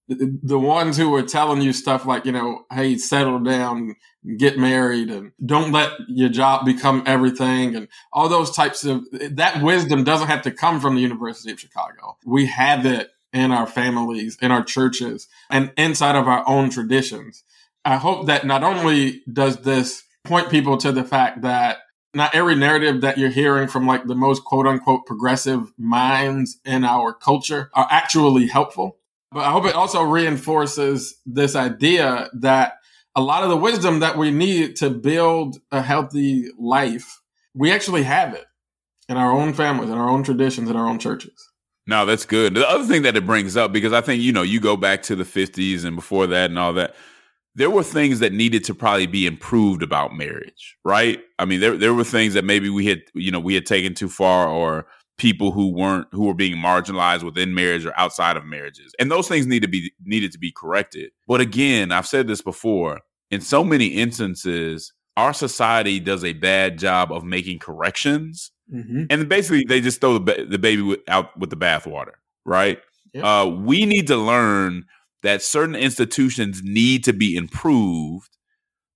the 0.08 0.58
ones 0.58 0.96
who 0.96 1.14
are 1.14 1.22
telling 1.22 1.62
you 1.62 1.72
stuff 1.72 2.06
like, 2.06 2.24
you 2.24 2.32
know, 2.32 2.64
hey, 2.72 2.96
settle 2.96 3.40
down, 3.40 3.96
get 4.36 4.58
married, 4.58 5.10
and 5.10 5.32
don't 5.44 5.72
let 5.72 5.90
your 6.08 6.28
job 6.28 6.64
become 6.64 7.02
everything, 7.06 7.74
and 7.74 7.88
all 8.12 8.28
those 8.28 8.50
types 8.50 8.84
of 8.84 9.04
that 9.12 9.62
wisdom 9.62 10.04
doesn't 10.04 10.28
have 10.28 10.42
to 10.42 10.50
come 10.50 10.80
from 10.80 10.94
the 10.94 11.00
University 11.00 11.50
of 11.50 11.60
Chicago. 11.60 12.16
We 12.24 12.46
have 12.46 12.86
it 12.86 13.10
in 13.32 13.50
our 13.50 13.66
families, 13.66 14.38
in 14.40 14.50
our 14.50 14.64
churches, 14.64 15.28
and 15.50 15.72
inside 15.76 16.16
of 16.16 16.28
our 16.28 16.44
own 16.48 16.70
traditions. 16.70 17.42
I 17.84 17.96
hope 17.96 18.26
that 18.26 18.46
not 18.46 18.62
only 18.62 19.22
does 19.32 19.58
this 19.58 20.04
point 20.24 20.50
people 20.50 20.76
to 20.78 20.92
the 20.92 21.04
fact 21.04 21.42
that 21.42 21.78
not 22.14 22.34
every 22.34 22.54
narrative 22.54 23.02
that 23.02 23.18
you're 23.18 23.28
hearing 23.28 23.68
from 23.68 23.86
like 23.86 24.06
the 24.06 24.14
most 24.14 24.44
quote 24.44 24.66
unquote 24.66 25.04
progressive 25.06 25.72
minds 25.78 26.58
in 26.64 26.84
our 26.84 27.12
culture 27.12 27.70
are 27.74 27.86
actually 27.90 28.46
helpful 28.46 28.98
but 29.36 29.44
I 29.44 29.50
hope 29.50 29.66
it 29.66 29.74
also 29.74 30.02
reinforces 30.02 31.20
this 31.26 31.54
idea 31.54 32.30
that 32.40 32.78
a 33.14 33.20
lot 33.20 33.42
of 33.42 33.50
the 33.50 33.56
wisdom 33.56 34.00
that 34.00 34.16
we 34.16 34.30
need 34.30 34.76
to 34.76 34.88
build 34.88 35.58
a 35.70 35.82
healthy 35.82 36.48
life, 36.58 37.20
we 37.54 37.70
actually 37.70 38.04
have 38.04 38.32
it 38.32 38.46
in 39.10 39.18
our 39.18 39.30
own 39.30 39.52
families, 39.52 39.90
in 39.90 39.98
our 39.98 40.08
own 40.08 40.22
traditions, 40.22 40.70
in 40.70 40.76
our 40.76 40.88
own 40.88 40.98
churches. 40.98 41.50
No, 41.86 42.06
that's 42.06 42.24
good. 42.24 42.54
The 42.54 42.66
other 42.66 42.84
thing 42.84 43.02
that 43.02 43.14
it 43.14 43.26
brings 43.26 43.58
up, 43.58 43.74
because 43.74 43.92
I 43.92 44.00
think, 44.00 44.22
you 44.22 44.32
know, 44.32 44.40
you 44.40 44.58
go 44.58 44.74
back 44.74 45.02
to 45.02 45.14
the 45.14 45.24
50s 45.24 45.84
and 45.84 45.94
before 45.94 46.26
that 46.28 46.48
and 46.48 46.58
all 46.58 46.72
that, 46.72 46.94
there 47.54 47.68
were 47.68 47.82
things 47.82 48.20
that 48.20 48.32
needed 48.32 48.64
to 48.64 48.74
probably 48.74 49.06
be 49.06 49.26
improved 49.26 49.82
about 49.82 50.14
marriage, 50.14 50.78
right? 50.82 51.20
I 51.38 51.44
mean, 51.44 51.60
there 51.60 51.76
there 51.76 51.92
were 51.92 52.04
things 52.04 52.32
that 52.32 52.44
maybe 52.46 52.70
we 52.70 52.86
had, 52.86 53.02
you 53.12 53.30
know, 53.30 53.40
we 53.40 53.54
had 53.54 53.66
taken 53.66 53.92
too 53.92 54.08
far 54.08 54.48
or 54.48 54.86
people 55.18 55.50
who 55.50 55.72
weren't 55.72 56.06
who 56.12 56.24
were 56.24 56.34
being 56.34 56.56
marginalized 56.56 57.22
within 57.22 57.54
marriage 57.54 57.86
or 57.86 57.98
outside 57.98 58.36
of 58.36 58.44
marriages 58.44 58.92
and 58.98 59.10
those 59.10 59.28
things 59.28 59.46
need 59.46 59.62
to 59.62 59.68
be 59.68 59.90
needed 60.04 60.30
to 60.32 60.38
be 60.38 60.52
corrected 60.52 61.10
but 61.26 61.40
again 61.40 61.90
i've 61.90 62.06
said 62.06 62.26
this 62.26 62.42
before 62.42 63.00
in 63.30 63.40
so 63.40 63.64
many 63.64 63.86
instances 63.86 64.92
our 65.16 65.32
society 65.32 65.98
does 65.98 66.22
a 66.24 66.34
bad 66.34 66.78
job 66.78 67.10
of 67.10 67.24
making 67.24 67.58
corrections 67.58 68.50
mm-hmm. 68.72 69.04
and 69.08 69.28
basically 69.28 69.64
they 69.64 69.80
just 69.80 70.00
throw 70.00 70.14
the, 70.14 70.20
ba- 70.20 70.44
the 70.44 70.58
baby 70.58 70.82
with, 70.82 71.00
out 71.08 71.36
with 71.38 71.50
the 71.50 71.56
bathwater 71.56 72.14
right 72.44 72.78
yep. 73.14 73.24
uh, 73.24 73.46
we 73.48 73.86
need 73.86 74.06
to 74.06 74.16
learn 74.16 74.84
that 75.22 75.42
certain 75.42 75.74
institutions 75.74 76.60
need 76.62 77.02
to 77.02 77.12
be 77.12 77.36
improved 77.36 78.36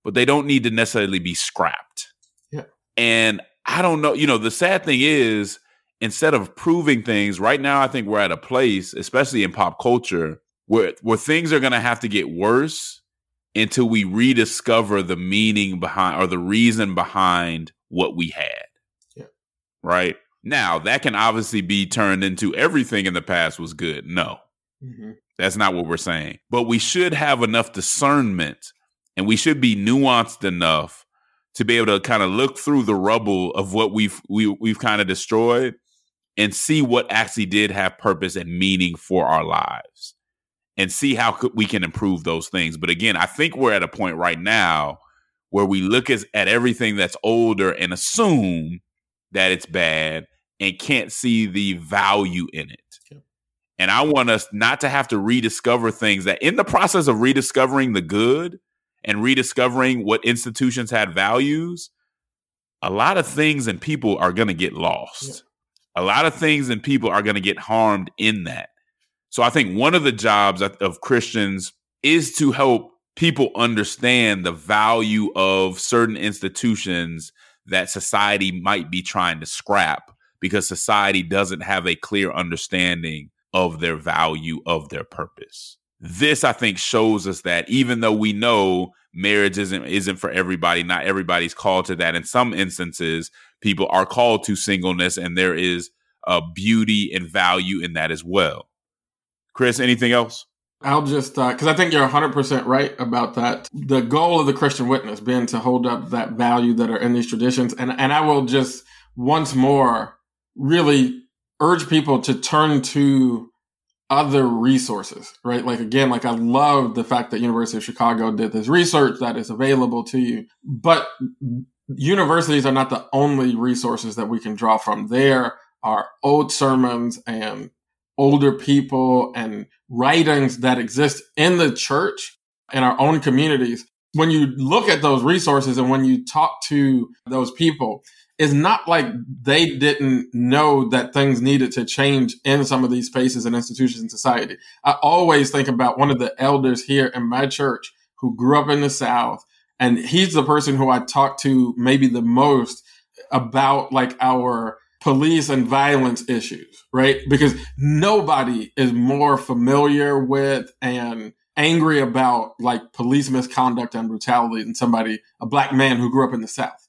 but 0.05 0.13
they 0.15 0.27
don't 0.27 0.47
need 0.47 0.65
to 0.65 0.71
necessarily 0.71 1.19
be 1.19 1.35
scrapped 1.35 2.09
yeah. 2.53 2.65
and 2.99 3.41
i 3.65 3.81
don't 3.81 4.03
know 4.03 4.13
you 4.13 4.27
know 4.27 4.37
the 4.37 4.51
sad 4.51 4.85
thing 4.85 5.01
is 5.01 5.59
instead 6.01 6.35
of 6.35 6.55
proving 6.57 7.03
things 7.03 7.39
right 7.39 7.61
now 7.61 7.81
i 7.81 7.87
think 7.87 8.07
we're 8.07 8.21
at 8.21 8.33
a 8.33 8.37
place 8.37 8.95
especially 8.95 9.43
in 9.43 9.53
pop 9.53 9.81
culture 9.81 10.41
where 10.67 10.95
where 11.03 11.19
things 11.19 11.53
are 11.53 11.61
going 11.61 11.73
to 11.73 11.81
have 11.81 12.01
to 12.01 12.09
get 12.09 12.31
worse 12.31 13.01
until 13.55 13.89
we 13.89 14.05
rediscover 14.05 15.03
the 15.03 15.17
meaning 15.17 15.81
behind 15.81 16.23
or 16.23 16.27
the 16.27 16.39
reason 16.39 16.95
behind 16.95 17.73
what 17.89 18.17
we 18.17 18.29
had. 18.29 18.67
Yeah. 19.17 19.25
right? 19.83 20.17
Now 20.45 20.79
that 20.79 21.03
can 21.03 21.15
obviously 21.15 21.61
be 21.61 21.87
turned 21.87 22.23
into 22.23 22.55
everything 22.55 23.07
in 23.07 23.15
the 23.15 23.23
past 23.23 23.59
was 23.59 23.75
good. 23.75 24.07
No. 24.07 24.39
Mm-hmm. 24.83 25.11
that's 25.37 25.57
not 25.57 25.75
what 25.75 25.87
we're 25.87 25.99
saying. 25.99 26.39
But 26.49 26.63
we 26.63 26.79
should 26.79 27.13
have 27.13 27.43
enough 27.43 27.73
discernment 27.73 28.73
and 29.15 29.27
we 29.27 29.37
should 29.37 29.61
be 29.61 29.77
nuanced 29.77 30.43
enough 30.43 31.05
to 31.57 31.65
be 31.67 31.77
able 31.77 31.99
to 31.99 32.01
kind 32.01 32.23
of 32.23 32.31
look 32.31 32.57
through 32.59 32.85
the 32.85 32.95
rubble 32.95 33.53
of 33.55 33.75
what 33.75 33.93
we've 33.93 34.23
we, 34.29 34.47
we 34.47 34.71
have 34.71 34.79
kind 34.79 35.01
of 35.01 35.09
destroyed 35.09 35.75
and 36.37 36.55
see 36.55 36.83
what 36.83 37.11
actually 37.11 37.47
did 37.47 37.71
have 37.71 37.99
purpose 37.99 38.37
and 38.37 38.59
meaning 38.59 38.97
for 38.97 39.27
our 39.27 39.45
lives 39.45 40.15
and 40.77 40.91
see 40.91 41.15
how 41.15 41.37
we 41.55 41.67
can 41.67 41.85
improve 41.85 42.25
those 42.25 42.49
things. 42.49 42.77
But 42.77 42.91
again, 42.91 43.17
I 43.17 43.27
think 43.27 43.57
we're 43.57 43.73
at 43.73 43.83
a 43.83 43.89
point 43.89 44.17
right 44.17 44.39
now 44.39 44.99
where 45.51 45.67
we 45.67 45.83
look 45.83 46.09
as, 46.09 46.25
at 46.33 46.49
everything 46.49 46.97
that's 46.97 47.17
older 47.23 47.73
and 47.73 47.93
assume 47.93 48.81
that 49.33 49.53
it's 49.53 49.67
bad 49.67 50.27
and 50.59 50.79
can't 50.79 51.13
see 51.13 51.47
the 51.47 51.75
value 51.75 52.47
in 52.53 52.71
it. 52.71 52.81
Okay. 53.13 53.21
And 53.79 53.91
I 53.91 54.03
want 54.03 54.31
us 54.31 54.47
not 54.53 54.81
to 54.81 54.89
have 54.89 55.09
to 55.09 55.19
rediscover 55.19 55.91
things 55.91 56.25
that 56.25 56.43
in 56.43 56.57
the 56.57 56.65
process 56.65 57.09
of 57.09 57.21
rediscovering 57.21 57.93
the 57.93 58.03
good 58.03 58.59
and 59.05 59.23
rediscovering 59.23 60.05
what 60.05 60.25
institutions 60.25 60.91
had 60.91 61.15
values, 61.15 61.91
a 62.83 62.91
lot 62.91 63.19
of 63.19 63.27
things 63.27 63.67
and 63.67 63.81
people 63.81 64.17
are 64.19 64.33
going 64.33 64.49
to 64.49 64.55
get 64.55 64.73
lost 64.73 65.45
a 65.97 66.03
lot 66.03 66.27
of 66.27 66.35
things 66.35 66.69
and 66.69 66.83
people 66.83 67.11
are 67.11 67.23
going 67.23 67.35
to 67.35 67.41
get 67.41 67.59
harmed 67.59 68.11
in 68.19 68.45
that. 68.45 68.71
So 69.31 69.43
I 69.43 69.51
think 69.51 69.77
one 69.77 69.95
of 69.95 70.03
the 70.03 70.13
jobs 70.13 70.63
of 70.63 71.01
Christians 71.01 71.73
is 72.03 72.35
to 72.37 72.53
help 72.53 72.93
people 73.17 73.51
understand 73.55 74.45
the 74.45 74.53
value 74.53 75.31
of 75.37 75.79
certain 75.79 76.17
institutions 76.17 77.33
that 77.67 77.91
society 77.91 78.51
might 78.51 78.91
be 78.91 79.03
trying 79.03 79.41
to 79.41 79.47
scrap 79.47 80.11
because 80.41 80.67
society 80.67 81.23
doesn't 81.23 81.61
have 81.61 81.87
a 81.87 81.95
clear 81.95 82.33
understanding 82.33 83.31
of 83.53 83.81
their 83.81 83.97
value 83.97 84.61
of 84.67 84.89
their 84.89 85.05
purpose. 85.05 85.77
This 86.01 86.45
I 86.45 86.53
think 86.53 86.79
shows 86.79 87.27
us 87.27 87.43
that 87.43 87.69
even 87.69 88.01
though 88.01 88.13
we 88.13 88.33
know 88.33 88.93
marriage 89.15 89.59
isn't 89.59 89.85
isn't 89.85 90.17
for 90.17 90.31
everybody, 90.31 90.83
not 90.83 91.05
everybody's 91.05 91.55
called 91.55 91.87
to 91.87 91.97
that 91.97 92.15
in 92.15 92.25
some 92.25 92.55
instances, 92.55 93.31
people 93.61 93.87
are 93.91 94.07
called 94.07 94.45
to 94.45 94.57
singleness 94.57 95.17
and 95.17 95.37
there 95.37 95.55
is 95.55 95.91
a 96.27 96.41
beauty 96.55 97.11
and 97.15 97.27
value 97.27 97.81
in 97.81 97.95
that 97.95 98.11
as 98.11 98.25
well. 98.25 98.69
Chris, 99.55 99.81
anything 99.81 100.13
else? 100.13 100.47
I'll 100.83 101.03
just, 101.03 101.35
because 101.35 101.67
uh, 101.67 101.71
I 101.71 101.75
think 101.75 101.93
you're 101.93 102.09
100% 102.09 102.65
right 102.65 102.99
about 102.99 103.35
that. 103.35 103.69
The 103.73 104.01
goal 104.01 104.41
of 104.41 104.47
the 104.47 104.55
Christian 104.55 104.89
witness 104.89 105.21
being 105.21 105.45
to 105.47 105.59
hold 105.59 105.87
up 105.87 106.11
that 106.11 106.33
value 106.33 106.73
that 106.75 106.89
are 106.89 106.97
in 106.97 107.13
these 107.13 107.29
traditions. 107.29 107.75
And, 107.75 107.93
and 107.99 108.13
I 108.13 108.23
will 108.23 108.47
just 108.47 108.85
once 109.15 109.55
more 109.55 110.17
really 110.57 111.23
urge 111.61 111.89
people 111.89 112.21
to 112.23 112.35
turn 112.35 112.81
to 112.81 113.51
other 114.11 114.47
resources, 114.47 115.33
right? 115.45 115.65
Like 115.65 115.81
again, 115.81 116.11
like 116.11 116.25
I 116.25 116.33
love 116.33 116.95
the 116.95 117.05
fact 117.05 117.31
that 117.31 117.41
University 117.41 117.79
of 117.79 117.85
Chicago 117.85 118.33
did 118.33 118.53
this 118.53 118.69
research 118.69 119.21
that 119.21 119.37
is 119.37 119.51
available 119.51 120.03
to 120.05 120.19
you, 120.19 120.47
but 120.65 121.09
universities 121.97 122.67
are 122.67 122.73
not 122.73 122.91
the 122.91 123.07
only 123.13 123.55
resources 123.55 124.17
that 124.17 124.29
we 124.29 124.41
can 124.41 124.55
draw 124.55 124.79
from. 124.79 125.07
There 125.07 125.55
are 125.83 126.09
old 126.23 126.53
sermons 126.53 127.21
and 127.27 127.71
older 128.19 128.53
people 128.53 129.33
and 129.35 129.67
writings 129.89 130.59
that 130.59 130.79
exist 130.79 131.23
in 131.37 131.57
the 131.57 131.73
church 131.73 132.39
in 132.73 132.83
our 132.83 133.01
own 133.01 133.21
communities. 133.21 133.87
When 134.15 134.31
you 134.31 134.47
look 134.57 134.89
at 134.89 135.03
those 135.03 135.23
resources 135.23 135.79
and 135.79 135.89
when 135.89 136.05
you 136.05 136.25
talk 136.25 136.61
to 136.67 137.09
those 137.27 137.53
people, 137.53 138.03
it's 138.41 138.55
not 138.55 138.89
like 138.89 139.05
they 139.43 139.77
didn't 139.77 140.31
know 140.33 140.89
that 140.89 141.13
things 141.13 141.43
needed 141.43 141.73
to 141.73 141.85
change 141.85 142.37
in 142.43 142.65
some 142.65 142.85
of 142.85 142.91
these 142.91 143.09
spaces 143.09 143.45
and 143.45 143.55
institutions 143.55 144.03
in 144.03 144.09
society. 144.09 144.57
I 144.83 144.93
always 145.03 145.51
think 145.51 145.69
about 145.69 145.99
one 145.99 146.11
of 146.11 146.19
the 146.19 146.35
elders 146.43 146.83
here 146.85 147.09
in 147.09 147.29
my 147.29 147.47
church 147.47 147.93
who 148.17 148.35
grew 148.35 148.59
up 148.59 148.71
in 148.71 148.81
the 148.81 148.89
South 148.89 149.45
and 149.79 149.99
he's 149.99 150.33
the 150.33 150.43
person 150.43 150.77
who 150.77 150.89
I 150.89 151.01
talk 151.01 151.39
to 151.41 151.75
maybe 151.77 152.09
the 152.09 152.23
most 152.23 152.83
about 153.31 153.93
like 153.93 154.17
our 154.23 154.79
police 155.03 155.51
and 155.51 155.67
violence 155.67 156.27
issues, 156.27 156.83
right? 156.95 157.21
Because 157.29 157.55
nobody 157.77 158.73
is 158.75 158.95
more 158.95 159.37
familiar 159.37 160.19
with 160.19 160.73
and 160.81 161.35
angry 161.59 162.01
about 162.01 162.53
like 162.59 162.95
police 162.95 163.29
misconduct 163.29 163.95
and 163.95 164.09
brutality 164.09 164.63
than 164.63 164.75
somebody, 164.75 165.21
a 165.43 165.47
black 165.47 165.75
man 165.75 165.99
who 165.99 166.11
grew 166.11 166.27
up 166.27 166.33
in 166.33 166.41
the 166.41 166.49
South, 166.49 166.89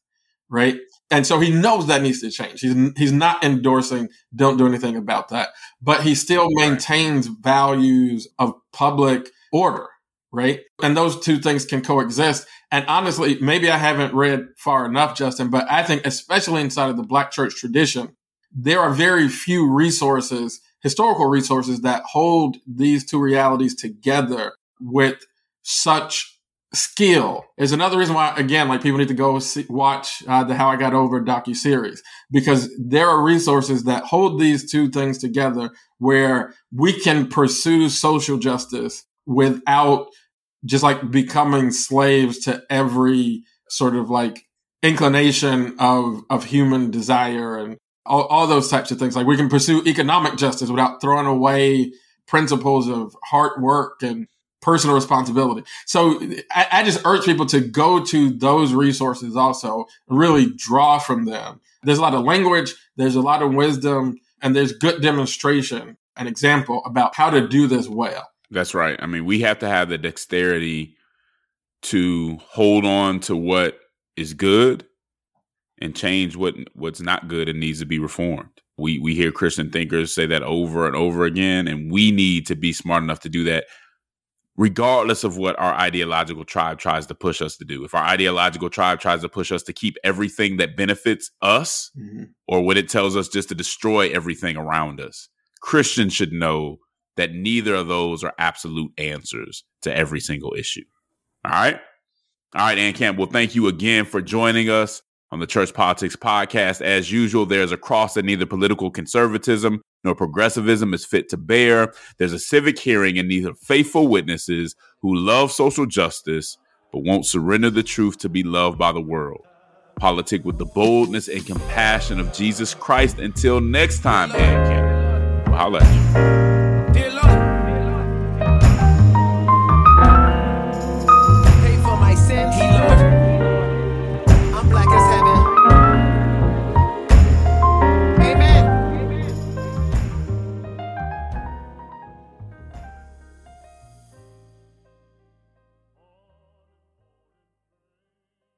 right? 0.49 0.77
And 1.11 1.27
so 1.27 1.39
he 1.39 1.51
knows 1.51 1.87
that 1.87 2.01
needs 2.01 2.21
to 2.21 2.31
change. 2.31 2.61
He's 2.61 2.75
he's 2.97 3.11
not 3.11 3.43
endorsing 3.43 4.09
don't 4.33 4.57
do 4.57 4.65
anything 4.65 4.95
about 4.95 5.29
that, 5.29 5.49
but 5.81 6.01
he 6.03 6.15
still 6.15 6.47
maintains 6.51 7.27
values 7.27 8.27
of 8.39 8.53
public 8.71 9.29
order, 9.51 9.87
right? 10.31 10.61
And 10.81 10.95
those 10.95 11.19
two 11.19 11.37
things 11.39 11.65
can 11.65 11.81
coexist. 11.81 12.47
And 12.71 12.85
honestly, 12.87 13.37
maybe 13.41 13.69
I 13.69 13.77
haven't 13.77 14.15
read 14.15 14.47
far 14.57 14.85
enough, 14.85 15.17
Justin, 15.17 15.49
but 15.49 15.69
I 15.69 15.83
think 15.83 16.05
especially 16.05 16.61
inside 16.61 16.89
of 16.89 16.97
the 16.97 17.03
black 17.03 17.31
church 17.31 17.57
tradition, 17.57 18.15
there 18.53 18.79
are 18.79 18.93
very 18.93 19.27
few 19.27 19.69
resources, 19.69 20.61
historical 20.81 21.25
resources 21.25 21.81
that 21.81 22.03
hold 22.11 22.57
these 22.65 23.05
two 23.05 23.19
realities 23.19 23.75
together 23.75 24.53
with 24.79 25.17
such 25.61 26.39
skill 26.73 27.43
is 27.57 27.73
another 27.73 27.97
reason 27.97 28.15
why 28.15 28.33
again 28.37 28.69
like 28.69 28.81
people 28.81 28.97
need 28.97 29.07
to 29.09 29.13
go 29.13 29.39
see, 29.39 29.65
watch 29.69 30.23
uh, 30.27 30.43
the 30.43 30.55
how 30.55 30.69
i 30.69 30.77
got 30.77 30.93
over 30.93 31.21
docu 31.21 31.53
series 31.53 32.01
because 32.31 32.69
there 32.79 33.09
are 33.09 33.21
resources 33.21 33.83
that 33.83 34.05
hold 34.05 34.39
these 34.39 34.71
two 34.71 34.89
things 34.89 35.17
together 35.17 35.69
where 35.97 36.53
we 36.73 36.97
can 36.97 37.27
pursue 37.27 37.89
social 37.89 38.37
justice 38.37 39.03
without 39.25 40.07
just 40.65 40.83
like 40.83 41.11
becoming 41.11 41.71
slaves 41.71 42.39
to 42.39 42.63
every 42.69 43.43
sort 43.69 43.95
of 43.95 44.09
like 44.09 44.45
inclination 44.83 45.75
of 45.79 46.21
of 46.29 46.45
human 46.45 46.89
desire 46.89 47.57
and 47.57 47.77
all, 48.05 48.25
all 48.25 48.47
those 48.47 48.69
types 48.69 48.91
of 48.91 48.99
things. 48.99 49.15
Like 49.15 49.27
we 49.27 49.37
can 49.37 49.49
pursue 49.49 49.83
economic 49.85 50.37
justice 50.37 50.69
without 50.69 51.01
throwing 51.01 51.27
away 51.27 51.93
principles 52.27 52.89
of 52.89 53.15
hard 53.23 53.61
work 53.61 54.01
and 54.03 54.27
personal 54.61 54.95
responsibility. 54.95 55.63
So 55.85 56.21
I, 56.51 56.67
I, 56.71 56.83
just 56.83 57.01
urge 57.05 57.25
people 57.25 57.45
to 57.47 57.59
go 57.59 58.03
to 58.05 58.29
those 58.29 58.73
resources 58.73 59.35
also, 59.35 59.85
really 60.07 60.53
draw 60.55 60.99
from 60.99 61.25
them. 61.25 61.59
There's 61.83 61.97
a 61.97 62.01
lot 62.01 62.13
of 62.13 62.23
language, 62.23 62.75
there's 62.95 63.15
a 63.15 63.21
lot 63.21 63.41
of 63.41 63.53
wisdom, 63.53 64.19
and 64.41 64.55
there's 64.55 64.71
good 64.71 65.01
demonstration, 65.01 65.97
an 66.15 66.27
example 66.27 66.83
about 66.85 67.15
how 67.15 67.31
to 67.31 67.47
do 67.47 67.67
this 67.67 67.87
well. 67.87 68.29
That's 68.51 68.73
right. 68.73 68.99
I 69.01 69.07
mean, 69.07 69.25
we 69.25 69.41
have 69.41 69.59
to 69.59 69.67
have 69.67 69.89
the 69.89 69.97
dexterity 69.97 70.95
to 71.83 72.37
hold 72.43 72.85
on 72.85 73.19
to 73.21 73.35
what 73.35 73.79
is 74.15 74.33
good 74.33 74.85
and 75.81 75.95
change 75.95 76.35
what 76.35 76.53
what's 76.73 77.01
not 77.01 77.27
good 77.27 77.49
and 77.49 77.59
needs 77.59 77.79
to 77.79 77.85
be 77.85 77.97
reformed. 77.97 78.49
We 78.77 78.99
we 78.99 79.15
hear 79.15 79.31
Christian 79.31 79.71
thinkers 79.71 80.13
say 80.13 80.27
that 80.27 80.43
over 80.43 80.85
and 80.85 80.95
over 80.95 81.25
again, 81.25 81.67
and 81.67 81.91
we 81.91 82.11
need 82.11 82.45
to 82.47 82.55
be 82.55 82.73
smart 82.73 83.03
enough 83.03 83.21
to 83.21 83.29
do 83.29 83.43
that 83.45 83.65
regardless 84.57 85.23
of 85.23 85.37
what 85.37 85.57
our 85.59 85.73
ideological 85.73 86.43
tribe 86.43 86.77
tries 86.77 87.05
to 87.07 87.15
push 87.15 87.41
us 87.41 87.57
to 87.57 87.65
do. 87.65 87.83
If 87.83 87.93
our 87.93 88.03
ideological 88.03 88.69
tribe 88.69 88.99
tries 88.99 89.21
to 89.21 89.29
push 89.29 89.51
us 89.51 89.63
to 89.63 89.73
keep 89.73 89.95
everything 90.03 90.57
that 90.57 90.75
benefits 90.75 91.31
us, 91.41 91.91
mm-hmm. 91.97 92.23
or 92.47 92.61
what 92.61 92.77
it 92.77 92.89
tells 92.89 93.15
us 93.15 93.27
just 93.27 93.49
to 93.49 93.55
destroy 93.55 94.09
everything 94.09 94.57
around 94.57 94.99
us, 94.99 95.29
Christians 95.61 96.13
should 96.13 96.33
know 96.33 96.77
that 97.17 97.33
neither 97.33 97.75
of 97.75 97.87
those 97.87 98.23
are 98.23 98.33
absolute 98.37 98.91
answers 98.97 99.63
to 99.81 99.95
every 99.95 100.19
single 100.19 100.53
issue. 100.57 100.85
All 101.45 101.51
right. 101.51 101.79
All 102.53 102.65
right, 102.65 102.77
AND 102.77 102.95
Camp. 102.95 103.17
Well, 103.17 103.27
thank 103.27 103.55
you 103.55 103.67
again 103.67 104.05
for 104.05 104.21
joining 104.21 104.69
us 104.69 105.01
on 105.31 105.39
the 105.39 105.47
Church 105.47 105.73
Politics 105.73 106.15
Podcast. 106.15 106.81
As 106.81 107.11
usual, 107.11 107.45
there's 107.45 107.71
a 107.71 107.77
cross 107.77 108.13
that 108.15 108.25
neither 108.25 108.45
political 108.45 108.91
conservatism 108.91 109.81
nor 110.03 110.15
progressivism 110.15 110.93
is 110.93 111.05
fit 111.05 111.29
to 111.29 111.37
bear. 111.37 111.93
There's 112.17 112.33
a 112.33 112.39
civic 112.39 112.79
hearing 112.79 113.17
and 113.17 113.27
neither 113.27 113.53
faithful 113.53 114.07
witnesses 114.07 114.75
who 115.01 115.15
love 115.15 115.51
social 115.51 115.85
justice 115.85 116.57
but 116.91 117.03
won't 117.03 117.25
surrender 117.25 117.69
the 117.69 117.83
truth 117.83 118.17
to 118.19 118.29
be 118.29 118.43
loved 118.43 118.77
by 118.77 118.91
the 118.91 119.01
world. 119.01 119.45
Politic 119.95 120.43
with 120.43 120.57
the 120.57 120.65
boldness 120.65 121.27
and 121.27 121.45
compassion 121.45 122.19
of 122.19 122.33
Jesus 122.33 122.73
Christ. 122.73 123.19
Until 123.19 123.61
next 123.61 123.99
time, 123.99 124.31
AND 124.31 124.67
Camp. 124.67 125.47
We'll 125.47 125.57
holla. 125.57 126.50